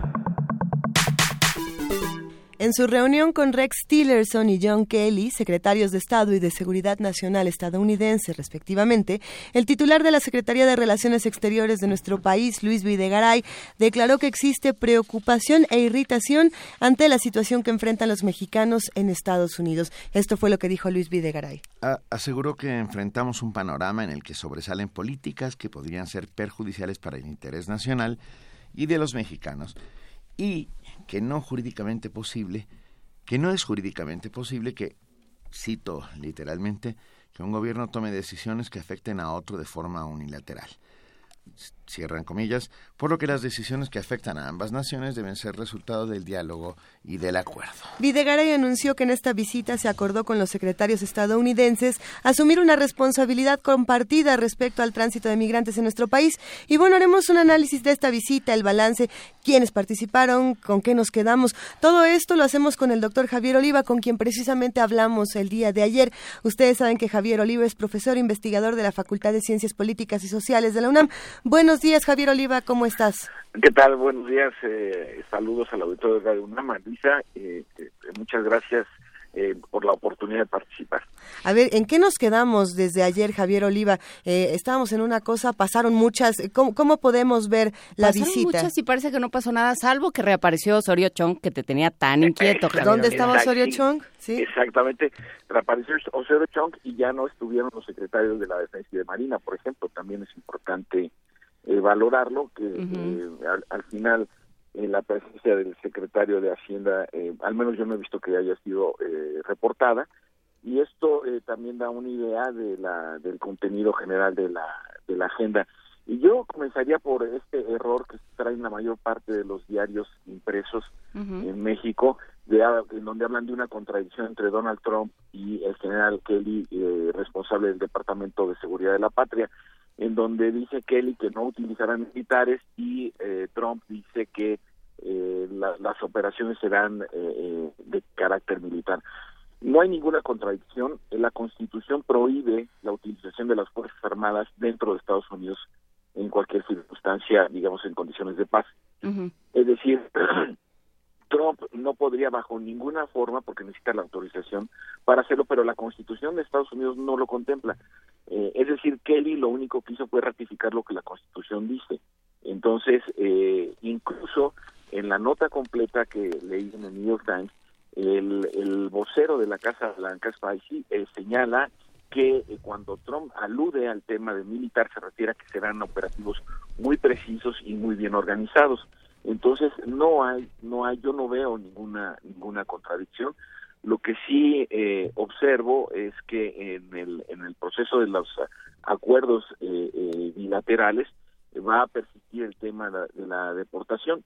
[2.71, 6.99] En su reunión con Rex Tillerson y John Kelly, secretarios de Estado y de Seguridad
[6.99, 9.19] Nacional estadounidense, respectivamente,
[9.51, 13.43] el titular de la Secretaría de Relaciones Exteriores de nuestro país, Luis Videgaray,
[13.77, 19.59] declaró que existe preocupación e irritación ante la situación que enfrentan los mexicanos en Estados
[19.59, 19.91] Unidos.
[20.13, 21.61] Esto fue lo que dijo Luis Videgaray.
[22.09, 27.17] aseguró que enfrentamos un panorama en el que sobresalen políticas que podrían ser perjudiciales para
[27.17, 28.17] el interés nacional
[28.73, 29.75] y de los mexicanos
[30.37, 30.69] y
[31.07, 32.67] que no jurídicamente posible,
[33.25, 34.95] que no es jurídicamente posible que,
[35.51, 36.95] cito literalmente,
[37.33, 40.69] que un gobierno tome decisiones que afecten a otro de forma unilateral.
[41.91, 46.07] Cierran comillas, por lo que las decisiones que afectan a ambas naciones deben ser resultado
[46.07, 47.71] del diálogo y del acuerdo.
[47.99, 53.59] Videgaray anunció que en esta visita se acordó con los secretarios estadounidenses asumir una responsabilidad
[53.59, 56.39] compartida respecto al tránsito de migrantes en nuestro país.
[56.67, 59.09] Y bueno, haremos un análisis de esta visita, el balance,
[59.43, 61.55] quiénes participaron, con qué nos quedamos.
[61.79, 65.73] Todo esto lo hacemos con el doctor Javier Oliva, con quien precisamente hablamos el día
[65.73, 66.11] de ayer.
[66.43, 70.27] Ustedes saben que Javier Oliva es profesor investigador de la Facultad de Ciencias Políticas y
[70.27, 71.09] Sociales de la UNAM.
[71.43, 73.29] Buenos días, Javier Oliva, ¿cómo estás?
[73.53, 73.95] ¿Qué tal?
[73.95, 74.53] Buenos días.
[74.63, 77.21] Eh, saludos al auditorio de Radio UNAM, Luisa.
[77.35, 78.87] Eh, eh, muchas gracias
[79.33, 81.01] eh, por la oportunidad de participar.
[81.43, 83.97] A ver, ¿en qué nos quedamos desde ayer, Javier Oliva?
[84.25, 86.35] Eh, estábamos en una cosa, pasaron muchas.
[86.53, 88.45] ¿Cómo, cómo podemos ver la Pasaron visita?
[88.45, 91.91] muchas y parece que no pasó nada, salvo que reapareció Osorio Chong, que te tenía
[91.91, 92.69] tan inquieto.
[92.69, 93.23] Javier ¿Dónde Oliva.
[93.23, 94.01] estaba Osorio Chong?
[94.19, 94.41] Sí.
[94.41, 95.11] Exactamente.
[95.49, 99.39] Reapareció Osorio Chong y ya no estuvieron los secretarios de la Defensa y de Marina,
[99.39, 99.89] por ejemplo.
[99.93, 101.11] También es importante
[101.65, 104.27] eh, valorarlo, que eh, al, al final
[104.73, 108.37] eh, la presencia del secretario de Hacienda, eh, al menos yo no he visto que
[108.37, 110.07] haya sido eh, reportada,
[110.63, 114.65] y esto eh, también da una idea de la del contenido general de la
[115.07, 115.67] de la agenda.
[116.07, 120.83] Y yo comenzaría por este error que traen la mayor parte de los diarios impresos
[121.13, 122.17] en México,
[122.47, 127.11] de, en donde hablan de una contradicción entre Donald Trump y el general Kelly, eh,
[127.13, 129.49] responsable del Departamento de Seguridad de la Patria,
[129.97, 134.59] en donde dice Kelly que no utilizarán militares y eh, Trump dice que
[135.03, 138.99] eh, la- las operaciones serán eh, eh, de carácter militar.
[139.61, 140.99] No hay ninguna contradicción.
[141.11, 145.59] La Constitución prohíbe la utilización de las Fuerzas Armadas dentro de Estados Unidos
[146.15, 148.65] en cualquier circunstancia, digamos, en condiciones de paz.
[149.53, 150.01] Es decir,
[151.31, 154.69] Trump no podría bajo ninguna forma, porque necesita la autorización
[155.05, 157.77] para hacerlo, pero la Constitución de Estados Unidos no lo contempla.
[158.27, 162.01] Eh, es decir, Kelly lo único que hizo fue ratificar lo que la Constitución dice.
[162.43, 164.53] Entonces, eh, incluso
[164.91, 167.51] en la nota completa que leí en el New York Times,
[167.95, 171.69] el, el vocero de la Casa Blanca, Spicy, eh, señala
[172.09, 176.43] que eh, cuando Trump alude al tema de militar se refiere a que serán operativos
[176.77, 178.85] muy precisos y muy bien organizados.
[179.23, 183.35] Entonces no hay, no hay, yo no veo ninguna ninguna contradicción.
[183.83, 188.27] Lo que sí eh, observo es que en el en el proceso de los
[188.83, 191.07] acuerdos eh, eh, bilaterales
[191.57, 194.23] va a persistir el tema de la, de la deportación.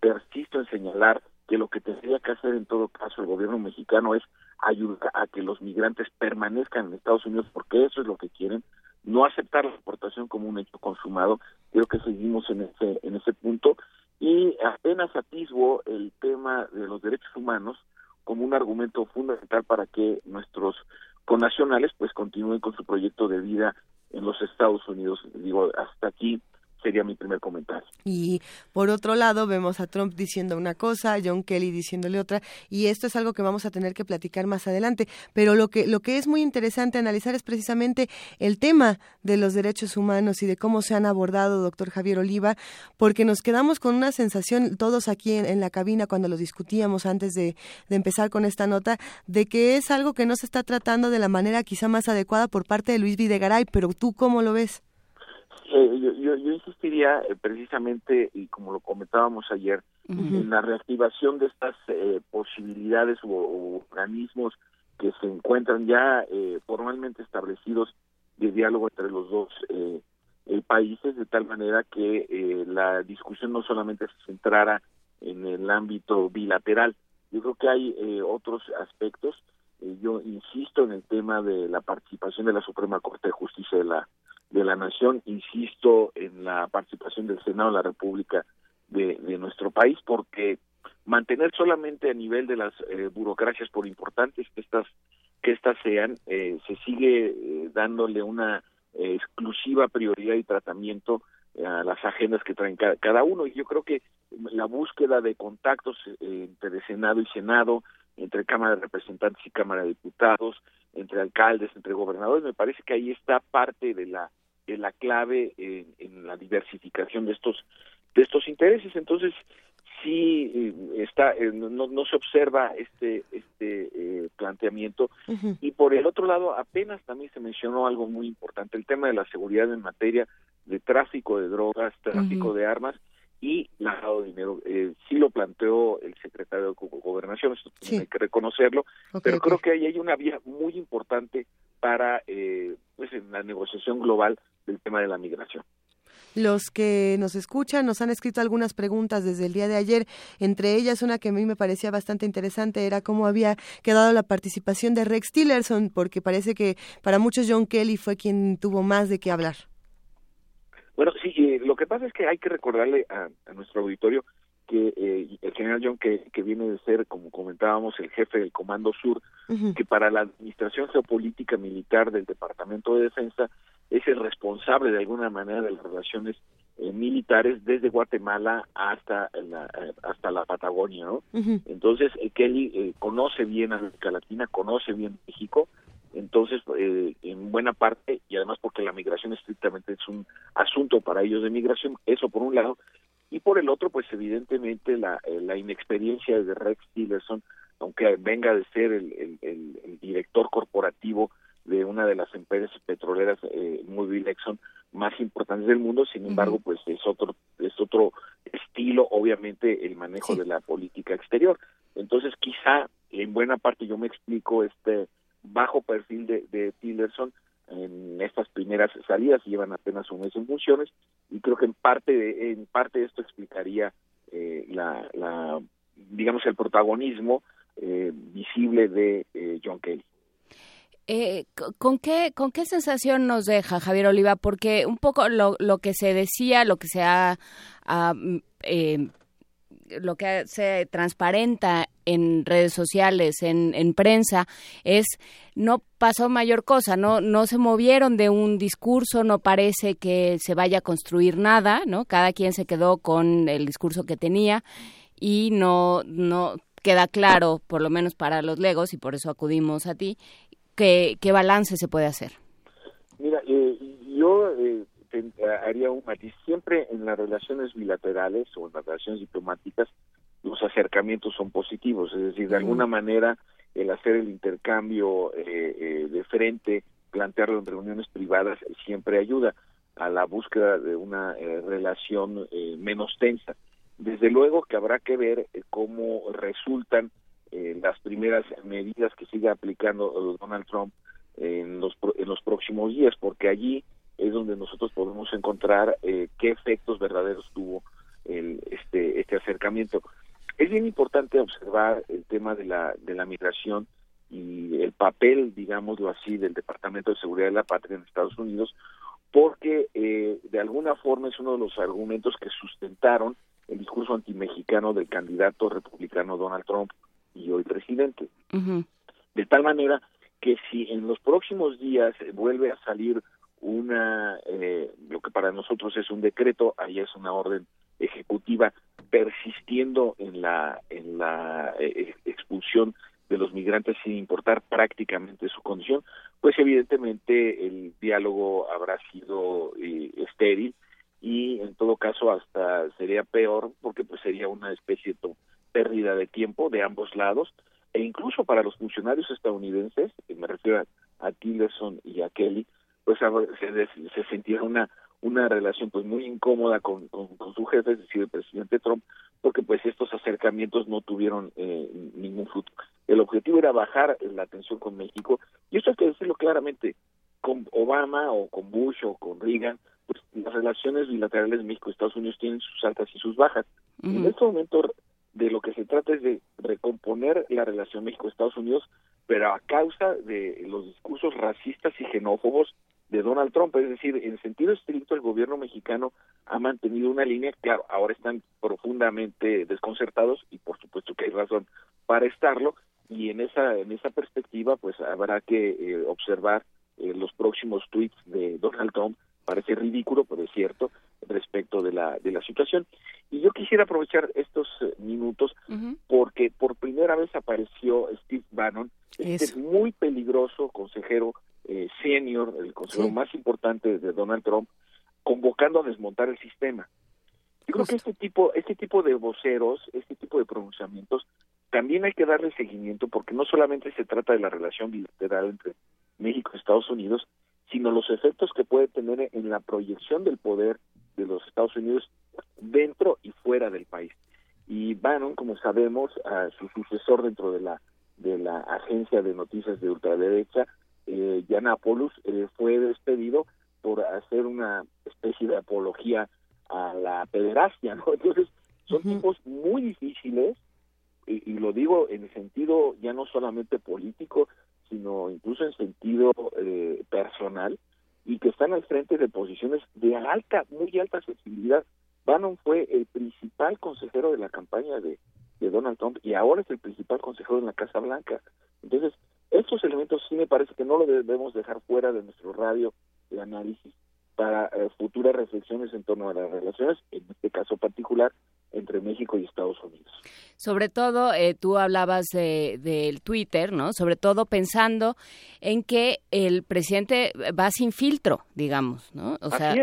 [0.00, 4.14] Persisto en señalar que lo que tendría que hacer en todo caso el gobierno mexicano
[4.14, 4.22] es
[4.58, 8.62] ayudar a que los migrantes permanezcan en Estados Unidos porque eso es lo que quieren,
[9.02, 11.40] no aceptar la deportación como un hecho consumado.
[11.72, 13.76] Creo que seguimos en ese en ese punto
[14.20, 17.78] y apenas atisbo el tema de los derechos humanos
[18.24, 20.76] como un argumento fundamental para que nuestros
[21.24, 23.74] connacionales pues continúen con su proyecto de vida
[24.10, 25.20] en los Estados Unidos.
[25.34, 26.40] Digo, hasta aquí
[26.82, 27.88] sería mi primer comentario.
[28.04, 28.40] Y
[28.72, 32.86] por otro lado, vemos a Trump diciendo una cosa, a John Kelly diciéndole otra, y
[32.86, 35.08] esto es algo que vamos a tener que platicar más adelante.
[35.32, 39.54] Pero lo que, lo que es muy interesante analizar es precisamente el tema de los
[39.54, 42.56] derechos humanos y de cómo se han abordado, doctor Javier Oliva,
[42.96, 47.06] porque nos quedamos con una sensación, todos aquí en, en la cabina, cuando lo discutíamos
[47.06, 47.56] antes de,
[47.88, 51.18] de empezar con esta nota, de que es algo que no se está tratando de
[51.18, 54.82] la manera quizá más adecuada por parte de Luis Videgaray, pero tú cómo lo ves?
[55.70, 61.38] Eh, yo, yo, yo insistiría eh, precisamente, y como lo comentábamos ayer, en la reactivación
[61.38, 64.54] de estas eh, posibilidades o, o organismos
[64.98, 67.94] que se encuentran ya eh, formalmente establecidos
[68.38, 70.00] de diálogo entre los dos eh,
[70.66, 74.80] países, de tal manera que la discusión no solamente se centrara
[75.20, 76.96] en el ámbito bilateral.
[77.30, 79.36] Yo creo que hay eh, otros aspectos.
[80.02, 83.84] Yo insisto en el tema de la participación de la Suprema Corte de Justicia de
[83.84, 84.08] la
[84.50, 88.44] de la Nación, insisto en la participación del Senado de la República
[88.88, 90.58] de, de nuestro país, porque
[91.04, 94.86] mantener solamente a nivel de las eh, burocracias, por importantes que estas
[95.42, 98.64] que estas sean, eh, se sigue eh, dándole una
[98.94, 101.22] eh, exclusiva prioridad y tratamiento
[101.54, 103.46] eh, a las agendas que traen ca- cada uno.
[103.46, 104.02] Y yo creo que
[104.50, 107.84] la búsqueda de contactos entre Senado y Senado,
[108.18, 110.56] entre Cámara de Representantes y Cámara de Diputados,
[110.94, 114.30] entre alcaldes, entre gobernadores, me parece que ahí está parte de la
[114.66, 117.64] de la clave en, en la diversificación de estos
[118.14, 118.94] de estos intereses.
[118.96, 119.32] Entonces,
[120.02, 125.10] sí eh, está eh, no, no se observa este este eh, planteamiento.
[125.60, 129.14] Y por el otro lado apenas también se mencionó algo muy importante el tema de
[129.14, 130.26] la seguridad en materia
[130.66, 132.94] de tráfico de drogas tráfico de armas
[133.40, 134.60] y lavado de dinero.
[134.66, 138.84] Eh, sí lo planteó el secretario de Go- gobernación esto también hay que reconocerlo
[139.22, 141.46] pero creo que ahí hay una vía muy importante
[141.80, 145.62] para eh, pues en la negociación global del tema de la migración.
[146.34, 150.06] Los que nos escuchan nos han escrito algunas preguntas desde el día de ayer,
[150.40, 154.22] entre ellas una que a mí me parecía bastante interesante era cómo había quedado la
[154.22, 159.08] participación de Rex Tillerson, porque parece que para muchos John Kelly fue quien tuvo más
[159.08, 159.56] de qué hablar.
[160.98, 164.24] Bueno, sí, eh, lo que pasa es que hay que recordarle a, nuestro auditorio
[164.66, 168.50] que eh, el general John que, que viene de ser, como comentábamos, el jefe del
[168.50, 169.22] Comando Sur,
[169.76, 173.48] que para la administración geopolítica militar del Departamento de Defensa
[173.90, 176.34] es el responsable de alguna manera de las relaciones
[176.78, 179.70] eh, militares desde Guatemala hasta la,
[180.02, 181.22] hasta la Patagonia, ¿no?
[181.32, 185.68] Entonces, Kelly conoce bien a América Latina, conoce bien México,
[186.14, 191.22] entonces, eh, en buena parte, y además porque la migración estrictamente es un asunto para
[191.22, 192.78] ellos de migración, eso por un lado,
[193.30, 197.42] y por el otro, pues evidentemente la, eh, la inexperiencia de Rex Tillerson,
[197.80, 201.30] aunque venga de ser el, el, director corporativo
[201.64, 204.58] de una de las empresas petroleras eh, muy Exxon
[204.92, 208.12] más importantes del mundo, sin embargo, pues es otro es otro
[208.44, 211.58] estilo, obviamente, el manejo de la política exterior.
[211.94, 215.08] Entonces, quizá en buena parte yo me explico este
[215.42, 217.32] bajo perfil de, de Tillerson
[217.70, 220.88] en estas primeras salidas llevan apenas un mes en funciones
[221.30, 223.92] y creo que en parte de, en parte esto explicaría
[224.32, 225.60] eh, la, la
[225.96, 227.42] digamos el protagonismo
[227.76, 230.04] eh, visible de eh, John Kelly.
[231.78, 234.36] ¿con, qué, ¿Con qué sensación nos deja Javier Oliva?
[234.36, 237.38] Porque un poco lo, lo que se decía, lo que se ha,
[237.86, 238.12] ha
[240.00, 244.46] lo que se transparenta en redes sociales, en, en, prensa,
[244.84, 245.06] es
[245.54, 250.54] no pasó mayor cosa, no, no se movieron de un discurso, no parece que se
[250.54, 252.04] vaya a construir nada, ¿no?
[252.04, 254.64] Cada quien se quedó con el discurso que tenía
[255.20, 259.86] y no, no queda claro, por lo menos para los legos, y por eso acudimos
[259.86, 260.16] a ti,
[260.74, 262.32] qué, qué balance se puede hacer.
[263.18, 263.78] Mira, eh,
[264.16, 264.84] yo eh,
[265.64, 266.34] haría un matiz.
[266.44, 269.88] Siempre en las relaciones bilaterales o en las relaciones diplomáticas,
[270.42, 273.38] los acercamientos son positivos, es decir, de alguna manera
[273.74, 279.54] el hacer el intercambio eh, eh, de frente, plantearlo en reuniones privadas, siempre ayuda
[279.96, 282.48] a la búsqueda de una eh, relación
[282.78, 283.56] menos tensa.
[283.98, 287.10] Desde luego que habrá que ver cómo resultan
[287.50, 290.92] las primeras medidas que siga aplicando Donald Trump
[291.38, 293.84] en los, en los próximos días, porque allí
[294.18, 297.82] es donde nosotros podemos encontrar eh, qué efectos verdaderos tuvo
[298.24, 300.02] el, este, este acercamiento.
[300.58, 303.86] Es bien importante observar el tema de la, de la migración
[304.28, 308.74] y el papel, digámoslo así, del Departamento de Seguridad de la Patria en Estados Unidos,
[309.32, 313.36] porque eh, de alguna forma es uno de los argumentos que sustentaron
[313.68, 316.90] el discurso antimexicano del candidato republicano Donald Trump
[317.34, 318.28] y hoy presidente.
[319.34, 320.00] De tal manera
[320.40, 323.22] que si en los próximos días vuelve a salir
[323.60, 327.66] una eh, lo que para nosotros es un decreto ahí es una orden
[327.98, 328.72] ejecutiva
[329.10, 332.94] persistiendo en la en la eh, expulsión
[333.28, 336.02] de los migrantes sin importar prácticamente su condición
[336.40, 340.74] pues evidentemente el diálogo habrá sido eh, estéril
[341.20, 345.34] y en todo caso hasta sería peor porque pues sería una especie de
[345.72, 347.52] pérdida de tiempo de ambos lados
[347.92, 352.66] e incluso para los funcionarios estadounidenses me refiero a, a Tillerson y a Kelly
[353.08, 353.20] pues
[353.58, 354.90] se, se sentía una
[355.20, 359.02] una relación pues muy incómoda con, con, su jefe, es decir, el presidente Trump,
[359.40, 362.72] porque pues estos acercamientos no tuvieron eh, ningún fruto.
[363.06, 365.40] El objetivo era bajar la tensión con México,
[365.70, 366.94] y eso hay que decirlo claramente,
[367.40, 372.60] con Obama o con Bush o con Reagan, pues las relaciones bilaterales México-Estados Unidos tienen
[372.60, 373.66] sus altas y sus bajas.
[374.02, 374.94] En este momento
[375.34, 378.84] de lo que se trata es de recomponer la relación México-Estados Unidos,
[379.26, 382.74] pero a causa de los discursos racistas y xenófobos
[383.10, 386.12] de Donald Trump, es decir, en sentido estricto el gobierno mexicano
[386.46, 391.66] ha mantenido una línea, claro, ahora están profundamente desconcertados y por supuesto que hay razón
[392.06, 392.74] para estarlo.
[393.10, 396.64] Y en esa en esa perspectiva pues habrá que eh, observar
[396.98, 399.16] eh, los próximos tweets de Donald Trump
[399.48, 400.90] parece ridículo, pero es cierto,
[401.26, 402.86] respecto de la, de la situación.
[403.30, 405.56] Y yo quisiera aprovechar estos eh, minutos
[406.06, 411.32] porque por primera vez apareció Steve Bannon, este muy peligroso consejero
[411.64, 414.68] eh, senior, el consejero más importante de Donald Trump,
[415.22, 416.86] convocando a desmontar el sistema.
[417.66, 421.26] Yo creo que este tipo, este tipo de voceros, este tipo de pronunciamientos,
[421.70, 425.72] también hay que darle seguimiento porque no solamente se trata de la relación bilateral entre
[426.18, 427.26] México y Estados Unidos,
[427.70, 430.78] sino los efectos que puede tener en la proyección del poder
[431.16, 432.10] de los Estados Unidos
[432.60, 434.12] dentro y fuera del país.
[434.66, 437.80] Y Bannon, como sabemos, a su sucesor dentro de la
[438.18, 440.66] de la agencia de noticias de ultraderecha,
[441.06, 443.46] eh, Yanapoulos, eh, fue despedido
[443.80, 446.28] por hacer una especie de apología
[446.68, 448.04] a la pederastia, ¿no?
[448.12, 448.48] Entonces,
[448.86, 450.56] son tipos muy difíciles,
[451.26, 454.48] y, y, lo digo en el sentido ya no solamente político,
[454.88, 457.78] sino incluso en sentido eh, personal,
[458.24, 461.84] y que están al frente de posiciones de alta, muy alta sensibilidad.
[462.26, 465.18] Bannon fue el principal consejero de la campaña de,
[465.60, 468.42] de Donald Trump y ahora es el principal consejero en la Casa Blanca.
[468.82, 469.14] Entonces,
[469.50, 472.92] estos elementos sí me parece que no lo debemos dejar fuera de nuestro radio
[473.30, 473.94] de análisis
[474.36, 478.32] para eh, futuras reflexiones en torno a las relaciones, en este caso particular,
[478.72, 480.12] entre México y Estados Unidos.
[480.56, 483.92] Sobre todo, eh, tú hablabas del Twitter, ¿no?
[483.92, 485.16] Sobre todo pensando
[485.60, 489.38] en que el presidente va sin filtro, digamos, ¿no?
[489.40, 489.74] O sea,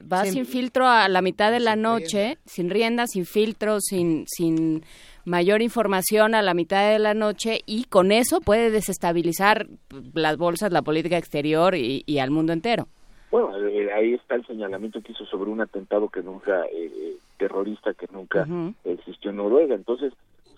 [0.00, 4.84] va sin filtro a la mitad de la noche, sin rienda, sin filtro, sin, sin
[5.24, 9.66] mayor información a la mitad de la noche y con eso puede desestabilizar
[10.14, 12.88] las bolsas, la política exterior y, y al mundo entero.
[13.30, 17.16] Bueno, eh, ahí está el señalamiento que hizo sobre un atentado que nunca, eh, eh
[17.42, 18.46] terrorista que nunca
[18.84, 19.74] existió en Noruega.
[19.74, 20.12] Entonces,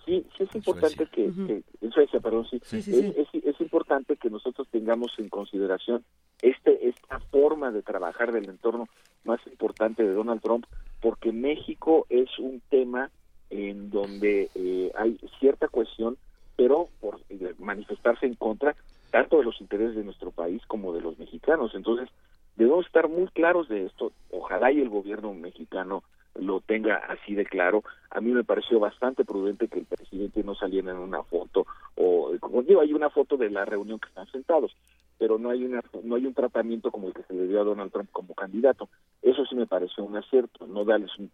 [0.05, 2.87] sí, sí es importante que, en Suecia, perdón, sí, es,
[3.33, 6.03] es, importante que nosotros tengamos en consideración
[6.43, 8.87] este esta forma de trabajar del entorno
[9.23, 10.65] más importante de Donald Trump,
[11.01, 13.09] porque México es un tema
[13.49, 16.17] en donde eh, hay cierta cuestión,
[16.55, 17.19] pero por
[17.57, 18.75] manifestarse en contra
[19.09, 21.73] tanto de los intereses de nuestro país como de los mexicanos.
[21.73, 22.09] Entonces,
[22.55, 24.11] Debemos estar muy claros de esto.
[24.31, 26.03] Ojalá y el gobierno mexicano
[26.35, 27.83] lo tenga así de claro.
[28.09, 32.31] A mí me pareció bastante prudente que el presidente no saliera en una foto o
[32.39, 34.75] como digo, hay una foto de la reunión que están sentados,
[35.17, 37.65] pero no hay una no hay un tratamiento como el que se le dio a
[37.65, 38.89] Donald Trump como candidato.
[39.21, 41.31] Eso sí me pareció un acierto, no darles un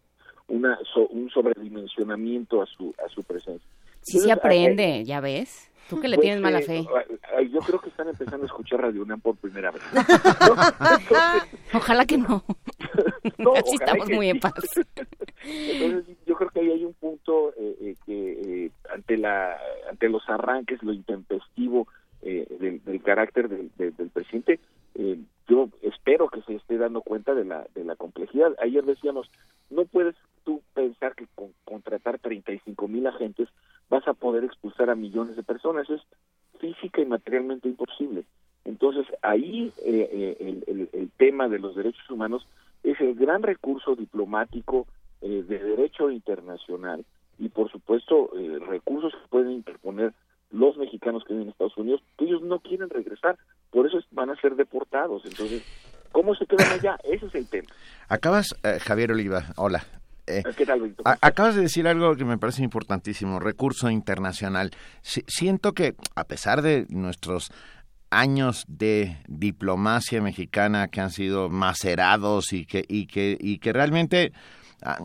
[0.48, 0.78] una
[1.10, 3.70] un sobredimensionamiento a su a su presencia.
[4.02, 5.72] Sí se aprende, ya ves.
[5.92, 6.88] Tú que le pues, tienes mala eh, fe.
[7.52, 9.84] yo creo que están empezando a escuchar Radio UNAM por primera vez.
[11.74, 12.46] Ojalá que no.
[13.38, 14.54] no Así estamos muy en paz.
[15.44, 19.58] Entonces, yo creo que ahí hay un punto eh, eh, que ante la
[19.90, 21.90] ante los arranques, lo intempestivo
[22.22, 24.62] del, del, carácter del, del presidente,
[25.50, 28.56] yo espero que se esté dando cuenta de la de la complejidad.
[28.62, 29.30] Ayer decíamos,
[29.70, 33.50] no puedes tú pensar que con contratar 35 mil agentes
[33.90, 35.90] vas a poder expulsar a millones de personas.
[35.90, 36.02] Es
[36.60, 38.24] física y materialmente imposible.
[38.64, 42.48] Entonces, ahí eh, eh, el, tema de los derechos humanos
[42.84, 44.88] es el gran recurso diplomático
[45.22, 47.06] eh, de derecho internacional
[47.38, 48.32] y, por supuesto,
[48.68, 50.14] recursos que pueden interponer
[50.52, 53.38] los mexicanos que viven en Estados Unidos, ellos no quieren regresar,
[53.72, 55.24] por eso van a ser deportados.
[55.26, 55.64] Entonces,
[56.12, 56.98] ¿cómo se quedan allá?
[57.04, 57.70] Ese es el tema.
[58.10, 59.84] Acabas, Javier Oliva, hola.
[60.28, 64.72] Eh, ¿Qué tal, acabas de decir algo que me parece importantísimo, recurso internacional.
[65.02, 67.52] siento que a pesar de nuestros
[68.12, 74.34] años de diplomacia mexicana que han sido macerados y que y que y que realmente
[74.84, 75.00] ah,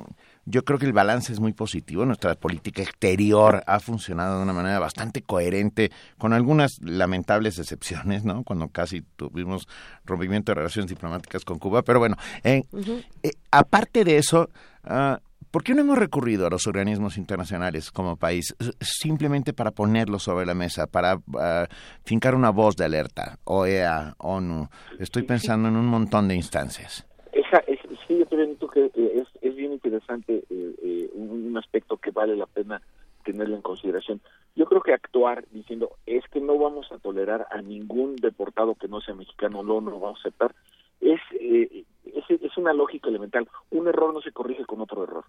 [0.46, 2.06] yo creo que el balance es muy positivo.
[2.06, 8.44] Nuestra política exterior ha funcionado de una manera bastante coherente, con algunas lamentables excepciones, ¿no?
[8.44, 9.68] Cuando casi tuvimos
[10.04, 11.82] rompimiento de relaciones diplomáticas con Cuba.
[11.82, 12.62] Pero bueno, eh,
[13.24, 14.48] eh, aparte de eso,
[14.84, 15.16] uh,
[15.50, 20.46] ¿por qué no hemos recurrido a los organismos internacionales como país simplemente para ponerlos sobre
[20.46, 21.66] la mesa, para uh,
[22.04, 23.38] fincar una voz de alerta?
[23.42, 24.68] OEA, ONU.
[25.00, 27.04] Estoy pensando en un montón de instancias.
[27.32, 27.75] Esa, es,
[28.06, 28.26] sí, yo
[28.70, 28.90] que
[29.40, 32.82] es bien interesante eh, eh, un, aspecto que vale la pena
[33.24, 34.20] tenerlo en consideración.
[34.54, 38.88] Yo creo que actuar diciendo es que no vamos a tolerar a ningún deportado que
[38.88, 40.54] no sea mexicano, no, no lo vamos a aceptar,
[41.00, 43.48] es, eh, es, una lógica elemental.
[43.70, 45.24] Un error no se corrige con otro error.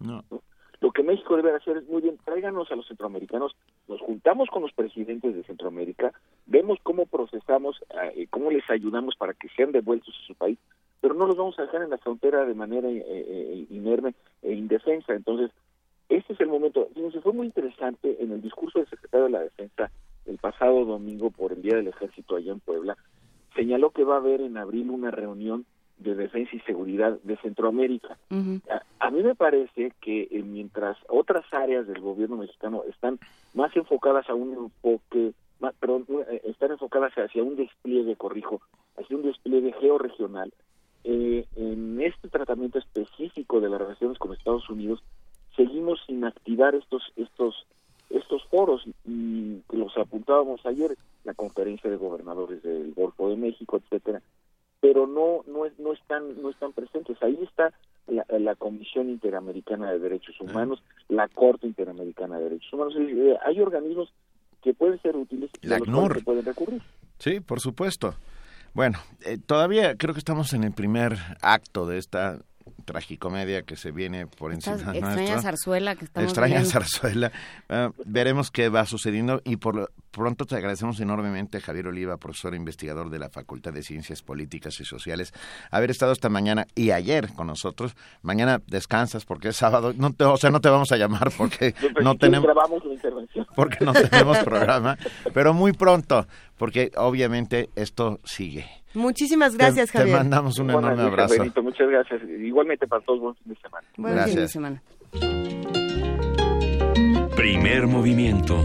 [0.80, 3.56] Lo que México debe hacer es muy bien, tráiganos a los centroamericanos,
[3.88, 6.12] nos juntamos con los presidentes de Centroamérica,
[6.46, 7.80] vemos cómo procesamos,
[8.30, 10.58] cómo les ayudamos para que sean devueltos a su país,
[11.00, 14.52] pero no los vamos a dejar en la frontera de manera eh, eh, inerme e
[14.52, 15.14] indefensa.
[15.14, 15.50] Entonces,
[16.08, 16.88] este es el momento.
[16.94, 19.90] Fíjense, fue muy interesante en el discurso del secretario de la Defensa
[20.28, 22.96] el pasado domingo por el Día del Ejército allá en Puebla,
[23.54, 25.64] señaló que va a haber en abril una reunión
[25.98, 28.18] de defensa y seguridad de Centroamérica.
[28.30, 33.18] a, mí me parece que eh, mientras otras áreas del gobierno mexicano están
[33.54, 36.06] más enfocadas a un enfoque, más, perdón,
[36.44, 38.60] están enfocadas hacia un despliegue, corrijo,
[38.96, 40.52] hacia un despliegue georregional,
[41.10, 45.02] eh, en este tratamiento específico de las relaciones con Estados Unidos
[45.56, 47.66] seguimos sin activar estos estos
[48.10, 54.20] estos foros y los apuntábamos ayer la conferencia de gobernadores del Golfo de México etcétera
[54.80, 57.16] pero no no no están no están presentes.
[57.22, 57.72] Ahí está
[58.06, 64.12] la, Comisión Interamericana de Derechos Humanos la Corte Interamericana de Derechos Humanos eh, hay organismos
[64.62, 66.82] que pueden ser útiles y la los que pueden recurrir.
[67.18, 68.14] Sí por supuesto
[68.74, 72.38] bueno, eh, todavía creo que estamos en el primer acto de esta
[72.84, 74.94] tragicomedia que se viene por encima nuestro.
[74.94, 76.70] extraña zarzuela que estamos Extraña viendo.
[76.70, 77.32] zarzuela.
[77.68, 82.54] Ah, veremos qué va sucediendo y por lo pronto te agradecemos enormemente, Javier Oliva, profesor
[82.54, 85.32] e investigador de la Facultad de Ciencias Políticas y Sociales,
[85.70, 87.94] haber estado esta mañana y ayer con nosotros.
[88.22, 89.92] Mañana descansas porque es sábado.
[89.96, 93.46] No te, o sea, no te vamos a llamar porque no tenemos grabamos la intervención.
[93.54, 94.96] porque no tenemos programa,
[95.34, 96.26] pero muy pronto,
[96.58, 98.66] porque obviamente esto sigue.
[98.94, 100.16] Muchísimas Te- gracias, te Javier.
[100.16, 101.34] mandamos un Buenas enorme abrazo.
[101.38, 102.20] Benito, muchas gracias.
[102.40, 103.86] Igualmente para todos, buen fin de semana.
[103.96, 104.50] Buen fin de Gracias.
[104.52, 104.82] semana.
[107.36, 108.62] Primer movimiento.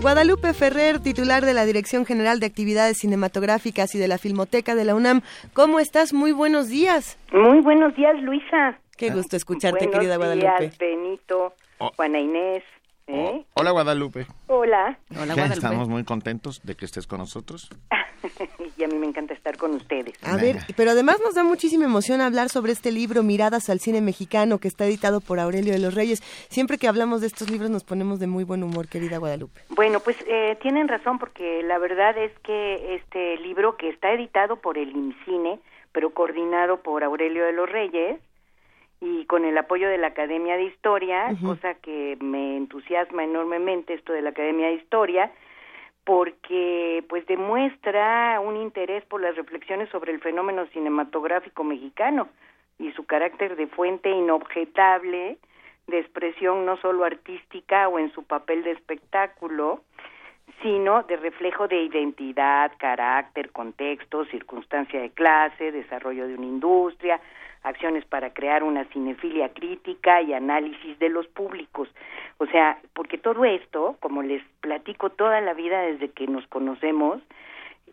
[0.00, 4.84] Guadalupe Ferrer, titular de la Dirección General de Actividades Cinematográficas y de la Filmoteca de
[4.84, 5.22] la UNAM.
[5.52, 6.12] ¿Cómo estás?
[6.12, 7.18] Muy buenos días.
[7.32, 8.78] Muy buenos días, Luisa.
[8.96, 10.46] Qué gusto escucharte, buenos querida Guadalupe.
[10.60, 11.90] días, Benito, Oh.
[11.96, 12.62] Juana Inés.
[13.06, 13.44] ¿eh?
[13.54, 14.26] Hola Guadalupe.
[14.46, 14.98] Hola.
[15.10, 17.68] Estamos muy contentos de que estés con nosotros.
[18.76, 20.14] y a mí me encanta estar con ustedes.
[20.22, 24.00] A ver, pero además nos da muchísima emoción hablar sobre este libro Miradas al cine
[24.00, 26.20] mexicano que está editado por Aurelio de los Reyes.
[26.48, 29.60] Siempre que hablamos de estos libros nos ponemos de muy buen humor, querida Guadalupe.
[29.70, 34.56] Bueno, pues eh, tienen razón porque la verdad es que este libro que está editado
[34.56, 35.60] por el IMCINE,
[35.92, 38.20] pero coordinado por Aurelio de los Reyes
[39.04, 44.12] y con el apoyo de la Academia de Historia, cosa que me entusiasma enormemente esto
[44.12, 45.32] de la Academia de Historia,
[46.04, 52.28] porque pues demuestra un interés por las reflexiones sobre el fenómeno cinematográfico mexicano
[52.78, 55.36] y su carácter de fuente inobjetable
[55.88, 59.80] de expresión no solo artística o en su papel de espectáculo,
[60.62, 67.20] sino de reflejo de identidad, carácter, contexto, circunstancia de clase, desarrollo de una industria,
[67.62, 71.88] acciones para crear una cinefilia crítica y análisis de los públicos.
[72.38, 77.20] O sea, porque todo esto, como les platico toda la vida desde que nos conocemos,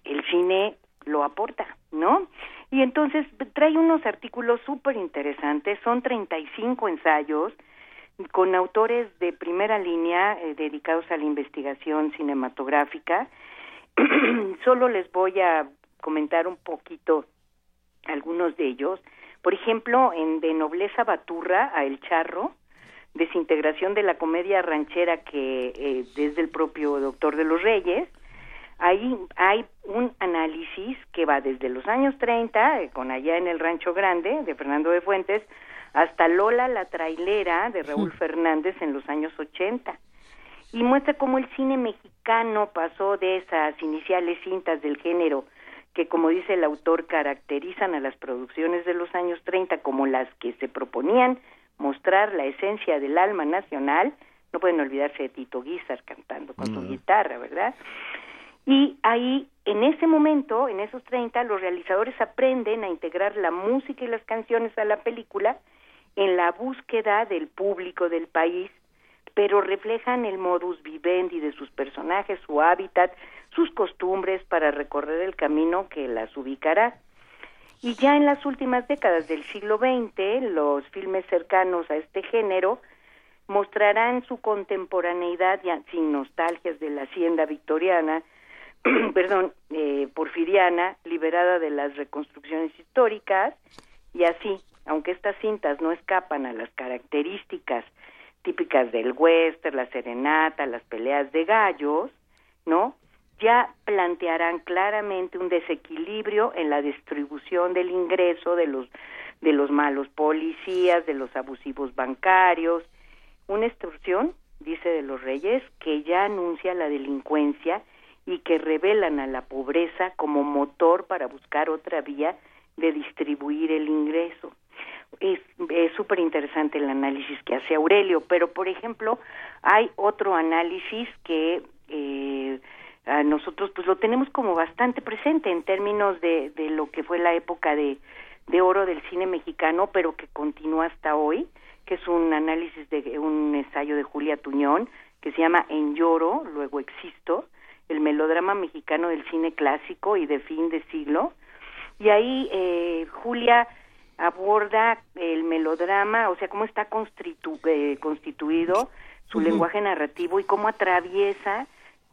[0.04, 0.76] el cine
[1.06, 2.28] lo aporta, ¿no?
[2.72, 7.54] Y entonces trae unos artículos súper interesantes, son 35 ensayos
[8.32, 13.28] con autores de primera línea eh, dedicados a la investigación cinematográfica.
[14.66, 15.68] Solo les voy a
[16.02, 17.26] comentar un poquito
[18.06, 19.00] algunos de ellos.
[19.42, 22.52] Por ejemplo, en De Nobleza Baturra a El Charro,
[23.14, 28.08] desintegración de la comedia ranchera que eh, desde el propio Doctor de los Reyes,
[28.78, 33.60] ahí hay un análisis que va desde los años 30, eh, con allá en el
[33.60, 35.42] Rancho Grande, de Fernando de Fuentes,
[35.94, 39.98] hasta Lola la trailera de Raúl Fernández en los años 80.
[40.72, 45.46] Y muestra cómo el cine mexicano pasó de esas iniciales cintas del género
[45.94, 50.32] que, como dice el autor, caracterizan a las producciones de los años 30 como las
[50.36, 51.40] que se proponían
[51.78, 54.14] mostrar la esencia del alma nacional.
[54.54, 56.90] No pueden olvidarse de Tito Guizar cantando con su Mm.
[56.90, 57.74] guitarra, ¿verdad?
[58.66, 64.04] Y ahí, en ese momento, en esos 30, los realizadores aprenden a integrar la música
[64.04, 65.58] y las canciones a la película
[66.16, 68.70] en la búsqueda del público del país,
[69.34, 73.12] pero reflejan el modus vivendi de sus personajes, su hábitat,
[73.56, 76.98] sus costumbres para recorrer el camino que las ubicará.
[77.82, 82.82] Y ya en las últimas décadas del siglo XX, los filmes cercanos a este género
[83.48, 88.22] mostrarán su contemporaneidad ya sin nostalgias de la hacienda victoriana,
[89.14, 93.56] perdón, eh, porfiriana, liberada de las reconstrucciones históricas,
[94.14, 97.86] y así, aunque estas cintas no escapan a las características
[98.44, 102.12] típicas del western, la serenata, las peleas de gallos,
[102.66, 102.96] ¿no?
[103.40, 108.88] Ya plantearán claramente un desequilibrio en la distribución del ingreso de los
[109.42, 112.84] de los malos policías, de los abusivos bancarios,
[113.48, 117.82] una extorsión, dice de los Reyes, que ya anuncia la delincuencia
[118.26, 122.38] y que revelan a la pobreza como motor para buscar otra vía
[122.78, 124.52] de distribuir el ingreso.
[125.20, 129.20] Es súper interesante el análisis que hace Aurelio, pero por ejemplo
[129.62, 132.60] hay otro análisis que eh,
[133.06, 137.20] a nosotros pues lo tenemos como bastante presente en términos de, de lo que fue
[137.20, 137.98] la época de,
[138.48, 141.48] de oro del cine mexicano, pero que continúa hasta hoy,
[141.86, 144.90] que es un análisis de un ensayo de Julia Tuñón
[145.22, 147.46] que se llama En lloro, luego existo,
[147.90, 151.34] el melodrama mexicano del cine clásico y de fin de siglo.
[152.00, 153.68] Y ahí eh, Julia
[154.20, 158.90] aborda el melodrama, o sea, cómo está constitu eh, constituido
[159.32, 161.68] su lenguaje narrativo y cómo atraviesa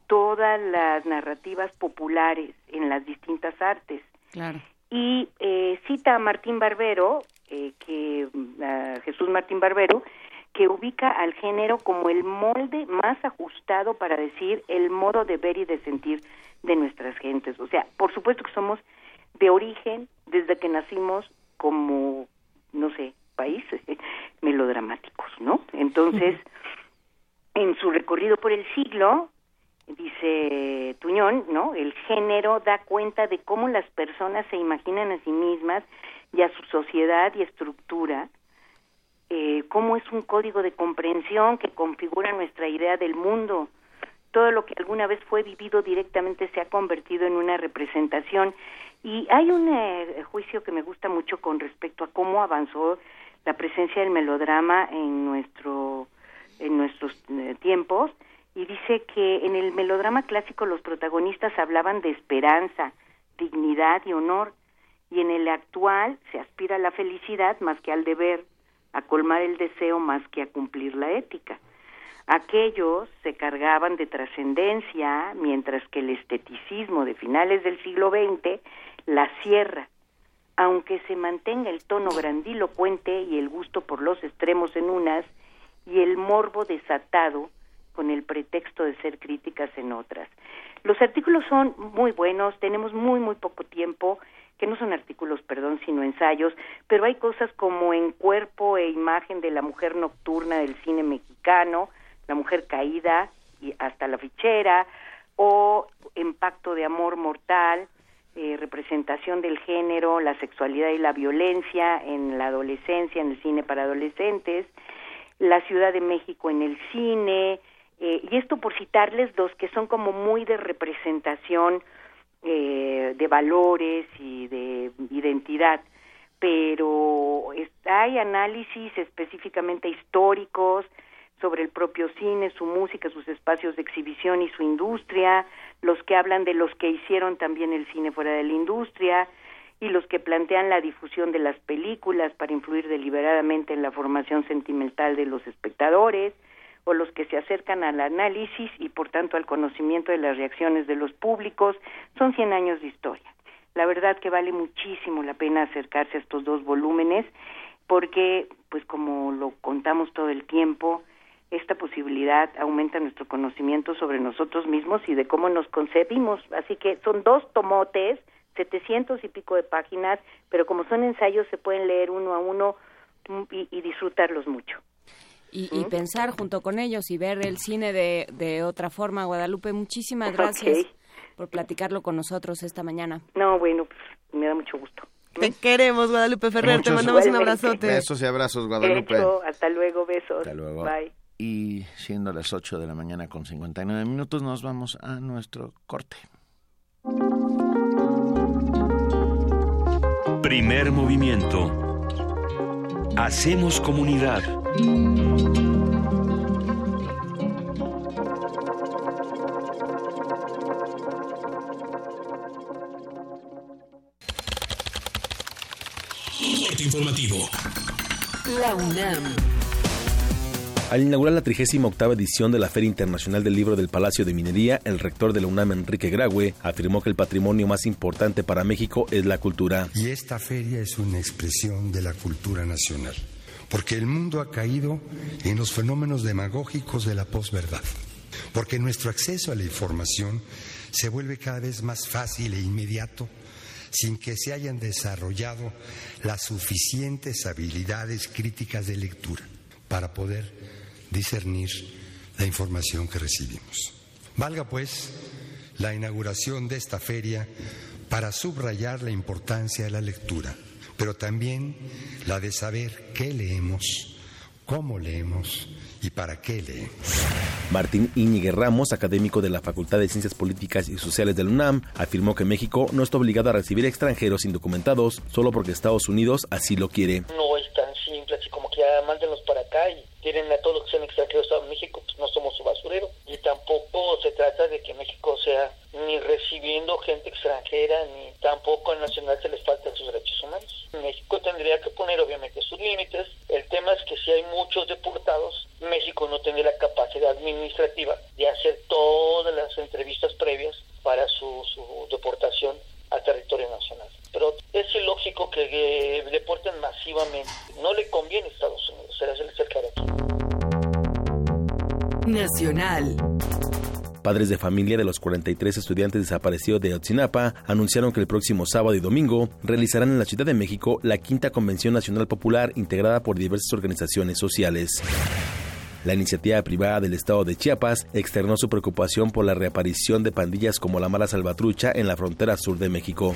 [0.07, 4.03] todas las narrativas populares en las distintas artes.
[4.31, 4.61] Claro.
[4.91, 8.29] Y eh, cita a Martín Barbero, eh, que
[8.63, 10.03] a Jesús Martín Barbero,
[10.53, 15.59] que ubica al género como el molde más ajustado para decir el modo de ver
[15.59, 16.23] y de sentir
[16.63, 17.59] de nuestras gentes.
[17.59, 18.79] O sea, por supuesto que somos
[19.39, 22.27] de origen, desde que nacimos como,
[22.73, 23.81] no sé, países
[24.43, 25.61] melodramáticos, ¿no?
[25.73, 26.39] Entonces,
[27.55, 29.31] en su recorrido por el siglo,
[29.87, 31.75] dice Tuñón, ¿no?
[31.75, 35.85] El género da cuenta de cómo las personas se imaginan a sí mismas
[36.33, 38.29] y a su sociedad y estructura,
[39.31, 43.69] eh, cómo es un código de comprensión que configura nuestra idea del mundo.
[44.33, 48.55] Todo lo que alguna vez fue vivido directamente se ha convertido en una representación.
[49.07, 52.99] Y hay un eh, juicio que me gusta mucho con respecto a cómo avanzó
[53.45, 56.09] la presencia del melodrama en nuestro
[56.59, 58.11] en nuestros eh, tiempos
[58.57, 62.95] y dice que en el melodrama clásico los protagonistas hablaban de esperanza,
[63.39, 64.55] dignidad y honor
[65.13, 68.45] y en el actual se aspira a la felicidad más que al deber,
[68.93, 71.61] a colmar el deseo más que a cumplir la ética.
[72.27, 78.61] Aquellos se cargaban de trascendencia, mientras que el esteticismo de finales del siglo XX
[79.07, 79.89] la cierra,
[80.57, 85.25] aunque se mantenga el tono grandilocuente y el gusto por los extremos en unas
[85.87, 87.51] y el morbo desatado
[87.93, 90.29] con el pretexto de ser críticas en otras.
[90.83, 94.19] Los artículos son muy buenos, tenemos muy, muy poco tiempo,
[94.59, 96.53] que no son artículos, perdón, sino ensayos,
[96.87, 101.91] pero hay cosas como en cuerpo e imagen de la mujer nocturna del cine mexicano,
[102.27, 103.31] la mujer caída
[103.61, 104.87] y hasta la fichera,
[105.37, 107.89] o en pacto de amor mortal,
[108.37, 113.63] eh, representación del género, la sexualidad y la violencia en la adolescencia, en el cine
[113.63, 114.67] para adolescentes,
[115.39, 117.61] la Ciudad de México en el cine,
[117.99, 121.83] eh, y esto por citarles dos que son como muy de representación
[122.43, 125.81] eh, de valores y de identidad,
[126.39, 127.49] pero
[127.87, 130.85] hay análisis específicamente históricos
[131.41, 135.47] sobre el propio cine, su música, sus espacios de exhibición y su industria,
[135.83, 139.29] los que hablan de los que hicieron también el cine fuera de la industria
[139.81, 144.47] y los que plantean la difusión de las películas para influir deliberadamente en la formación
[144.49, 146.33] sentimental de los espectadores,
[146.87, 150.87] o los que se acercan al análisis y por tanto al conocimiento de las reacciones
[150.87, 151.77] de los públicos,
[152.17, 153.35] son 100 años de historia.
[153.75, 157.27] La verdad que vale muchísimo la pena acercarse a estos dos volúmenes
[157.89, 161.03] porque, pues como lo contamos todo el tiempo,
[161.51, 166.41] esta posibilidad aumenta nuestro conocimiento sobre nosotros mismos y de cómo nos concebimos.
[166.53, 168.19] Así que son dos tomotes,
[168.57, 170.19] 700 y pico de páginas,
[170.49, 172.77] pero como son ensayos se pueden leer uno a uno
[173.51, 174.79] y, y disfrutarlos mucho.
[175.53, 179.25] Y, pensar junto con ellos y ver el cine de, de otra forma.
[179.25, 180.87] Guadalupe, muchísimas gracias
[181.35, 183.23] por platicarlo con nosotros esta mañana.
[183.35, 183.99] No, bueno, pues
[184.33, 185.05] me da mucho gusto.
[185.33, 186.83] Te queremos, Guadalupe Ferrer.
[186.83, 187.87] Te mandamos un abrazote.
[187.87, 189.17] Besos y abrazos, Guadalupe.
[189.47, 190.39] hasta luego, besos.
[190.39, 190.83] Hasta luego.
[190.85, 191.26] Bye.
[191.39, 196.17] Y siendo las 8 de la mañana con 59 minutos, nos vamos a nuestro corte.
[200.43, 202.09] Primer movimiento.
[203.17, 204.43] Hacemos comunidad.
[216.87, 217.49] informativo.
[218.61, 219.56] La UNAM.
[220.89, 224.81] Al inaugurar la 38 edición de la Feria Internacional del Libro del Palacio de Minería,
[224.85, 229.05] el rector de la UNAM, Enrique Graue, afirmó que el patrimonio más importante para México
[229.11, 229.89] es la cultura.
[229.97, 233.17] Y esta feria es una expresión de la cultura nacional,
[233.69, 235.01] porque el mundo ha caído
[235.43, 237.83] en los fenómenos demagógicos de la posverdad,
[238.53, 240.41] porque nuestro acceso a la información
[240.93, 243.29] se vuelve cada vez más fácil e inmediato
[243.91, 245.73] sin que se hayan desarrollado
[246.23, 249.43] las suficientes habilidades críticas de lectura
[249.89, 250.53] para poder
[251.11, 251.71] discernir
[252.39, 253.93] la información que recibimos.
[254.37, 255.11] Valga pues
[255.79, 257.49] la inauguración de esta feria
[258.09, 260.55] para subrayar la importancia de la lectura,
[260.97, 261.77] pero también
[262.27, 264.17] la de saber qué leemos,
[264.65, 265.69] cómo leemos
[266.03, 267.27] y para qué leemos.
[267.71, 272.35] Martín Íñiguez Ramos, académico de la Facultad de Ciencias Políticas y Sociales del UNAM, afirmó
[272.35, 276.89] que México no está obligado a recibir extranjeros indocumentados solo porque Estados Unidos así lo
[276.89, 277.23] quiere.
[277.23, 280.85] No tan simple, así como que ya mándenlos para acá y tienen a todos los
[280.85, 283.11] que sean extranjeros a México, pues no somos su basurero.
[283.27, 289.01] Y tampoco se trata de que México sea ni recibiendo gente extranjera, ni tampoco al
[289.01, 290.89] nacional se les faltan sus derechos humanos.
[290.93, 293.27] México tendría que poner obviamente sus límites.
[293.49, 298.49] El tema es que si hay muchos deportados, México no tendría la capacidad administrativa de
[298.49, 301.65] hacer todas las entrevistas previas para su,
[302.11, 302.77] deportación
[303.11, 304.09] al territorio nacional.
[304.37, 307.49] Pero es ilógico que deporten masivamente.
[307.81, 309.49] No le conviene a Estados Unidos, será el
[309.89, 310.03] aquí.
[312.31, 313.17] Nacional.
[314.23, 318.95] Padres de familia de los 43 estudiantes desaparecidos de Otzinapa anunciaron que el próximo sábado
[318.95, 323.39] y domingo realizarán en la Ciudad de México la quinta Convención Nacional Popular integrada por
[323.39, 325.03] diversas organizaciones sociales.
[326.05, 330.79] La iniciativa privada del estado de Chiapas externó su preocupación por la reaparición de pandillas
[330.79, 333.35] como la Mala Salvatrucha en la frontera sur de México.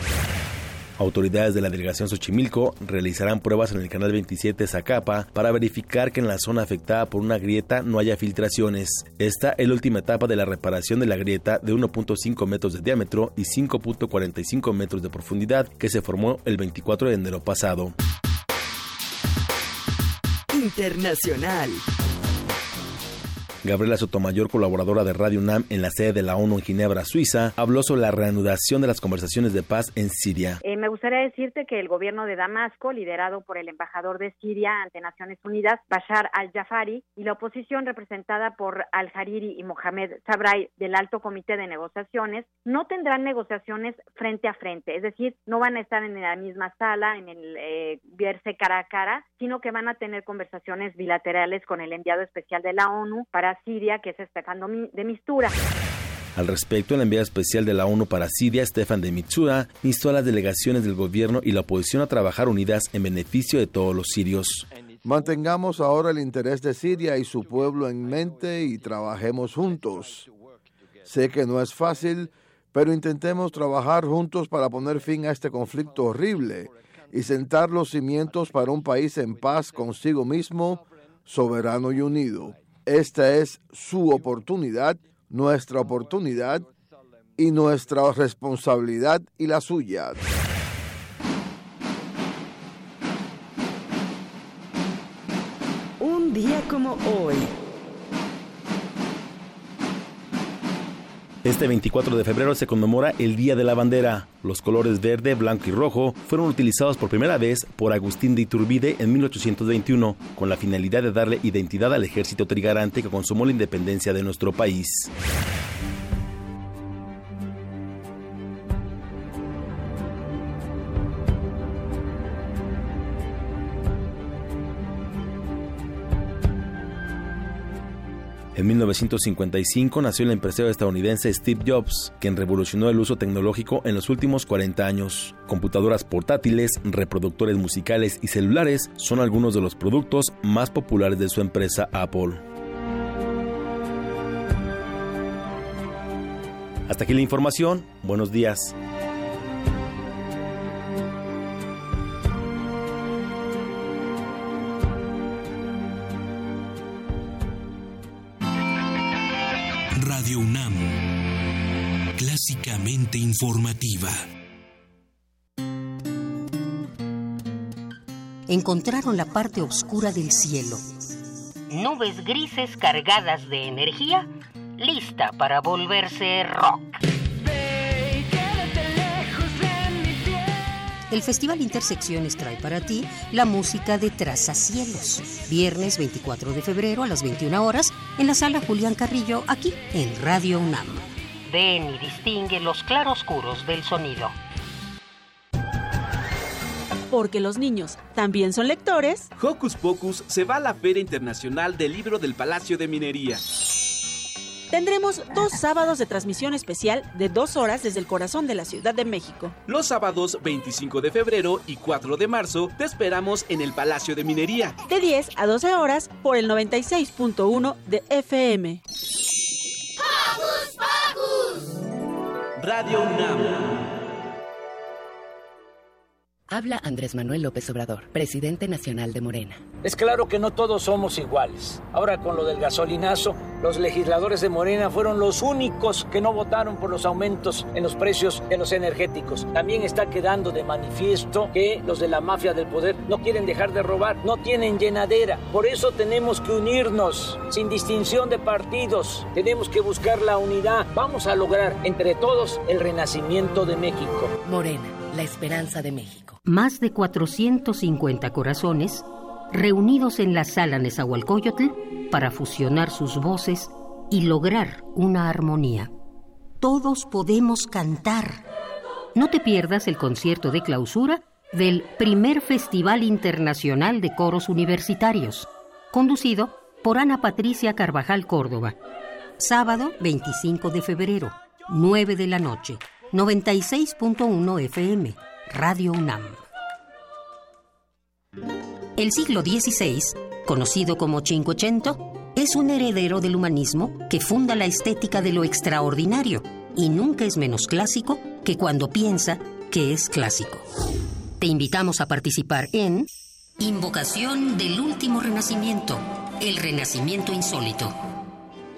[1.00, 6.20] Autoridades de la delegación Xochimilco realizarán pruebas en el canal 27 Zacapa para verificar que
[6.20, 8.90] en la zona afectada por una grieta no haya filtraciones.
[9.18, 12.82] Esta es la última etapa de la reparación de la grieta de 1.5 metros de
[12.82, 17.94] diámetro y 5.45 metros de profundidad que se formó el 24 de enero pasado.
[20.52, 21.70] Internacional.
[23.62, 27.52] Gabriela Sotomayor, colaboradora de Radio UNAM en la sede de la ONU en Ginebra, Suiza,
[27.58, 30.58] habló sobre la reanudación de las conversaciones de paz en Siria.
[30.62, 34.82] Eh, me gustaría decirte que el gobierno de Damasco, liderado por el embajador de Siria
[34.82, 40.94] ante Naciones Unidas, Bashar al-Jafari, y la oposición representada por al-Hariri y Mohamed Sabray del
[40.94, 45.80] Alto Comité de Negociaciones, no tendrán negociaciones frente a frente, es decir, no van a
[45.80, 49.88] estar en la misma sala, en el eh, verse cara a cara, sino que van
[49.88, 54.20] a tener conversaciones bilaterales con el enviado especial de la ONU para Siria, que es
[54.20, 54.60] Estefan
[54.92, 55.48] de Mistura.
[56.36, 60.12] Al respecto, el enviado especial de la ONU para Siria, Stefan de Mitsura, instó a
[60.12, 64.06] las delegaciones del gobierno y la oposición a trabajar unidas en beneficio de todos los
[64.08, 64.66] sirios.
[65.02, 70.30] Mantengamos ahora el interés de Siria y su pueblo en mente y trabajemos juntos.
[71.04, 72.30] Sé que no es fácil,
[72.70, 76.70] pero intentemos trabajar juntos para poner fin a este conflicto horrible
[77.12, 80.86] y sentar los cimientos para un país en paz consigo mismo,
[81.24, 82.54] soberano y unido.
[82.90, 84.96] Esta es su oportunidad,
[85.28, 86.60] nuestra oportunidad
[87.36, 90.10] y nuestra responsabilidad y la suya.
[96.00, 97.36] Un día como hoy.
[101.42, 104.28] Este 24 de febrero se conmemora el Día de la Bandera.
[104.42, 108.96] Los colores verde, blanco y rojo fueron utilizados por primera vez por Agustín de Iturbide
[108.98, 114.12] en 1821, con la finalidad de darle identidad al ejército trigarante que consumó la independencia
[114.12, 115.08] de nuestro país.
[128.60, 134.10] En 1955 nació el empresario estadounidense Steve Jobs, quien revolucionó el uso tecnológico en los
[134.10, 135.34] últimos 40 años.
[135.46, 141.40] Computadoras portátiles, reproductores musicales y celulares son algunos de los productos más populares de su
[141.40, 142.38] empresa Apple.
[146.90, 147.82] Hasta aquí la información.
[148.02, 148.74] Buenos días.
[160.20, 160.74] Radio UNAM,
[162.18, 164.10] clásicamente informativa.
[168.46, 170.76] Encontraron la parte oscura del cielo.
[171.72, 174.28] Nubes grises cargadas de energía,
[174.76, 177.19] lista para volverse rock.
[181.10, 185.20] El Festival Intersecciones trae para ti la música de Trazacielos.
[185.50, 190.14] Viernes 24 de febrero a las 21 horas en la sala Julián Carrillo, aquí en
[190.22, 190.86] Radio UNAM.
[191.52, 194.30] Ven y distingue los claroscuros del sonido.
[197.10, 199.30] Porque los niños también son lectores.
[199.42, 203.36] Hocus Pocus se va a la Feria Internacional del Libro del Palacio de Minería.
[204.70, 208.94] Tendremos dos sábados de transmisión especial de dos horas desde el corazón de la Ciudad
[208.94, 209.52] de México.
[209.66, 214.22] Los sábados 25 de febrero y 4 de marzo te esperamos en el Palacio de
[214.22, 214.76] Minería.
[214.88, 218.80] De 10 a 12 horas por el 96.1 de FM.
[219.98, 221.80] ¡Hocus Pocus!
[222.62, 223.89] Radio UNAM.
[226.52, 229.54] Habla Andrés Manuel López Obrador, presidente nacional de Morena.
[229.84, 231.80] Es claro que no todos somos iguales.
[231.92, 236.76] Ahora con lo del gasolinazo, los legisladores de Morena fueron los únicos que no votaron
[236.76, 239.46] por los aumentos en los precios de los energéticos.
[239.54, 243.72] También está quedando de manifiesto que los de la mafia del poder no quieren dejar
[243.72, 245.38] de robar, no tienen llenadera.
[245.52, 249.24] Por eso tenemos que unirnos, sin distinción de partidos.
[249.34, 250.84] Tenemos que buscar la unidad.
[250.96, 254.28] Vamos a lograr entre todos el renacimiento de México.
[254.50, 259.04] Morena, la esperanza de México más de 450 corazones
[259.52, 263.70] reunidos en la sala Nezahualcóyotl para fusionar sus voces
[264.10, 265.90] y lograr una armonía.
[266.58, 268.44] Todos podemos cantar.
[269.14, 271.22] No te pierdas el concierto de clausura
[271.52, 275.48] del primer Festival Internacional de Coros Universitarios,
[275.92, 278.76] conducido por Ana Patricia Carvajal Córdoba.
[279.36, 281.32] Sábado 25 de febrero,
[281.68, 282.78] 9 de la noche,
[283.12, 285.14] 96.1 FM,
[285.52, 286.22] Radio UNAM.
[288.96, 290.00] El siglo XVI,
[290.46, 296.44] conocido como Cinquecento, es un heredero del humanismo que funda la estética de lo extraordinario
[296.76, 299.40] y nunca es menos clásico que cuando piensa
[299.72, 300.58] que es clásico.
[301.40, 303.06] Te invitamos a participar en
[303.58, 305.98] Invocación del Último Renacimiento,
[306.40, 308.09] el Renacimiento Insólito.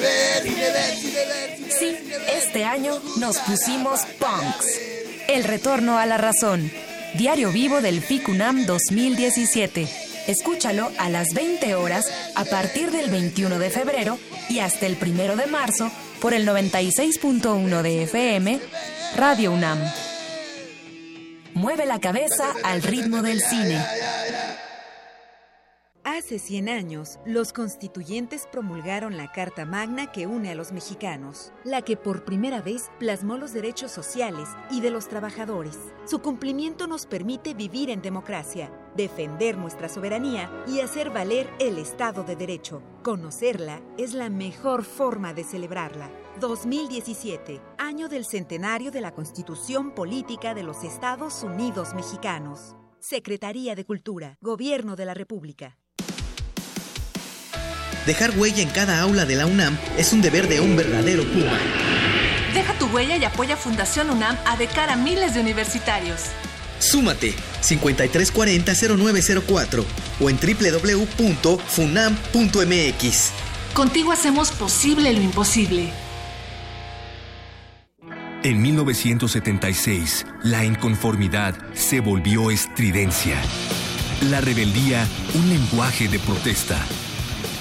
[0.00, 0.96] Verde.
[1.70, 1.96] Sí,
[2.32, 4.80] este año nos pusimos punks.
[5.28, 6.70] El retorno a la razón.
[7.14, 9.88] Diario vivo del FICUNAM 2017.
[10.26, 14.18] Escúchalo a las 20 horas a partir del 21 de febrero
[14.48, 15.90] y hasta el 1 de marzo
[16.20, 18.60] por el 96.1 de FM,
[19.16, 19.78] Radio UNAM.
[21.54, 23.84] Mueve la cabeza al ritmo del cine.
[26.04, 31.82] Hace 100 años, los constituyentes promulgaron la Carta Magna que une a los mexicanos, la
[31.82, 35.78] que por primera vez plasmó los derechos sociales y de los trabajadores.
[36.04, 42.24] Su cumplimiento nos permite vivir en democracia, defender nuestra soberanía y hacer valer el Estado
[42.24, 42.82] de Derecho.
[43.04, 46.10] Conocerla es la mejor forma de celebrarla.
[46.40, 52.74] 2017, año del centenario de la Constitución Política de los Estados Unidos Mexicanos.
[52.98, 55.78] Secretaría de Cultura, Gobierno de la República.
[58.06, 61.58] Dejar huella en cada aula de la UNAM es un deber de un verdadero Puma.
[62.52, 66.22] Deja tu huella y apoya Fundación UNAM a de cara a miles de universitarios.
[66.80, 69.84] Súmate 5340-0904
[70.20, 73.30] o en www.funam.mx.
[73.72, 75.92] Contigo hacemos posible lo imposible.
[78.42, 83.40] En 1976, la inconformidad se volvió estridencia.
[84.22, 86.84] La rebeldía, un lenguaje de protesta.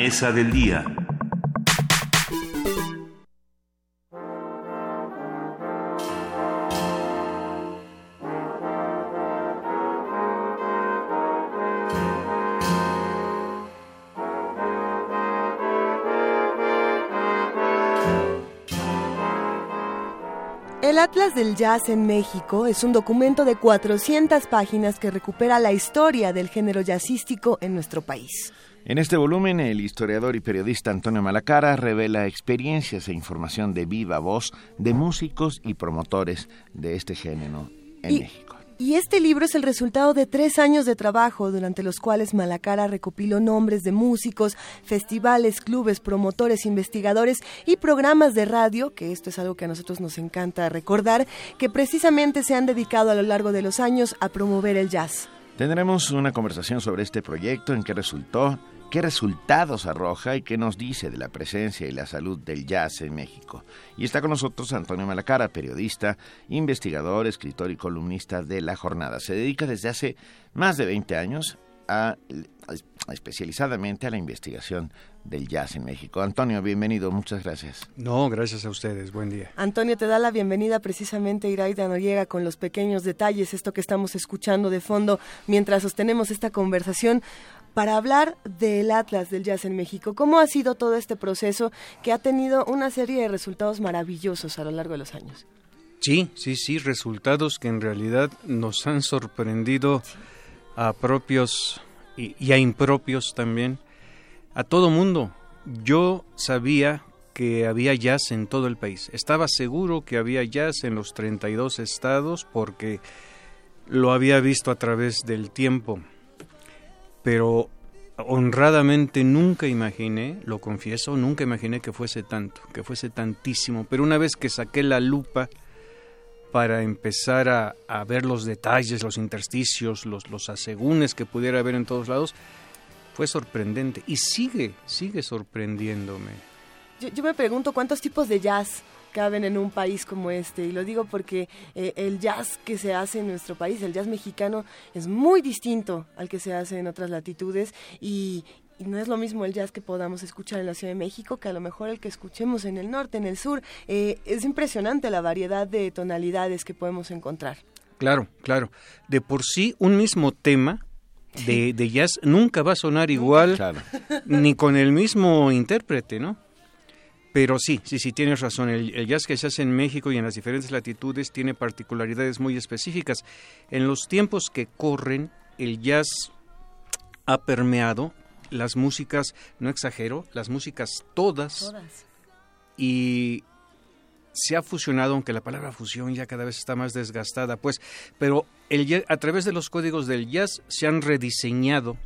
[0.02, 0.82] mesa del día.
[20.80, 25.72] El Atlas del Jazz en México es un documento de 400 páginas que recupera la
[25.72, 28.54] historia del género jazzístico en nuestro país.
[28.84, 34.18] En este volumen, el historiador y periodista Antonio Malacara revela experiencias e información de viva
[34.18, 37.70] voz de músicos y promotores de este género
[38.02, 38.56] en Y- México.
[38.78, 42.86] Y este libro es el resultado de tres años de trabajo durante los cuales Malacara
[42.86, 49.38] recopiló nombres de músicos, festivales, clubes, promotores, investigadores y programas de radio, que esto es
[49.38, 51.26] algo que a nosotros nos encanta recordar,
[51.58, 55.28] que precisamente se han dedicado a lo largo de los años a promover el jazz.
[55.60, 58.58] Tendremos una conversación sobre este proyecto, en qué resultó,
[58.90, 63.02] qué resultados arroja y qué nos dice de la presencia y la salud del jazz
[63.02, 63.62] en México.
[63.98, 66.16] Y está con nosotros Antonio Malacara, periodista,
[66.48, 69.20] investigador, escritor y columnista de La Jornada.
[69.20, 70.16] Se dedica desde hace
[70.54, 71.58] más de 20 años
[71.88, 72.16] a,
[72.66, 74.94] a- especializadamente a la investigación
[75.24, 76.20] del jazz en México.
[76.20, 77.88] Antonio, bienvenido, muchas gracias.
[77.96, 79.12] No, gracias a ustedes.
[79.12, 79.50] Buen día.
[79.56, 84.14] Antonio, te da la bienvenida precisamente Iraida Noriega con los pequeños detalles, esto que estamos
[84.14, 87.22] escuchando de fondo mientras sostenemos esta conversación
[87.74, 90.14] para hablar del Atlas del Jazz en México.
[90.14, 91.70] ¿Cómo ha sido todo este proceso
[92.02, 95.46] que ha tenido una serie de resultados maravillosos a lo largo de los años?
[96.00, 100.02] Sí, sí, sí, resultados que en realidad nos han sorprendido
[100.74, 101.80] a propios
[102.16, 103.78] y, y a impropios también,
[104.60, 105.30] a todo mundo.
[105.82, 109.08] Yo sabía que había jazz en todo el país.
[109.14, 113.00] Estaba seguro que había jazz en los 32 estados porque
[113.88, 116.00] lo había visto a través del tiempo.
[117.22, 117.70] Pero
[118.18, 123.86] honradamente nunca imaginé, lo confieso, nunca imaginé que fuese tanto, que fuese tantísimo.
[123.88, 125.48] Pero una vez que saqué la lupa
[126.52, 131.86] para empezar a, ver los detalles, los intersticios, los, los asegúnes que pudiera haber en
[131.86, 132.34] todos lados,
[133.20, 136.30] fue sorprendente y sigue, sigue sorprendiéndome.
[137.02, 138.82] Yo, yo me pregunto cuántos tipos de jazz
[139.12, 142.94] caben en un país como este y lo digo porque eh, el jazz que se
[142.94, 144.64] hace en nuestro país, el jazz mexicano,
[144.94, 148.42] es muy distinto al que se hace en otras latitudes y,
[148.78, 151.36] y no es lo mismo el jazz que podamos escuchar en la Ciudad de México
[151.36, 153.60] que a lo mejor el que escuchemos en el norte, en el sur.
[153.86, 157.58] Eh, es impresionante la variedad de tonalidades que podemos encontrar.
[157.98, 158.70] Claro, claro.
[159.08, 160.86] De por sí, un mismo tema
[161.46, 163.58] de, de jazz nunca va a sonar igual
[164.26, 166.36] ni con el mismo intérprete, ¿no?
[167.32, 168.68] Pero sí, sí, sí, tienes razón.
[168.68, 172.40] El, el, jazz que se hace en México y en las diferentes latitudes tiene particularidades
[172.40, 173.24] muy específicas.
[173.70, 176.08] En los tiempos que corren, el jazz
[177.26, 178.12] ha permeado
[178.50, 182.04] las músicas, no exagero, las músicas todas, Todas.
[182.76, 183.44] y
[184.40, 187.80] se ha fusionado, aunque la palabra fusión ya cada vez está más desgastada, pues,
[188.18, 188.46] pero
[189.08, 191.96] a través de los códigos del jazz se han rediseñado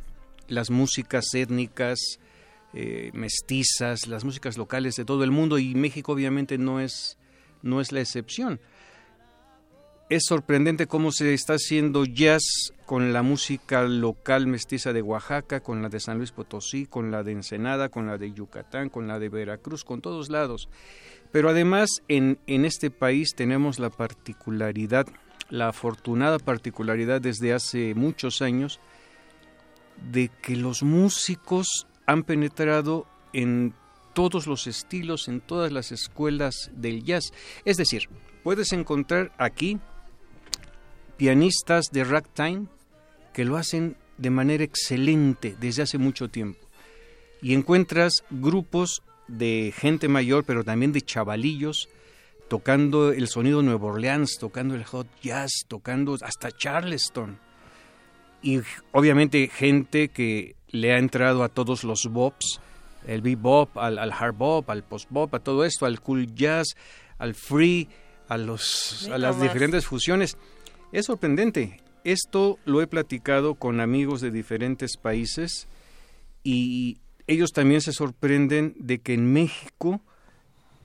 [0.47, 1.99] las músicas étnicas,
[2.73, 7.17] eh, mestizas, las músicas locales de todo el mundo y México obviamente no es,
[7.61, 8.59] no es la excepción.
[10.09, 15.81] Es sorprendente cómo se está haciendo jazz con la música local mestiza de Oaxaca, con
[15.81, 19.17] la de San Luis Potosí, con la de Ensenada, con la de Yucatán, con la
[19.17, 20.69] de Veracruz, con todos lados.
[21.31, 25.07] Pero además en, en este país tenemos la particularidad,
[25.49, 28.79] la afortunada particularidad desde hace muchos años,
[30.11, 33.73] de que los músicos han penetrado en
[34.13, 37.33] todos los estilos, en todas las escuelas del jazz.
[37.65, 38.07] Es decir,
[38.43, 39.79] puedes encontrar aquí
[41.17, 42.67] pianistas de ragtime
[43.33, 46.59] que lo hacen de manera excelente desde hace mucho tiempo.
[47.41, 51.89] Y encuentras grupos de gente mayor, pero también de chavalillos,
[52.47, 57.39] tocando el sonido Nueva Orleans, tocando el hot jazz, tocando hasta Charleston.
[58.41, 58.61] Y
[58.91, 62.59] obviamente gente que le ha entrado a todos los bops,
[63.07, 66.75] el bebop, al, al hard bop, al post bop, a todo esto, al cool jazz,
[67.17, 67.89] al free,
[68.27, 70.37] a, los, a las diferentes fusiones.
[70.91, 71.81] Es sorprendente.
[72.03, 75.67] Esto lo he platicado con amigos de diferentes países
[76.43, 80.01] y ellos también se sorprenden de que en México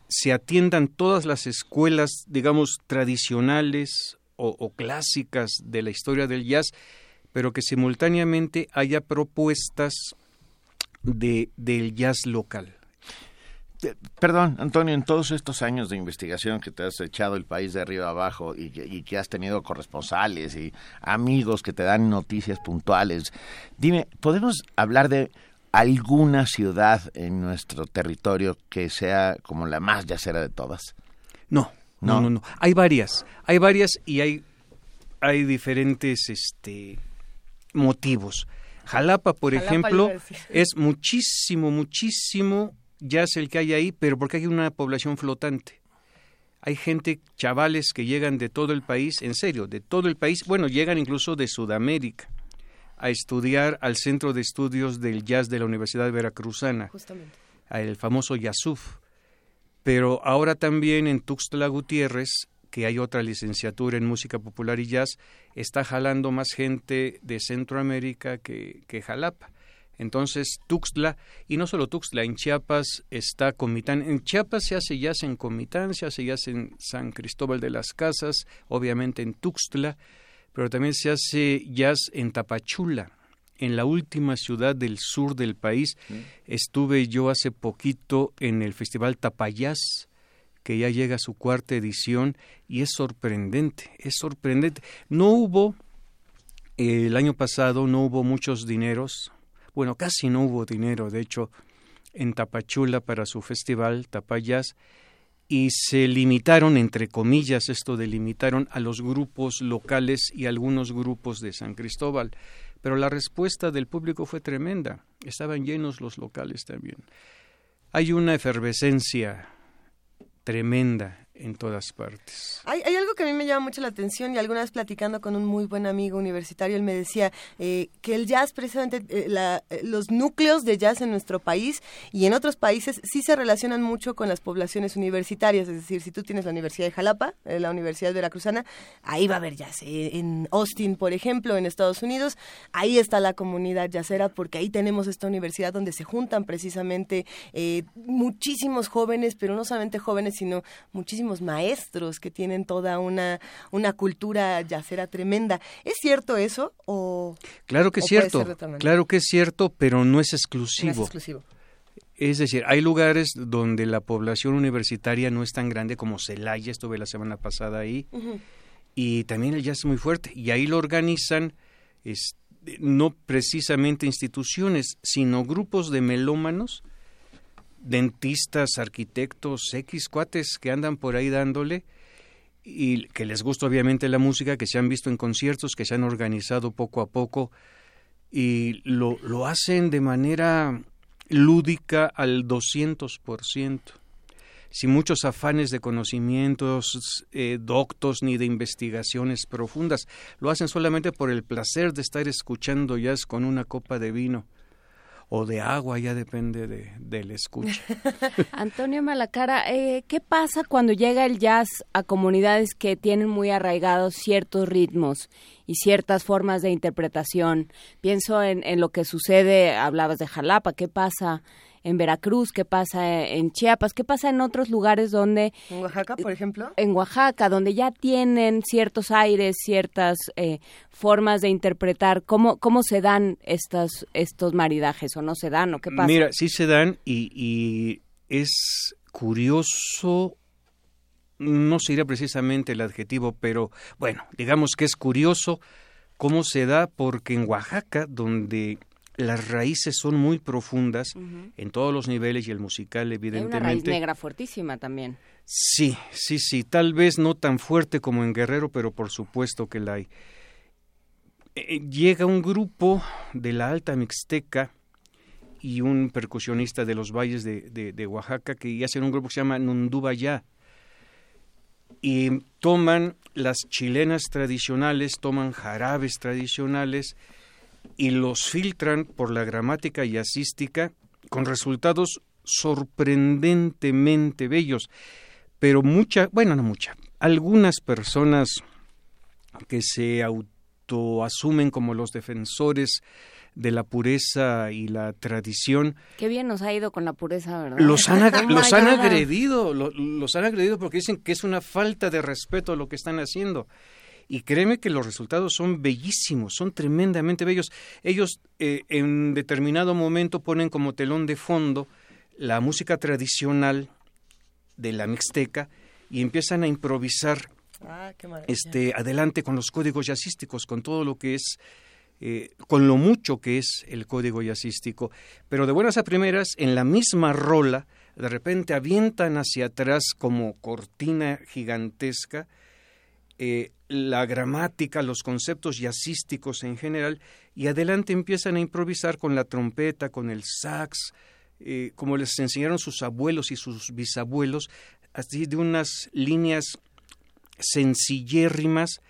[0.08, 6.70] se atiendan todas las escuelas, digamos, tradicionales o, clásicas de la historia del jazz,
[7.30, 9.92] pero que simultáneamente haya propuestas
[11.02, 12.79] de, del jazz local.
[14.18, 17.80] Perdón, Antonio, en todos estos años de investigación que te has echado el país de
[17.80, 18.70] arriba abajo y
[19.02, 23.32] que, has tenido corresponsales y amigos que te dan noticias puntuales,
[23.78, 25.30] dime, ¿podemos hablar de
[25.72, 30.94] alguna ciudad en nuestro territorio que sea como la más yacera de todas?
[31.48, 32.42] No, no, no, no.
[32.58, 34.44] Hay varias, hay varias y hay,
[35.20, 36.98] hay diferentes este,
[37.72, 38.46] motivos.
[38.84, 40.10] Jalapa, por ejemplo,
[40.50, 45.80] es muchísimo, muchísimo ya es el que hay ahí, pero porque hay una población flotante.
[46.62, 50.44] Hay gente, chavales que llegan de todo el país, en serio, de todo el país,
[50.46, 52.28] bueno, llegan incluso de Sudamérica
[52.98, 57.32] a estudiar al Centro de Estudios del Jazz de la Universidad Veracruzana, Justamente.
[57.70, 58.96] el famoso YASUF.
[59.82, 62.28] Pero ahora también en Tuxtla Gutiérrez,
[62.70, 65.16] que hay otra licenciatura en música popular y jazz,
[65.54, 69.50] está jalando más gente de Centroamérica que, que Jalapa.
[70.00, 74.00] Entonces, Tuxtla, y no solo Tuxtla, en Chiapas está Comitán.
[74.00, 77.92] En Chiapas se hace jazz en Comitán, se hace jazz en San Cristóbal de las
[77.92, 79.98] Casas, obviamente en Tuxtla,
[80.54, 83.12] pero también se hace jazz en Tapachula,
[83.58, 85.98] en la última ciudad del sur del país.
[86.08, 86.14] Mm.
[86.46, 90.08] Estuve yo hace poquito en el Festival Tapayaz,
[90.62, 92.38] que ya llega a su cuarta edición,
[92.68, 94.80] y es sorprendente, es sorprendente.
[95.10, 95.74] No hubo,
[96.78, 99.30] el año pasado no hubo muchos dineros,
[99.74, 101.50] bueno, casi no hubo dinero, de hecho,
[102.12, 104.76] en Tapachula para su festival, Tapayas,
[105.48, 111.52] y se limitaron, entre comillas, esto delimitaron a los grupos locales y algunos grupos de
[111.52, 112.30] San Cristóbal.
[112.80, 115.04] Pero la respuesta del público fue tremenda.
[115.24, 116.98] Estaban llenos los locales también.
[117.90, 119.48] Hay una efervescencia
[120.44, 122.60] tremenda en todas partes.
[122.64, 125.36] Hay, algo que a mí me llama mucho la atención y alguna vez platicando con
[125.36, 129.26] un muy buen amigo universitario, él me decía eh, que el jazz, precisamente eh,
[129.70, 133.82] eh, los núcleos de jazz en nuestro país y en otros países sí se relacionan
[133.82, 137.70] mucho con las poblaciones universitarias, es decir, si tú tienes la Universidad de Jalapa, la
[137.70, 138.64] Universidad Veracruzana,
[139.02, 139.78] ahí va a haber jazz.
[139.82, 142.36] en Austin, por ejemplo, en Estados Unidos,
[142.72, 147.24] ahí está la comunidad jazzera porque ahí tenemos esta universidad donde se juntan precisamente
[147.94, 150.62] muchísimos jóvenes, pero no solamente jóvenes, sino
[150.92, 155.60] muchísimos maestros que tienen toda una, una cultura yacera tremenda.
[155.84, 156.72] ¿Es cierto eso?
[156.86, 157.36] O,
[157.66, 158.44] claro que es cierto,
[158.78, 160.90] claro que es cierto, pero no es exclusivo.
[160.90, 161.42] es exclusivo.
[162.16, 166.98] Es decir, hay lugares donde la población universitaria no es tan grande como Celaya, estuve
[166.98, 168.06] la semana pasada ahí,
[168.94, 171.54] y también el jazz es muy fuerte, y ahí lo organizan
[172.78, 176.82] no precisamente instituciones, sino grupos de melómanos
[177.80, 181.84] dentistas, arquitectos, X cuates que andan por ahí dándole
[182.62, 185.94] y que les gusta obviamente la música, que se han visto en conciertos, que se
[185.94, 187.50] han organizado poco a poco
[188.30, 190.80] y lo, lo hacen de manera
[191.28, 193.80] lúdica al 200%,
[194.70, 200.06] sin muchos afanes de conocimientos eh, doctos ni de investigaciones profundas.
[200.38, 204.46] Lo hacen solamente por el placer de estar escuchando jazz con una copa de vino
[205.32, 207.80] o de agua, ya depende de, del escucha.
[208.52, 214.14] Antonio Malacara, eh, ¿qué pasa cuando llega el jazz a comunidades que tienen muy arraigados
[214.14, 215.30] ciertos ritmos
[215.66, 217.72] y ciertas formas de interpretación?
[218.00, 221.44] Pienso en, en lo que sucede, hablabas de Jalapa, ¿qué pasa
[221.82, 225.52] en Veracruz, qué pasa en Chiapas, qué pasa en otros lugares donde...
[225.70, 226.72] En Oaxaca, por ejemplo.
[226.76, 230.58] En Oaxaca, donde ya tienen ciertos aires, ciertas eh,
[230.90, 235.78] formas de interpretar, ¿cómo, cómo se dan estas, estos maridajes o no se dan o
[235.78, 236.06] qué pasa?
[236.06, 240.36] Mira, sí se dan y, y es curioso
[241.38, 245.58] no sería precisamente el adjetivo, pero bueno, digamos que es curioso
[246.18, 248.78] cómo se da porque en Oaxaca, donde
[249.20, 251.14] las raíces son muy profundas
[251.56, 253.56] en todos los niveles y el musical evidentemente.
[253.56, 255.16] Hay una raíz negra fuertísima también.
[255.44, 259.80] Sí, sí, sí, tal vez no tan fuerte como en Guerrero, pero por supuesto que
[259.80, 260.08] la hay.
[261.54, 264.72] Eh, llega un grupo de la Alta Mixteca
[265.60, 269.40] y un percusionista de los valles de, de, Oaxaca que hacen un grupo que se
[269.40, 270.44] llama Nundubayá
[272.00, 277.16] y toman las chilenas tradicionales, toman jarabes tradicionales
[277.96, 280.92] y los filtran por la gramática jazzística
[281.28, 284.90] con resultados sorprendentemente bellos.
[285.58, 288.62] Pero mucha, bueno, no mucha, algunas personas
[289.68, 293.02] que se autoasumen como los defensores
[293.54, 295.96] de la pureza y la tradición.
[296.16, 297.78] Qué bien nos ha ido con la pureza, ¿verdad?
[297.78, 302.22] Los han, los han agredido, los han agredido porque dicen que es una falta de
[302.22, 303.66] respeto a lo que están haciendo.
[304.32, 307.72] Y créeme que los resultados son bellísimos, son tremendamente bellos.
[308.04, 311.88] Ellos eh, en determinado momento ponen como telón de fondo
[312.38, 313.90] la música tradicional
[314.76, 315.68] de la Mixteca
[316.10, 317.50] y empiezan a improvisar
[317.84, 318.12] ah,
[318.46, 321.58] este adelante con los códigos jazzísticos, con todo lo que es
[322.20, 325.10] eh, con lo mucho que es el código jazzístico,
[325.48, 330.54] pero de buenas a primeras, en la misma rola, de repente avientan hacia atrás como
[330.60, 332.46] cortina gigantesca
[333.42, 337.22] eh, la gramática, los conceptos jazzísticos en general,
[337.54, 341.14] y adelante empiezan a improvisar con la trompeta, con el sax,
[341.58, 344.68] eh, como les enseñaron sus abuelos y sus bisabuelos,
[345.14, 346.78] así de unas líneas
[347.58, 349.00] sencillérrimas,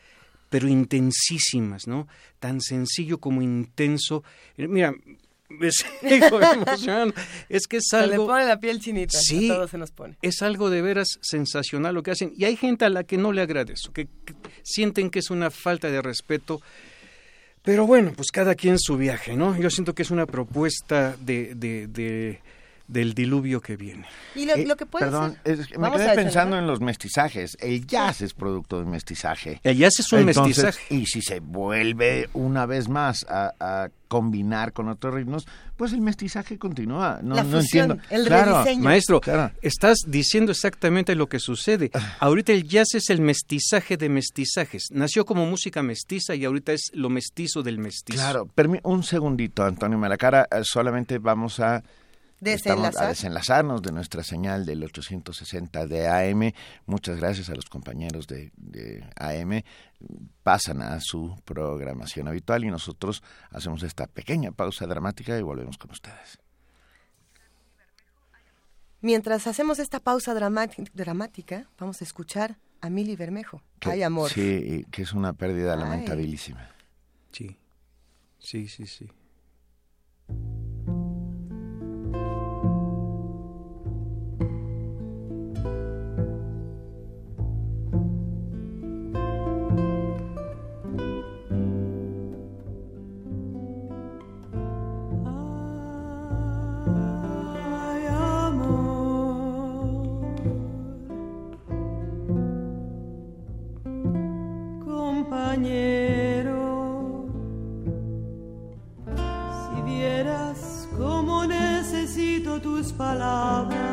[0.48, 2.06] pero intensísimas, ¿no?
[2.38, 4.22] Tan sencillo como intenso.
[4.56, 4.94] Eh, mira,
[5.58, 7.14] me sigo emocionando.
[7.48, 8.06] Es que es algo...
[8.06, 10.16] Se le pone la piel chinita, sí, todo se nos pone.
[10.22, 12.32] Es algo de veras sensacional lo que hacen.
[12.36, 14.08] Y hay gente a la que no le agrade eso, que,
[14.62, 16.60] sienten que es una falta de respeto.
[17.62, 19.58] Pero bueno, pues cada quien su viaje, ¿no?
[19.58, 22.40] Yo siento que es una propuesta de, de, de
[22.90, 24.06] del diluvio que viene.
[24.34, 25.36] Y lo, eh, que puede perdón,
[25.78, 27.56] me quedé pensando en los mestizajes.
[27.60, 29.60] El jazz es producto de mestizaje.
[29.62, 30.94] El jazz es un mestizaje.
[30.94, 35.46] Y si se vuelve una vez más a, combinar con otros ritmos,
[35.76, 37.20] pues el mestizaje continúa.
[37.22, 37.96] No, no entiendo.
[38.10, 38.82] El rediseño.
[38.82, 39.20] Maestro,
[39.62, 41.92] estás diciendo exactamente lo que sucede.
[41.94, 42.16] Ah.
[42.18, 44.88] Ahorita el jazz es el mestizaje de mestizajes.
[44.90, 48.18] Nació como música mestiza y ahorita es lo mestizo del mestizo.
[48.18, 48.48] Claro,
[48.82, 50.48] un segundito, Antonio Malacara.
[50.50, 51.84] Eh, solamente vamos a
[52.40, 56.52] Estamos a desenlazarnos de nuestra señal del 860 de AM.
[56.86, 58.50] Muchas gracias a los compañeros de,
[59.16, 59.62] AM.
[60.42, 65.90] Pasan a su programación habitual y nosotros hacemos esta pequeña pausa dramática y volvemos con
[65.90, 66.38] ustedes.
[69.02, 73.62] Mientras hacemos esta pausa dramática, vamos a escuchar a Mili Bermejo.
[73.82, 74.30] Hay amor.
[74.30, 76.70] Sí, que es una pérdida lamentabilísima.
[77.32, 77.58] Sí,
[78.38, 79.10] sí, sí, sí.
[112.88, 113.89] Palabras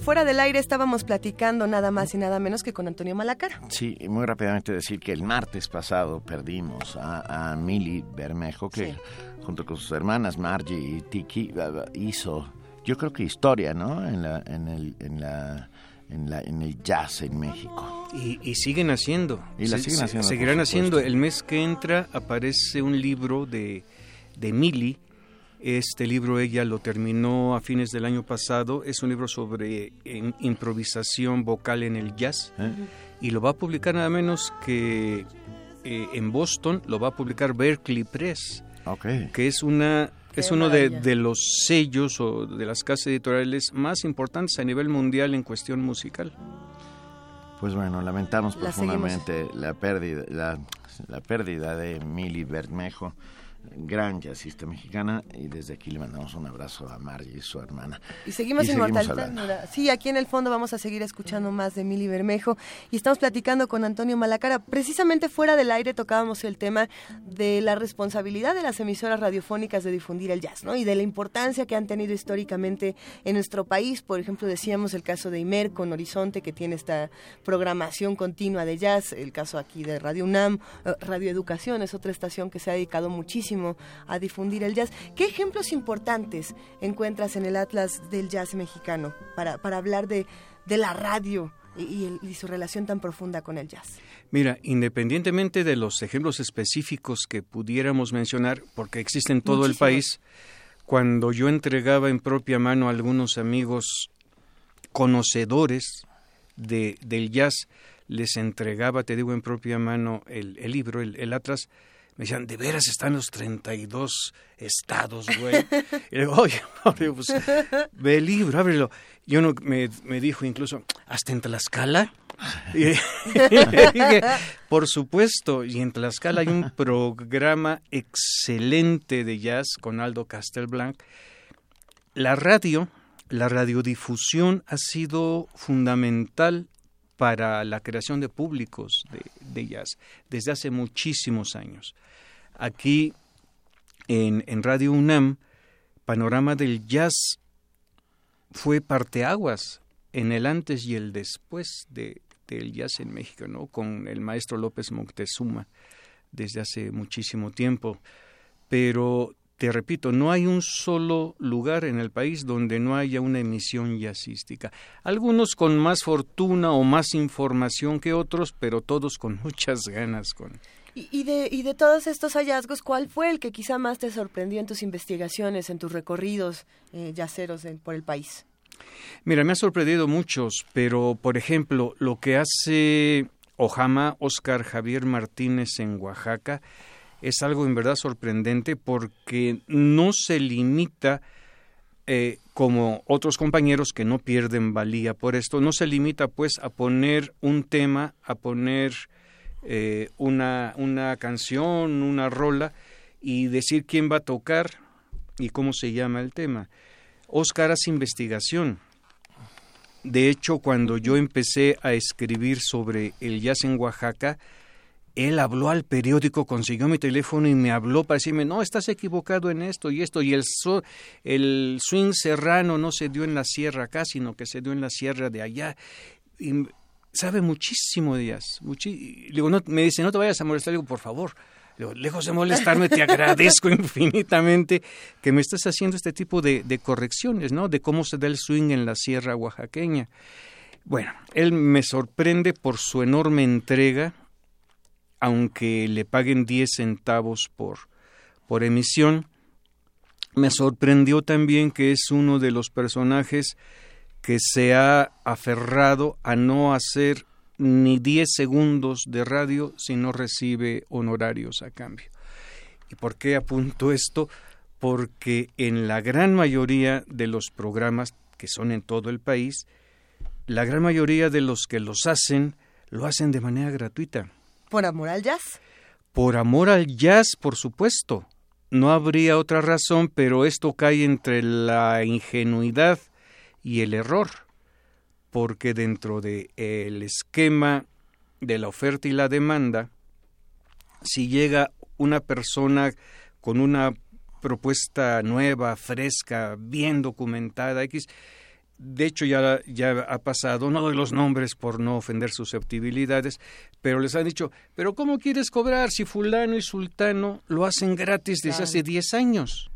[0.00, 3.60] fuera del aire estábamos platicando nada más y nada menos que con Antonio Malacara.
[3.68, 8.94] Sí, y muy rápidamente decir que el martes pasado perdimos a, a Mili Bermejo, que
[9.42, 11.52] junto con sus hermanas Margie y Tiki
[11.94, 12.48] hizo
[12.84, 14.06] yo creo que historia, ¿no?
[14.06, 15.70] En la, en el, en la,
[16.08, 18.08] en, la, en el jazz en México.
[18.14, 19.42] Y, siguen haciendo.
[19.58, 20.26] Y la siguen haciendo.
[20.26, 20.98] Seguirán haciendo.
[20.98, 23.84] El mes que entra aparece un libro de,
[24.36, 24.98] de Mili.
[25.62, 28.82] Este libro ella lo terminó a fines del año pasado.
[28.84, 32.54] Es un libro sobre improvisación vocal en el jazz.
[32.58, 32.72] ¿Eh?
[33.20, 35.26] Y lo va a publicar nada menos que
[35.84, 36.80] eh, en Boston.
[36.86, 38.64] Lo va a publicar Berkeley Press.
[39.34, 44.04] Que es una es uno de, de, los sellos o de las casas editoriales más
[44.04, 46.32] importantes a nivel mundial en cuestión musical.
[47.60, 50.58] Pues bueno, lamentamos profundamente la pérdida, la,
[51.08, 53.12] la pérdida de Mili Bermejo
[53.74, 58.00] gran jazzista mexicana y desde aquí le mandamos un abrazo a Margie y su hermana.
[58.26, 59.42] Y seguimos inmortalizando.
[59.70, 62.56] Sí, aquí en el fondo vamos a seguir escuchando más de Mili Bermejo
[62.90, 64.58] y estamos platicando con Antonio Malacara.
[64.58, 66.88] Precisamente fuera del aire tocábamos el tema
[67.24, 70.74] de la responsabilidad de las emisoras radiofónicas de difundir el jazz, ¿no?
[70.76, 74.02] Y de la importancia que han tenido históricamente en nuestro país.
[74.02, 77.10] Por ejemplo, decíamos el caso de Imer con Horizonte que tiene esta
[77.44, 82.10] programación continua de jazz, el caso aquí de Radio UNAM, eh, Radio Educación es otra
[82.10, 83.49] estación que se ha dedicado muchísimo
[84.06, 84.90] a difundir el jazz.
[85.16, 90.26] ¿Qué ejemplos importantes encuentras en el Atlas del Jazz mexicano para, para hablar de,
[90.66, 91.52] de la radio?
[91.78, 94.00] Y, su relación tan profunda con el jazz.
[94.32, 100.20] Mira, independientemente de los ejemplos específicos que pudiéramos mencionar, porque existen en todo el país,
[100.84, 104.10] cuando yo entregaba en propia mano a algunos amigos
[104.92, 106.02] conocedores
[106.56, 107.68] de, del jazz,
[108.08, 111.68] les entregaba, te digo, en propia mano el, el libro, el, el Atlas,
[112.20, 115.66] me decían, ¿de veras están los 32 estados, güey?
[116.10, 116.60] Y le digo, oye,
[117.14, 117.32] pues
[117.92, 118.90] ve el libro, ábrelo.
[119.24, 122.12] Y uno me, me dijo incluso, ¿hasta en Tlaxcala?
[122.74, 122.84] Y,
[123.94, 124.20] dije,
[124.68, 131.02] por supuesto, y en Tlaxcala hay un programa excelente de jazz con Aldo Castelblanc.
[132.12, 132.88] La radio,
[133.30, 136.68] la radiodifusión ha sido fundamental
[137.20, 139.04] para la creación de públicos
[139.52, 139.98] de, jazz
[140.30, 141.94] desde hace muchísimos años.
[142.54, 143.12] Aquí
[144.08, 145.36] en, en, Radio UNAM,
[146.06, 147.38] Panorama del Jazz
[148.52, 149.82] fue parteaguas
[150.14, 153.66] en el antes y el después de, del jazz en México, ¿no?
[153.66, 155.66] con el maestro López Moctezuma
[156.32, 157.98] desde hace muchísimo tiempo.
[158.70, 163.40] Pero te repito, no hay un solo lugar en el país donde no haya una
[163.40, 164.72] emisión jazzística.
[165.02, 170.32] Algunos con más fortuna o más información que otros, pero todos con muchas ganas.
[170.32, 170.58] Con...
[170.94, 174.60] Y, de, y de todos estos hallazgos, ¿cuál fue el que quizá más te sorprendió
[174.60, 176.64] en tus investigaciones, en tus recorridos
[176.94, 178.46] eh, yaceros por el país?
[179.24, 185.80] Mira, me ha sorprendido muchos, pero por ejemplo, lo que hace Ojama Oscar Javier Martínez
[185.80, 186.62] en Oaxaca,
[187.22, 191.22] es algo en verdad sorprendente porque no se limita
[192.06, 196.68] eh, como otros compañeros que no pierden valía por esto, no se limita pues a
[196.68, 198.92] poner un tema, a poner
[199.62, 202.72] eh, una, una canción, una rola
[203.20, 204.70] y decir quién va a tocar
[205.38, 206.68] y cómo se llama el tema.
[207.28, 208.78] Oscar hace investigación.
[210.02, 214.38] De hecho, cuando yo empecé a escribir sobre el jazz en Oaxaca,
[215.14, 219.50] él habló al periódico, consiguió mi teléfono y me habló para decirme, no, estás equivocado
[219.50, 220.22] en esto y esto.
[220.22, 220.44] Y el,
[221.24, 224.80] el swing serrano no se dio en la sierra acá, sino que se dio en
[224.80, 225.76] la sierra de allá.
[226.38, 226.52] Y
[227.12, 228.60] sabe muchísimo de jazz.
[228.62, 230.72] no, me dice, no te vayas a molestar.
[230.72, 231.34] Le digo, por favor.
[231.94, 234.82] lejos de molestarme, te agradezco infinitamente
[235.20, 237.68] que me estés haciendo este tipo de, de correcciones, ¿no?
[237.68, 240.08] De cómo se da el swing en la sierra oaxaqueña.
[240.84, 244.14] Bueno, él me sorprende por su enorme entrega,
[245.20, 247.78] aunque le paguen 10 centavos por,
[248.48, 249.26] por emisión.
[250.34, 253.56] Me sorprendió también que es uno de los personajes
[254.22, 257.26] que se ha aferrado a no hacer
[257.58, 262.10] ni 10 segundos de radio si no recibe honorarios a cambio.
[262.90, 264.28] ¿Y por qué apunto esto?
[264.78, 269.66] Porque en la gran mayoría de los programas que son en todo el país,
[270.46, 272.56] la gran mayoría de los que los hacen
[272.88, 274.30] lo hacen de manera gratuita.
[274.70, 275.60] ¿Por amor al jazz?
[276.12, 278.24] Por amor al jazz, por supuesto.
[278.70, 283.00] No habría otra razón, pero esto cae entre la ingenuidad
[283.64, 284.28] y el error,
[285.30, 287.84] porque dentro del el esquema
[288.40, 289.90] de la oferta y la demanda,
[291.02, 292.92] si llega una persona
[293.40, 293.92] con una
[294.40, 298.06] propuesta nueva, fresca, bien documentada, X,
[298.82, 303.38] de hecho ya, ya ha pasado, no doy los nombres por no ofender susceptibilidades,
[303.82, 308.40] pero les han dicho, pero ¿cómo quieres cobrar si fulano y sultano lo hacen gratis
[308.42, 309.70] desde hace 10 años?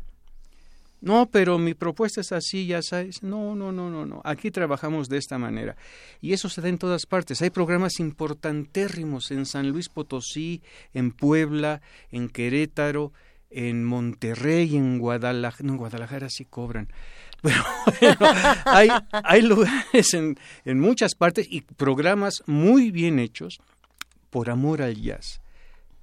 [1.01, 3.21] No, pero mi propuesta es así, ya sabes.
[3.21, 4.21] No, no, no, no, no.
[4.23, 5.75] Aquí trabajamos de esta manera.
[6.19, 7.43] Y eso se da en todas partes.
[7.43, 10.63] Hay programas importantérrimos en San Luis Potosí,
[10.95, 13.13] en Puebla, en Querétaro,
[13.51, 15.63] en Monterrey, en Guadalajara.
[15.67, 16.87] No, en Guadalajara sí cobran.
[17.41, 17.63] Pero
[18.65, 23.59] hay, hay lugares en, en muchas partes y programas muy bien hechos
[24.29, 25.39] por amor al jazz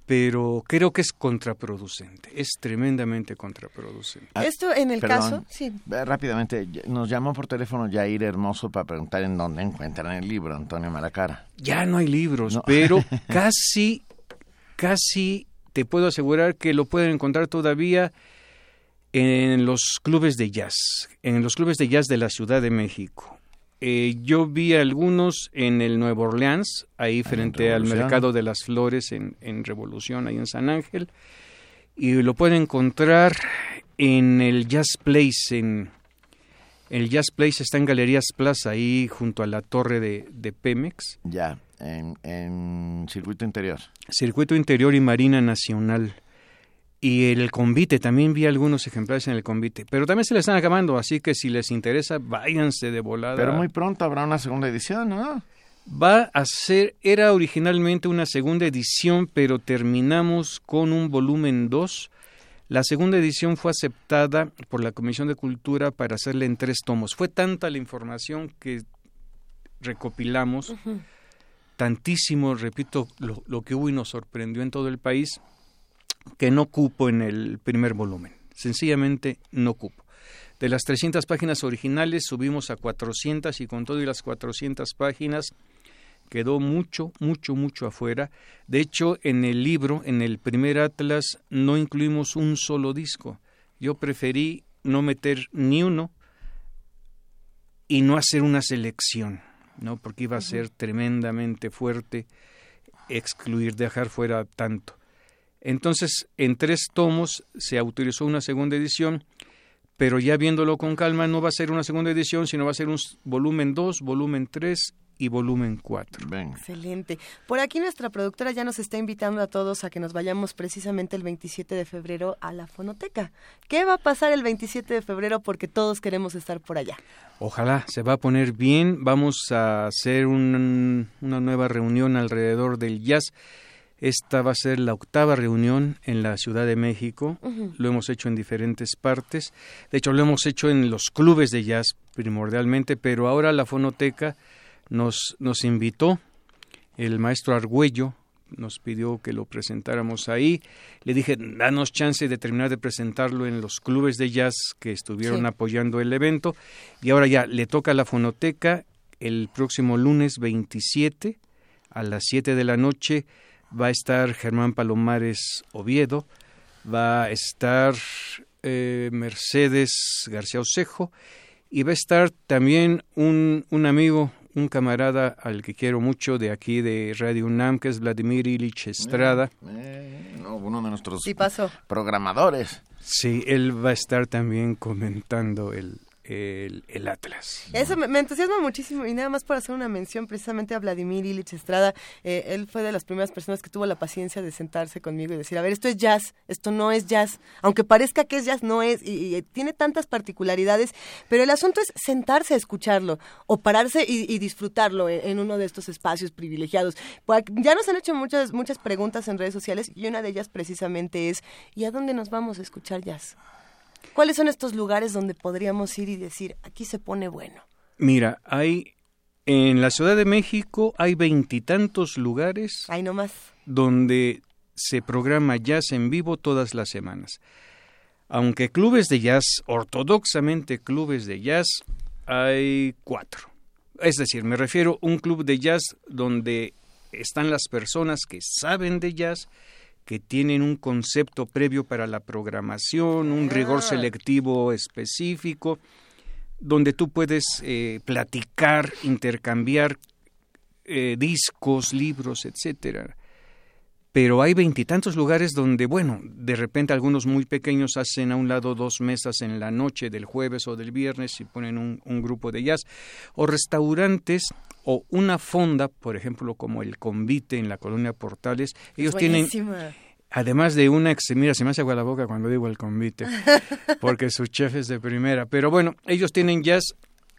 [0.05, 4.29] pero creo que es contraproducente, es tremendamente contraproducente.
[4.33, 5.71] Ah, Esto en el caso, sí.
[5.87, 10.91] Rápidamente, nos llamó por teléfono Jair Hermoso para preguntar en dónde encuentran el libro, Antonio
[10.91, 11.47] Malacara.
[11.57, 14.03] Ya no hay libros, pero casi,
[14.75, 18.11] casi te puedo asegurar que lo pueden encontrar todavía
[19.13, 23.37] en los clubes de jazz, en los clubes de jazz de la Ciudad de México.
[23.79, 29.11] Eh, yo vi algunos en el Nuevo Orleans, ahí frente al Mercado de las Flores
[29.11, 31.09] en, en, Revolución, ahí en San Ángel.
[31.95, 33.35] Y lo pueden encontrar
[33.97, 35.59] en el Jazz Place.
[35.59, 35.91] En,
[36.89, 41.19] el Jazz Place está en Galerías Plaza, ahí junto a la torre de, de Pemex.
[41.23, 43.79] Ya, en, en Circuito Interior.
[44.09, 46.15] Circuito Interior y Marina Nacional
[47.03, 50.55] y el convite, también vi algunos ejemplares en el convite, pero también se le están
[50.55, 53.35] acabando, así que si les interesa, váyanse de volada.
[53.35, 55.41] Pero muy pronto habrá una segunda edición, ¿no?
[56.01, 62.09] Va a ser, era originalmente una segunda edición, pero terminamos con un volumen 2.
[62.69, 67.15] La segunda edición fue aceptada por la Comisión de Cultura para hacerla en tres tomos.
[67.15, 68.81] Fue tanta la información que
[69.81, 70.73] recopilamos,
[71.75, 75.41] tantísimo, repito, lo, lo que hubo y nos sorprendió en todo el país,
[76.37, 78.33] que no cupo en el primer volumen.
[78.53, 80.03] Sencillamente no cupo.
[80.59, 85.53] De las 300 páginas originales subimos a 400 y con todo y las 400 páginas
[86.29, 88.31] quedó mucho, mucho, mucho afuera.
[88.67, 93.39] De hecho, en el libro, en el primer atlas, no incluimos un solo disco.
[93.79, 96.11] Yo preferí no meter ni uno
[97.87, 99.41] y no hacer una selección,
[99.77, 99.97] ¿no?
[99.97, 102.25] Porque iba a ser tremendamente fuerte
[103.09, 104.97] excluir, dejar fuera tanto.
[105.65, 109.23] Entonces, en tres tomos se autorizó una segunda edición,
[109.95, 112.75] pero ya viéndolo con calma, no va a ser una segunda edición, sino va a
[112.75, 116.27] ser un volumen 2, volumen 3 y volumen 4.
[116.37, 117.17] Excelente.
[117.47, 121.15] Por aquí nuestra productora ya nos está invitando a todos a que nos vayamos precisamente
[121.15, 123.31] el 27 de febrero a la fonoteca.
[123.69, 125.39] ¿Qué va a pasar el 27 de febrero?
[125.39, 126.97] Porque todos queremos estar por allá.
[127.39, 129.05] Ojalá, se va a poner bien.
[129.05, 133.31] Vamos a hacer una nueva reunión alrededor del jazz
[134.03, 137.37] esta va a ser la octava reunión en la Ciudad de México.
[137.77, 139.53] Lo hemos hecho en diferentes partes.
[139.91, 144.35] De hecho, lo hemos hecho en los clubes de jazz primordialmente, pero ahora la fonoteca
[144.89, 146.19] nos, nos invitó.
[146.97, 148.13] El maestro Argüello
[148.57, 150.61] nos pidió que lo presentáramos ahí.
[151.05, 155.45] Le dije, danos chance de terminar de presentarlo en los clubes de jazz que estuvieron
[155.45, 156.57] apoyando el evento.
[157.01, 158.83] Y ahora ya le toca a la fonoteca
[159.21, 161.39] el próximo lunes 27
[161.89, 163.25] a las 7 de la noche
[163.79, 166.25] va a estar Germán Palomares Oviedo,
[166.91, 167.95] va a estar
[168.61, 171.11] eh, Mercedes García Osejo
[171.69, 176.51] y va a estar también un, un amigo, un camarada al que quiero mucho de
[176.51, 179.49] aquí de Radio UNAM, que es Vladimir Ilich Estrada.
[179.65, 181.35] Eh, uno de nuestros sí
[181.87, 182.83] programadores.
[182.99, 187.65] Sí, él va a estar también comentando el, el, Atlas.
[187.73, 191.53] Eso me, entusiasma muchísimo y nada más por hacer una mención precisamente a Vladimir Ilich
[191.53, 191.93] Estrada.
[192.23, 195.37] Eh, él fue de las primeras personas que tuvo la paciencia de sentarse conmigo y
[195.37, 197.39] decir, a ver, esto es jazz, esto no es jazz.
[197.61, 199.01] Aunque parezca que es jazz, no es.
[199.03, 200.91] Y, tiene tantas particularidades,
[201.27, 205.89] pero el asunto es sentarse a escucharlo o pararse y, disfrutarlo en, uno de estos
[205.89, 206.95] espacios privilegiados.
[207.25, 210.49] Pues, ya nos han hecho muchas, muchas preguntas en redes sociales y una de ellas
[210.49, 211.43] precisamente es,
[211.75, 213.35] ¿y a dónde nos vamos a escuchar jazz?
[214.13, 217.61] ¿Cuáles son estos lugares donde podríamos ir y decir, aquí se pone bueno?
[217.97, 218.93] Mira, hay
[219.45, 222.85] en la Ciudad de México hay veintitantos lugares.
[222.87, 223.33] Hay nomás.
[223.65, 224.41] Donde
[224.73, 227.41] se programa jazz en vivo todas las semanas.
[228.29, 231.67] Aunque clubes de jazz, ortodoxamente clubes de jazz,
[232.25, 233.49] hay cuatro.
[233.99, 236.73] Es decir, me refiero a un club de jazz donde
[237.11, 239.49] están las personas que saben de jazz,
[240.05, 243.81] que tienen un concepto previo para la programación, un rigor ah.
[243.81, 245.79] selectivo específico,
[246.59, 249.97] donde tú puedes eh, platicar, intercambiar
[250.85, 253.15] eh, discos, libros, etcétera.
[254.13, 258.75] Pero hay veintitantos lugares donde, bueno, de repente algunos muy pequeños hacen a un lado
[258.75, 262.51] dos mesas en la noche del jueves o del viernes y ponen un, un grupo
[262.51, 262.81] de jazz,
[263.33, 264.43] o restaurantes
[264.85, 269.47] o una fonda, por ejemplo, como el Convite en la colonia Portales, ellos tienen
[270.35, 273.27] Además de una, mira, se me hace agua la boca cuando digo el convite,
[274.01, 275.45] porque su chef es de primera.
[275.45, 276.95] Pero bueno, ellos tienen jazz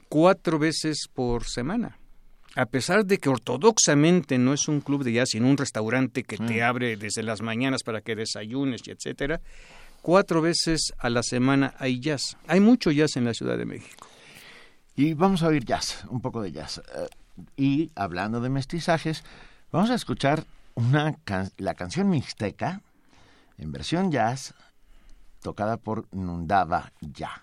[0.09, 1.99] cuatro veces por semana.
[2.57, 6.37] A pesar de que ortodoxamente no es un club de jazz, sino un restaurante que
[6.39, 9.41] te abre desde las mañanas para que desayunes y etcétera,
[10.03, 12.37] cuatro veces a la semana hay jazz.
[12.47, 14.07] Hay mucho jazz en la Ciudad de México.
[14.95, 16.81] Y vamos a oír jazz, un poco de jazz.
[16.95, 17.09] Eh,
[17.57, 19.25] y hablando de mestizajes,
[19.73, 22.81] vamos a escuchar una can- la canción mixteca
[23.59, 24.55] en versión jazz
[25.43, 27.43] tocada por Nundaba Ya.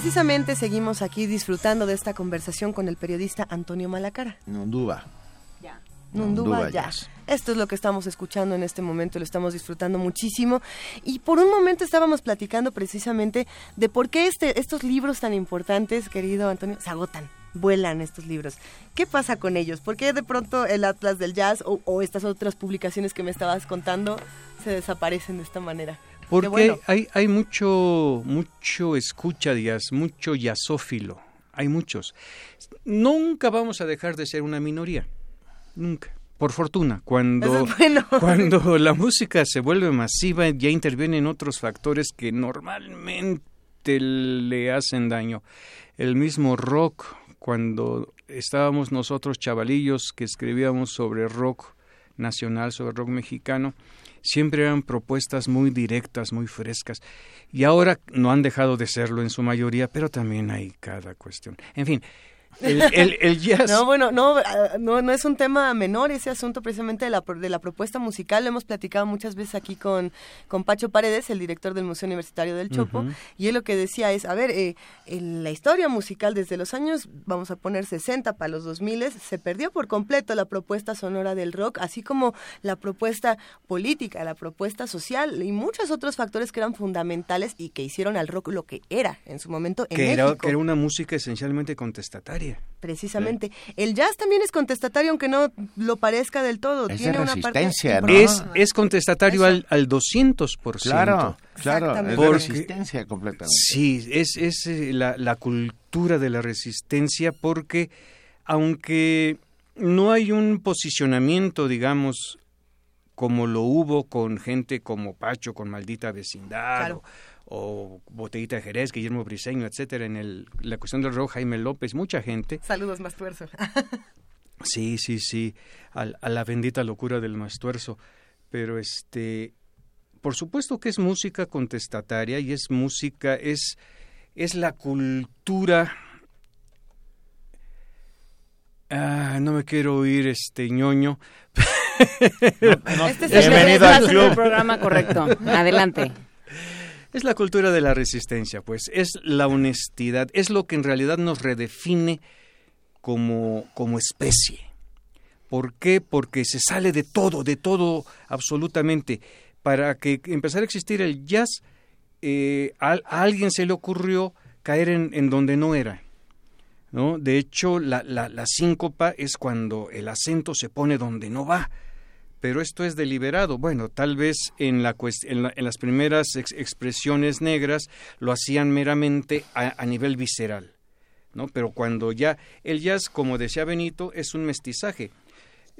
[0.00, 4.38] Precisamente seguimos aquí disfrutando de esta conversación con el periodista Antonio Malacara.
[4.46, 5.04] Nunduba.
[6.14, 6.84] Nunduba Nunduba ya.
[6.86, 7.10] Jazz.
[7.26, 10.62] Esto es lo que estamos escuchando en este momento, lo estamos disfrutando muchísimo.
[11.04, 13.46] Y por un momento estábamos platicando precisamente
[13.76, 18.54] de por qué este, estos libros tan importantes, querido Antonio, se agotan, vuelan estos libros.
[18.94, 19.80] ¿Qué pasa con ellos?
[19.80, 23.30] ¿Por qué de pronto el Atlas del Jazz o, o estas otras publicaciones que me
[23.30, 24.16] estabas contando
[24.64, 25.98] se desaparecen de esta manera?
[26.30, 26.78] Porque bueno.
[26.86, 31.20] hay, hay mucho, mucho escucha de jazz, mucho jazzófilo,
[31.52, 32.14] hay muchos.
[32.84, 35.06] Nunca vamos a dejar de ser una minoría,
[35.74, 36.14] nunca.
[36.38, 38.06] Por fortuna, cuando, Eso es bueno.
[38.20, 45.42] cuando la música se vuelve masiva ya intervienen otros factores que normalmente le hacen daño.
[45.98, 47.04] El mismo rock,
[47.38, 51.74] cuando estábamos nosotros chavalillos que escribíamos sobre rock
[52.16, 53.74] nacional, sobre rock mexicano,
[54.22, 56.98] siempre eran propuestas muy directas, muy frescas.
[57.52, 61.56] Y ahora no han dejado de serlo en su mayoría, pero también hay cada cuestión.
[61.74, 62.02] En fin,
[62.60, 63.70] el, el- el jazz...
[63.70, 67.20] No, bueno, no, ah, no, no es un tema menor ese asunto precisamente de la,
[67.26, 68.44] de la propuesta musical.
[68.44, 70.12] Lo hemos platicado muchas veces aquí con,
[70.48, 73.04] con Pacho Paredes, el director del Museo Universitario del Chopo,
[73.38, 76.74] y él lo que decía es, a ver, eh, en la historia musical desde los
[76.74, 81.34] años, vamos a poner 60 para los 2000, se perdió por completo la propuesta sonora
[81.34, 86.60] del rock, así como la propuesta política, la propuesta social y muchos otros factores que
[86.60, 90.12] eran fundamentales y que hicieron al rock lo que era en su momento en que
[90.12, 90.42] era, México.
[90.42, 92.39] que era una música esencialmente contestataria.
[92.80, 93.52] Precisamente.
[93.76, 96.84] El jazz también es contestatario, aunque no lo parezca del todo.
[96.88, 98.08] Es de Tiene una parte resistencia, ¿no?
[98.08, 100.80] Es, es contestatario al, al 200%.
[100.80, 103.54] Claro, claro, es de Porque- resistencia completamente.
[103.54, 107.90] Sí, es, es eh, la, la cultura de la resistencia porque
[108.46, 109.36] aunque
[109.76, 112.38] no hay un posicionamiento, digamos,
[113.14, 117.02] como lo hubo con gente como Pacho, con Maldita Vecindad, Claro.
[117.52, 121.94] O, Botellita de Jerez, Guillermo Briseño, etcétera, en el, la cuestión del rock, Jaime López,
[121.94, 122.60] mucha gente.
[122.62, 123.46] Saludos, más tuerzo.
[124.62, 125.54] Sí, sí, sí,
[125.92, 127.96] al- a, la bendita locura del mastuerzo.
[128.50, 129.54] Pero este,
[130.20, 133.78] por supuesto que es música contestataria y es música, es,
[134.34, 135.96] es la cultura.
[138.90, 141.18] Ah, no me quiero oír este ñoño.
[141.98, 144.34] Este es el- Bienvenido al club.
[144.34, 145.26] programa correcto.
[145.46, 146.12] Adelante.
[147.12, 151.18] Es la cultura de la resistencia, pues, es la honestidad, es lo que en realidad
[151.18, 152.20] nos redefine
[153.00, 154.60] como, como especie.
[155.48, 156.00] ¿Por qué?
[156.00, 159.20] Porque se sale de todo, de todo absolutamente.
[159.62, 161.62] Para que empezara a existir el jazz,
[162.22, 164.32] eh, a, alguien se le ocurrió
[164.62, 166.02] caer en, en donde no era.
[166.92, 167.18] ¿no?
[167.18, 171.70] De hecho, la, la, la, síncopa es cuando el acento se pone donde no va.
[172.40, 173.58] Pero esto es deliberado.
[173.58, 177.88] Bueno, tal vez en, la, en, en las primeras expresiones negras
[178.18, 180.72] lo hacían meramente a, a nivel visceral.
[181.34, 181.48] ¿no?
[181.48, 185.10] Pero cuando ya el jazz, como decía Benito, es un mestizaje.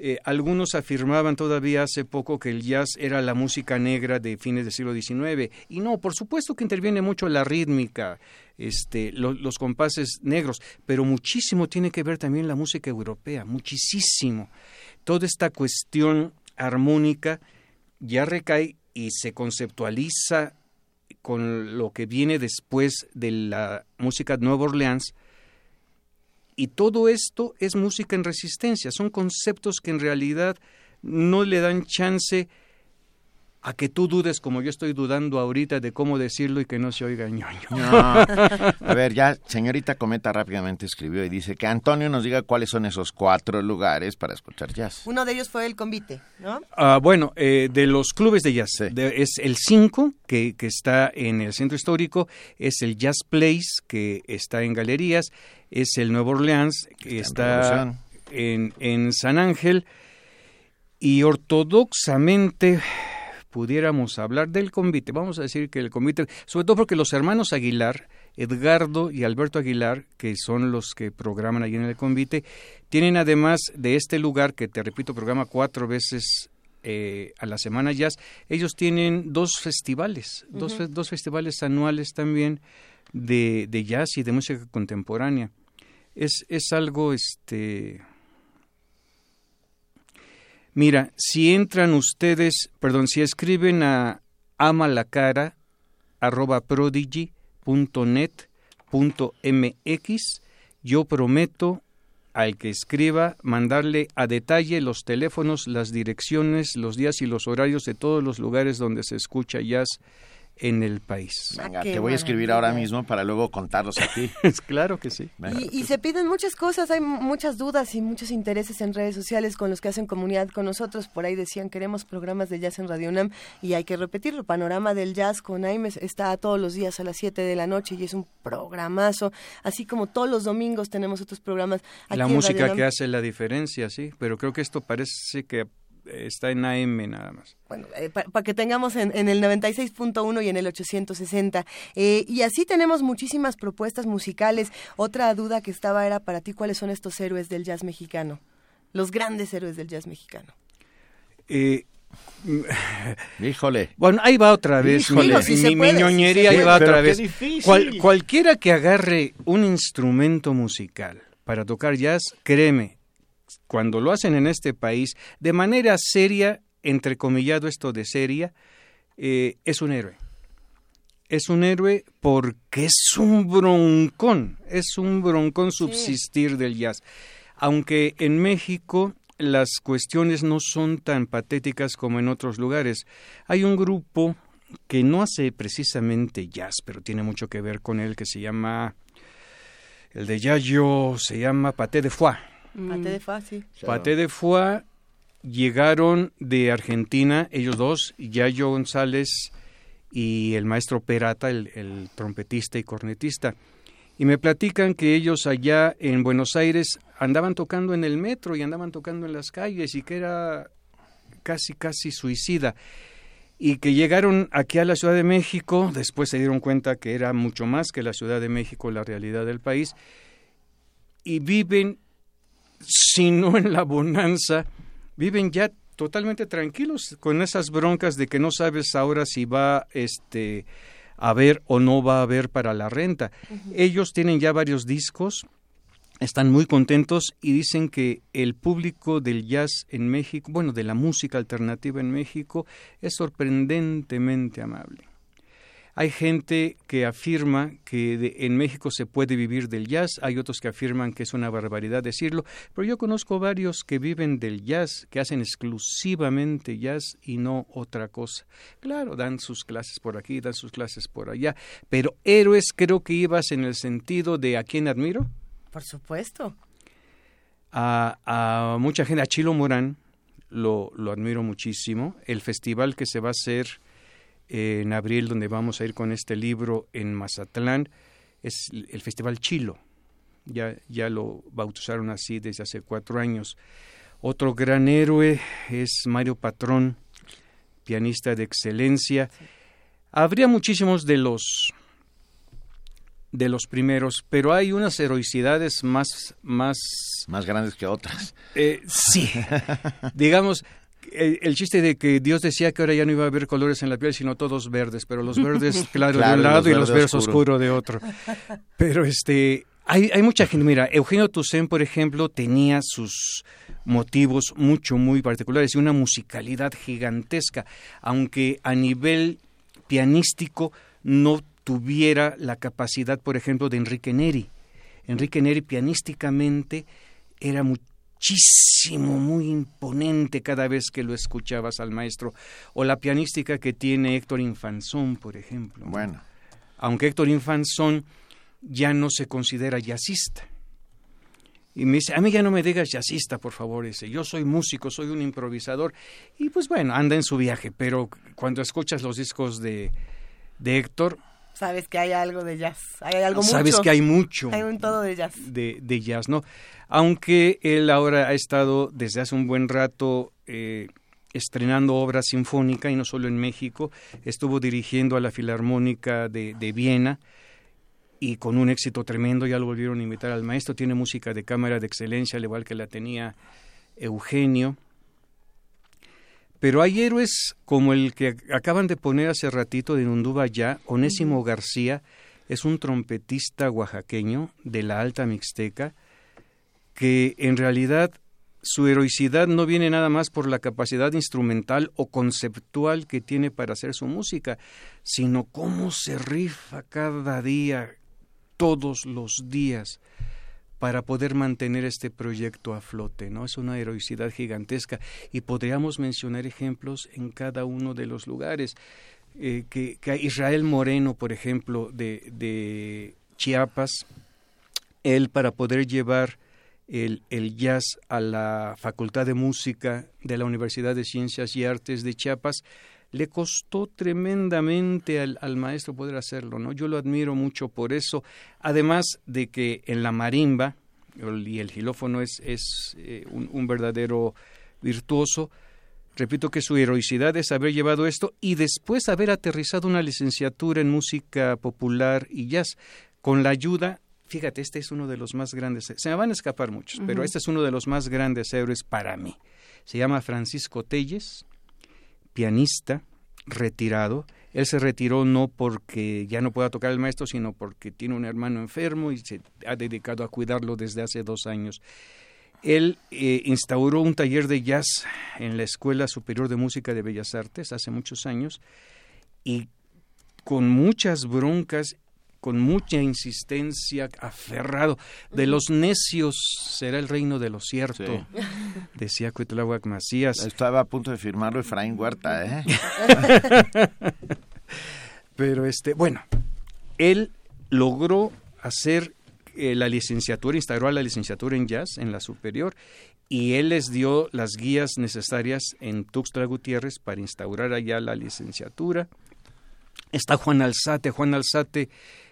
[0.03, 4.63] Eh, algunos afirmaban todavía hace poco que el jazz era la música negra de fines
[4.63, 5.53] del siglo XIX.
[5.69, 8.19] Y no, por supuesto que interviene mucho la rítmica,
[8.57, 14.49] este, los compases negros, pero muchísimo tiene que ver también la música europea, muchísimo.
[15.03, 16.33] Toda esta cuestión
[16.65, 17.39] armónica
[17.99, 20.53] ya recae y se conceptualiza
[21.21, 25.13] con lo que viene después de la música de Nueva Orleans,
[26.55, 30.57] y todo esto es música en resistencia, son conceptos que en realidad
[31.01, 32.49] no le dan chance
[33.63, 36.91] a que tú dudes como yo estoy dudando ahorita de cómo decirlo y que no
[36.91, 37.67] se oiga ñoño.
[37.71, 42.85] A ver, ya señorita Cometa rápidamente escribió y dice que Antonio nos diga cuáles son
[42.85, 45.03] esos cuatro lugares para escuchar jazz.
[45.05, 46.61] Uno de ellos fue el convite, ¿no?
[46.75, 51.41] Ah, bueno, eh, de los clubes de jazz, es el 5 que, que está en
[51.41, 55.27] el centro histórico, es el Jazz Place que está en galerías,
[55.69, 57.95] es el Nuevo Orleans que está,
[58.31, 59.85] en, en San Ángel
[60.99, 62.79] y ortodoxamente
[63.51, 65.11] pudiéramos hablar del convite.
[65.11, 68.07] Vamos a decir que el convite, sobre todo porque los hermanos Aguilar,
[68.37, 72.43] Edgardo y Alberto Aguilar, que son los que programan allí en el convite,
[72.89, 76.49] tienen además de este lugar, que te repito, programa cuatro veces
[76.83, 78.15] eh, a la semana jazz,
[78.49, 82.59] ellos tienen dos festivales, dos, dos, festivales anuales también
[83.13, 85.51] de, de, jazz y de música contemporánea.
[86.15, 88.01] Es, es algo, este,
[90.73, 94.21] Mira, si entran ustedes, perdón, si escriben a
[94.57, 95.57] amalacara
[96.21, 96.61] arroba
[99.43, 100.41] mx,
[100.83, 101.81] yo prometo
[102.33, 107.83] al que escriba mandarle a detalle los teléfonos, las direcciones, los días y los horarios
[107.83, 109.99] de todos los lugares donde se escucha jazz
[110.57, 111.55] en el país.
[111.57, 114.29] Venga, ah, te voy a escribir ahora mismo para luego contarlos aquí.
[114.67, 115.29] claro que sí.
[115.71, 119.69] Y, se piden muchas cosas, hay muchas dudas y muchos intereses en redes sociales con
[119.69, 121.07] los que hacen comunidad con nosotros.
[121.07, 123.31] Por ahí decían, queremos programas de jazz en Radio UNAM
[123.61, 124.43] y hay que repetirlo.
[124.43, 127.95] Panorama del Jazz con Aimes está todos los días a las 7 de la noche
[127.95, 129.31] y es un programazo.
[129.63, 131.81] Así como todos los domingos tenemos otros programas.
[132.07, 135.67] Aquí la música que hace la diferencia, sí, pero creo que esto parece que
[136.05, 137.55] está en AM nada más.
[137.67, 141.65] Bueno, eh, para que tengamos en, el 96.1 y en el 860.
[141.95, 144.71] Eh, y así tenemos muchísimas propuestas musicales.
[144.95, 148.39] Otra duda que estaba era para ti, ¿cuáles son estos héroes del jazz mexicano?
[148.93, 150.53] Los grandes héroes del jazz mexicano.
[151.47, 151.85] Eh,
[153.39, 153.89] Híjole.
[153.97, 155.11] Bueno, ahí va otra vez.
[155.11, 155.27] mi,
[155.93, 157.21] ñoñería ahí va otra vez.
[157.99, 162.97] cualquiera que agarre un instrumento musical para tocar jazz, créeme,
[163.71, 168.53] cuando lo hacen en este país, de manera seria, entrecomillado esto de seria,
[169.15, 170.17] eh, es un héroe.
[171.29, 177.01] Es un héroe porque es un broncón, es un broncón subsistir del jazz.
[177.55, 183.05] Aunque en México las cuestiones no son tan patéticas como en otros lugares.
[183.47, 184.35] Hay un grupo
[184.87, 188.95] que no hace precisamente jazz, pero tiene mucho que ver con él, que se llama,
[190.11, 192.50] el de Yayo, se llama Paté de Foix.
[192.73, 193.63] Paté de Foix, sí.
[193.85, 194.83] Paté de Foix
[195.43, 199.51] llegaron de Argentina, ellos dos, Yayo González
[200.11, 203.55] y el maestro Perata, el, trompetista y cornetista.
[204.17, 208.61] Y me platican que ellos allá en Buenos Aires andaban tocando en el metro y
[208.61, 210.69] andaban tocando en las calles y que era
[211.43, 212.75] casi, casi suicida.
[213.57, 217.31] Y que llegaron aquí a la Ciudad de México, después se dieron cuenta que era
[217.33, 219.95] mucho más que la Ciudad de México la realidad del país,
[221.23, 221.99] y viven
[222.85, 224.65] sino en la bonanza,
[225.15, 230.65] viven ya totalmente tranquilos con esas broncas de que no sabes ahora si va este
[231.17, 233.31] a haber o no va a haber para la renta.
[233.75, 235.45] Ellos tienen ya varios discos,
[236.19, 240.95] están muy contentos y dicen que el público del jazz en México, bueno, de la
[240.95, 242.65] música alternativa en México,
[243.01, 245.10] es sorprendentemente amable.
[245.93, 250.69] Hay gente que afirma que en México se puede vivir del jazz, hay otros que
[250.69, 255.19] afirman que es una barbaridad decirlo, pero yo conozco varios que viven del jazz, que
[255.19, 258.45] hacen exclusivamente jazz y no otra cosa.
[258.79, 261.55] Claro, dan sus clases por aquí, dan sus clases por allá,
[261.89, 265.29] pero héroes creo que ibas en el sentido de a quién admiro.
[265.71, 266.55] Por supuesto.
[267.73, 269.97] a, mucha gente, a Chilo Morán,
[270.49, 272.15] lo, lo, admiro muchísimo.
[272.25, 273.80] El festival que se va a hacer
[274.53, 277.87] en abril, donde vamos a ir con este libro en Mazatlán,
[278.43, 279.77] es el Festival Chilo.
[280.45, 283.55] Ya, ya lo bautizaron así desde hace cuatro años.
[284.19, 285.39] Otro gran héroe
[285.69, 286.97] es Mario Patrón,
[287.85, 289.29] pianista de excelencia.
[290.11, 291.73] Habría muchísimos de los
[293.31, 296.77] de los primeros, pero hay unas heroicidades más más
[297.27, 298.35] más grandes que otras.
[298.55, 299.29] Eh, sí,
[300.13, 300.65] digamos
[301.11, 303.89] el, chiste de que Dios decía que ahora ya no iba a haber colores en
[303.89, 307.13] la piel, sino todos verdes, pero los verdes claro, de un lado y los verdes
[307.13, 307.99] oscuros de otro.
[308.77, 313.43] Pero este hay, hay mucha gente, mira, Eugenio Toussaint, por ejemplo, tenía sus
[313.83, 317.65] motivos mucho, muy particulares y una musicalidad gigantesca,
[318.01, 319.39] aunque a nivel
[319.87, 320.71] pianístico
[321.03, 324.49] no tuviera la capacidad, por ejemplo, de Enrique Neri.
[325.07, 326.85] Enrique Neri pianísticamente
[327.39, 327.63] era
[328.21, 332.33] muchísimo, muy imponente cada vez que lo escuchabas al maestro.
[332.73, 335.85] O la pianística que tiene Héctor Infanzón, por ejemplo.
[335.87, 336.21] Bueno.
[336.77, 338.05] Aunque Héctor Infanzón
[338.61, 340.47] ya no se considera jazzista.
[341.73, 344.43] Y me dice, a mí ya no me digas jazzista, por favor, dice, yo soy
[344.43, 345.93] músico, soy un improvisador.
[346.37, 349.91] Y pues bueno, anda en su viaje, pero cuando escuchas los discos de,
[350.59, 351.17] de Héctor...
[351.61, 354.49] Sabes que hay algo de jazz, hay algo Sabes que hay mucho.
[354.51, 355.35] Hay un todo de jazz.
[355.45, 356.43] De, de, jazz, ¿no?
[356.87, 360.87] Aunque él ahora ha estado desde hace un buen rato eh,
[361.33, 363.91] estrenando obra sinfónica, y no solo en México,
[364.25, 367.19] estuvo dirigiendo a la Filarmónica de, de Viena,
[368.19, 371.43] y con un éxito tremendo, ya lo volvieron a invitar al maestro, tiene música de
[371.43, 373.35] cámara de excelencia, al igual que la tenía
[373.97, 374.77] Eugenio.
[376.61, 381.43] Pero hay héroes como el que acaban de poner hace ratito de Nunduba ya, Onésimo
[381.43, 382.03] García,
[382.49, 385.95] es un trompetista oaxaqueño de la Alta Mixteca,
[386.93, 388.11] que en realidad
[388.61, 393.73] su heroicidad no viene nada más por la capacidad instrumental o conceptual que tiene para
[393.73, 394.59] hacer su música,
[395.01, 397.95] sino cómo se rifa cada día
[398.57, 399.99] todos los días
[400.81, 403.45] para poder mantener este proyecto a flote, ¿no?
[403.45, 404.99] Es una heroicidad gigantesca
[405.31, 408.73] y podríamos mencionar ejemplos en cada uno de los lugares.
[409.39, 413.91] Eh, que, Israel Moreno, por ejemplo, de, de Chiapas,
[415.03, 416.39] él para poder llevar
[416.87, 422.01] el, el, jazz a la Facultad de Música de la Universidad de Ciencias y Artes
[422.01, 422.63] de Chiapas,
[423.11, 426.71] le costó tremendamente al, al, maestro poder hacerlo, ¿no?
[426.71, 428.23] Yo lo admiro mucho por eso,
[428.59, 430.75] además de que en la marimba,
[431.15, 434.33] y el gilófono es, es eh, un, un, verdadero
[434.81, 435.51] virtuoso,
[436.15, 440.89] repito que su heroicidad es haber llevado esto y después haber aterrizado una licenciatura en
[440.89, 442.77] música popular y jazz,
[443.21, 443.99] con la ayuda
[444.31, 447.21] fíjate, este es uno de los más grandes, se me van a escapar muchos, pero
[447.21, 449.35] este es uno de los más grandes héroes para mí.
[449.83, 451.45] Se llama Francisco Telles,
[452.33, 453.01] pianista
[453.45, 454.25] retirado.
[454.53, 458.25] Él se retiró no porque ya no pueda tocar el maestro, sino porque tiene un
[458.25, 461.81] hermano enfermo y se ha dedicado a cuidarlo desde hace dos años.
[462.63, 465.05] Él eh, instauró un taller de jazz
[465.39, 468.61] en la Escuela Superior de Música de Bellas Artes hace muchos años
[469.43, 469.67] y
[470.43, 471.95] con muchas broncas
[472.41, 474.97] con mucha insistencia, aferrado.
[475.31, 476.35] De los necios
[476.67, 478.25] será el reino de lo cierto,
[478.95, 480.43] decía Cuitláhuac Macías.
[480.45, 482.65] Estaba a punto de firmarlo Efraín Huerta, ¿eh?
[485.35, 486.21] Pero este, bueno,
[486.97, 487.31] él
[487.69, 489.13] logró hacer
[489.55, 492.75] eh, la licenciatura, instauró la licenciatura en jazz en la superior
[493.29, 499.07] y él les dio las guías necesarias en Tuxtla Gutiérrez para instaurar allá la licenciatura.
[500.11, 501.89] Está Juan Alzate, Juan Alzate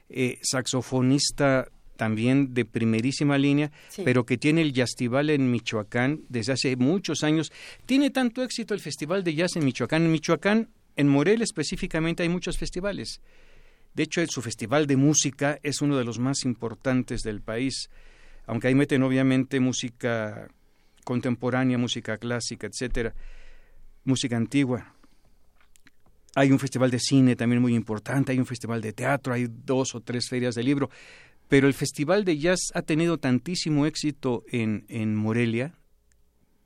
[0.09, 3.71] eh, saxofonista también de primerísima línea,
[4.05, 7.51] pero que tiene el Yastival en Michoacán desde hace muchos años.
[7.85, 10.03] Tiene tanto éxito el Festival de Jazz en Michoacán.
[10.03, 13.19] En Michoacán, en Morel específicamente, hay muchos festivales.
[13.93, 17.89] De hecho, su festival de música es uno de los más importantes del país,
[18.45, 20.47] aunque ahí meten obviamente música
[21.03, 23.13] contemporánea, música clásica, etcétera,
[24.05, 24.95] música antigua.
[26.35, 29.95] Hay un festival de cine también muy importante, hay un festival de teatro, hay dos
[29.95, 30.89] o tres ferias de libro,
[31.47, 35.73] pero el festival de jazz ha tenido tantísimo éxito en, en Morelia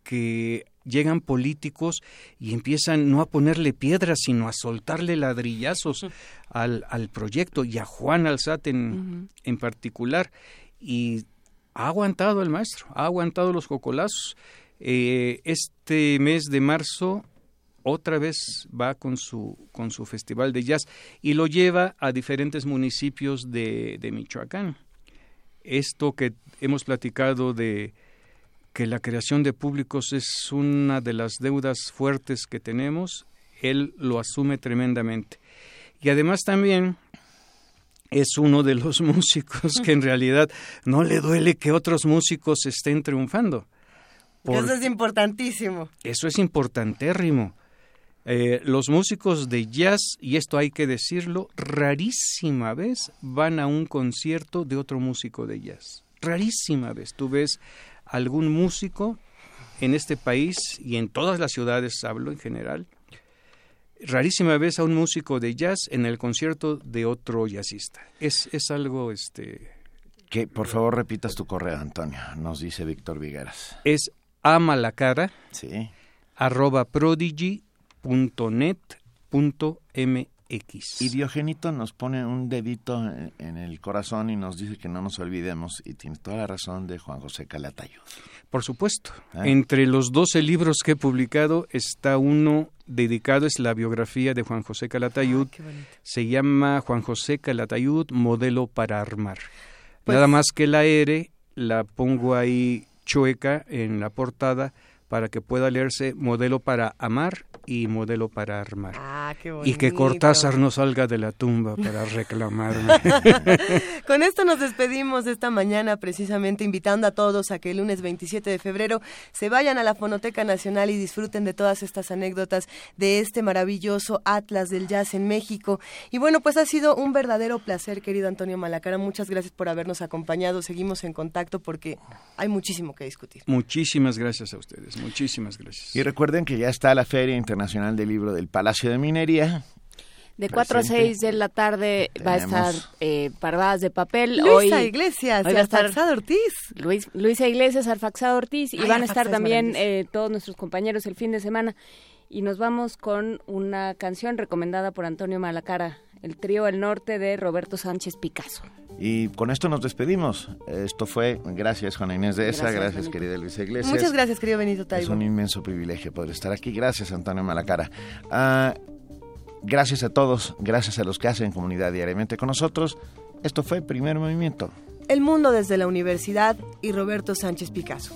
[0.03, 2.01] que llegan políticos
[2.39, 6.05] y empiezan no a ponerle piedras, sino a soltarle ladrillazos
[6.49, 10.31] al, al proyecto y a Juan Alzate en, en particular.
[10.79, 11.25] Y
[11.73, 14.35] ha aguantado el maestro, ha aguantado los cocolazos.
[14.79, 17.23] Eh, este mes de marzo
[17.83, 20.87] otra vez va con su, con su festival de jazz
[21.21, 24.77] y lo lleva a diferentes municipios de, de Michoacán.
[25.63, 27.93] Esto que hemos platicado de,
[28.73, 33.25] que la creación de públicos es una de las deudas fuertes que tenemos,
[33.61, 35.39] él lo asume tremendamente.
[36.01, 36.97] Y además también
[38.09, 40.49] es uno de los músicos que en realidad
[40.85, 43.67] no le duele que otros músicos estén triunfando.
[44.43, 45.87] Eso es importantísimo.
[46.03, 47.55] Eso es importantérrimo.
[48.25, 53.85] Eh, los músicos de jazz, y esto hay que decirlo, rarísima vez van a un
[53.85, 56.05] concierto de otro músico de jazz.
[56.21, 57.13] Rarísima vez.
[57.13, 57.59] Tú ves
[58.05, 59.19] algún músico
[59.81, 62.87] en este país y en todas las ciudades, hablo en general,
[63.99, 68.07] rarísima vez a un músico de jazz en el concierto de otro jazzista.
[68.21, 69.71] Es, es algo, este...
[70.29, 73.77] Que por favor repitas tu correo, Antonio, nos dice Víctor Vigueras.
[73.83, 74.11] Es
[74.41, 75.89] ama la cara, sí.
[76.35, 76.85] arroba
[78.03, 81.01] prodigy.net.mx.
[81.01, 83.03] Y Diogenito nos pone un dedito
[83.39, 86.85] en, el corazón y nos dice que no nos olvidemos, y tiene toda la razón,
[86.85, 88.01] de Juan José Calatayud.
[88.51, 89.09] Por supuesto.
[89.33, 89.47] Ah.
[89.47, 94.61] Entre los 12 libros que he publicado está uno dedicado, es la biografía de Juan
[94.61, 95.47] José Calatayud.
[95.59, 95.63] Ah,
[96.03, 99.39] Se llama Juan José Calatayud, modelo para armar.
[100.03, 104.71] Pues Nada más que la R la pongo ahí chueca en la portada
[105.13, 108.95] para que pueda leerse modelo para amar y modelo para armar.
[108.97, 112.93] Ah, qué y que Cortázar no salga de la tumba para reclamarme.
[114.07, 118.49] Con esto nos despedimos esta mañana, precisamente invitando a todos a que el lunes 27
[118.49, 119.01] de febrero
[119.33, 122.67] se vayan a la Fonoteca Nacional y disfruten de todas estas anécdotas
[122.97, 125.79] de este maravilloso Atlas del Jazz en México.
[126.09, 128.97] Y bueno, pues ha sido un verdadero placer, querido Antonio Malacara.
[128.97, 130.63] Muchas gracias por habernos acompañado.
[130.63, 131.99] Seguimos en contacto porque
[132.35, 133.43] hay muchísimo que discutir.
[133.45, 135.02] Muchísimas gracias a ustedes.
[135.03, 135.95] Muchísimas gracias.
[135.95, 139.63] Y recuerden que ya está la Feria Internacional del Libro del Palacio de Minería.
[140.37, 144.37] De 4 a 6 de la tarde va a estar eh, Parvadas de Papel.
[144.37, 146.53] Luisa Iglesias y Arfaxado Ortiz.
[146.73, 148.73] Luis, Luisa Iglesias, Arfaxado Ortiz.
[148.73, 151.75] y van a estar también eh, todos nuestros compañeros el fin de semana.
[152.33, 157.37] Y nos vamos con una canción recomendada por Antonio Malacara, el trío El Norte de
[157.37, 158.63] Roberto Sánchez Picasso.
[158.97, 160.49] Y con esto nos despedimos.
[160.65, 163.93] Esto fue, gracias Juana Inés de esa, gracias, querida Luisa Iglesias.
[163.93, 165.03] Muchas gracias querido Benito Taibo.
[165.03, 166.71] Es un inmenso privilegio poder estar aquí.
[166.71, 167.91] Gracias Antonio Malacara.
[168.31, 168.73] Ah,
[169.61, 172.97] gracias a todos, gracias a los que hacen comunidad diariamente con nosotros.
[173.43, 174.71] Esto fue Primer Movimiento.
[175.07, 178.15] El mundo desde la universidad y Roberto Sánchez Picasso.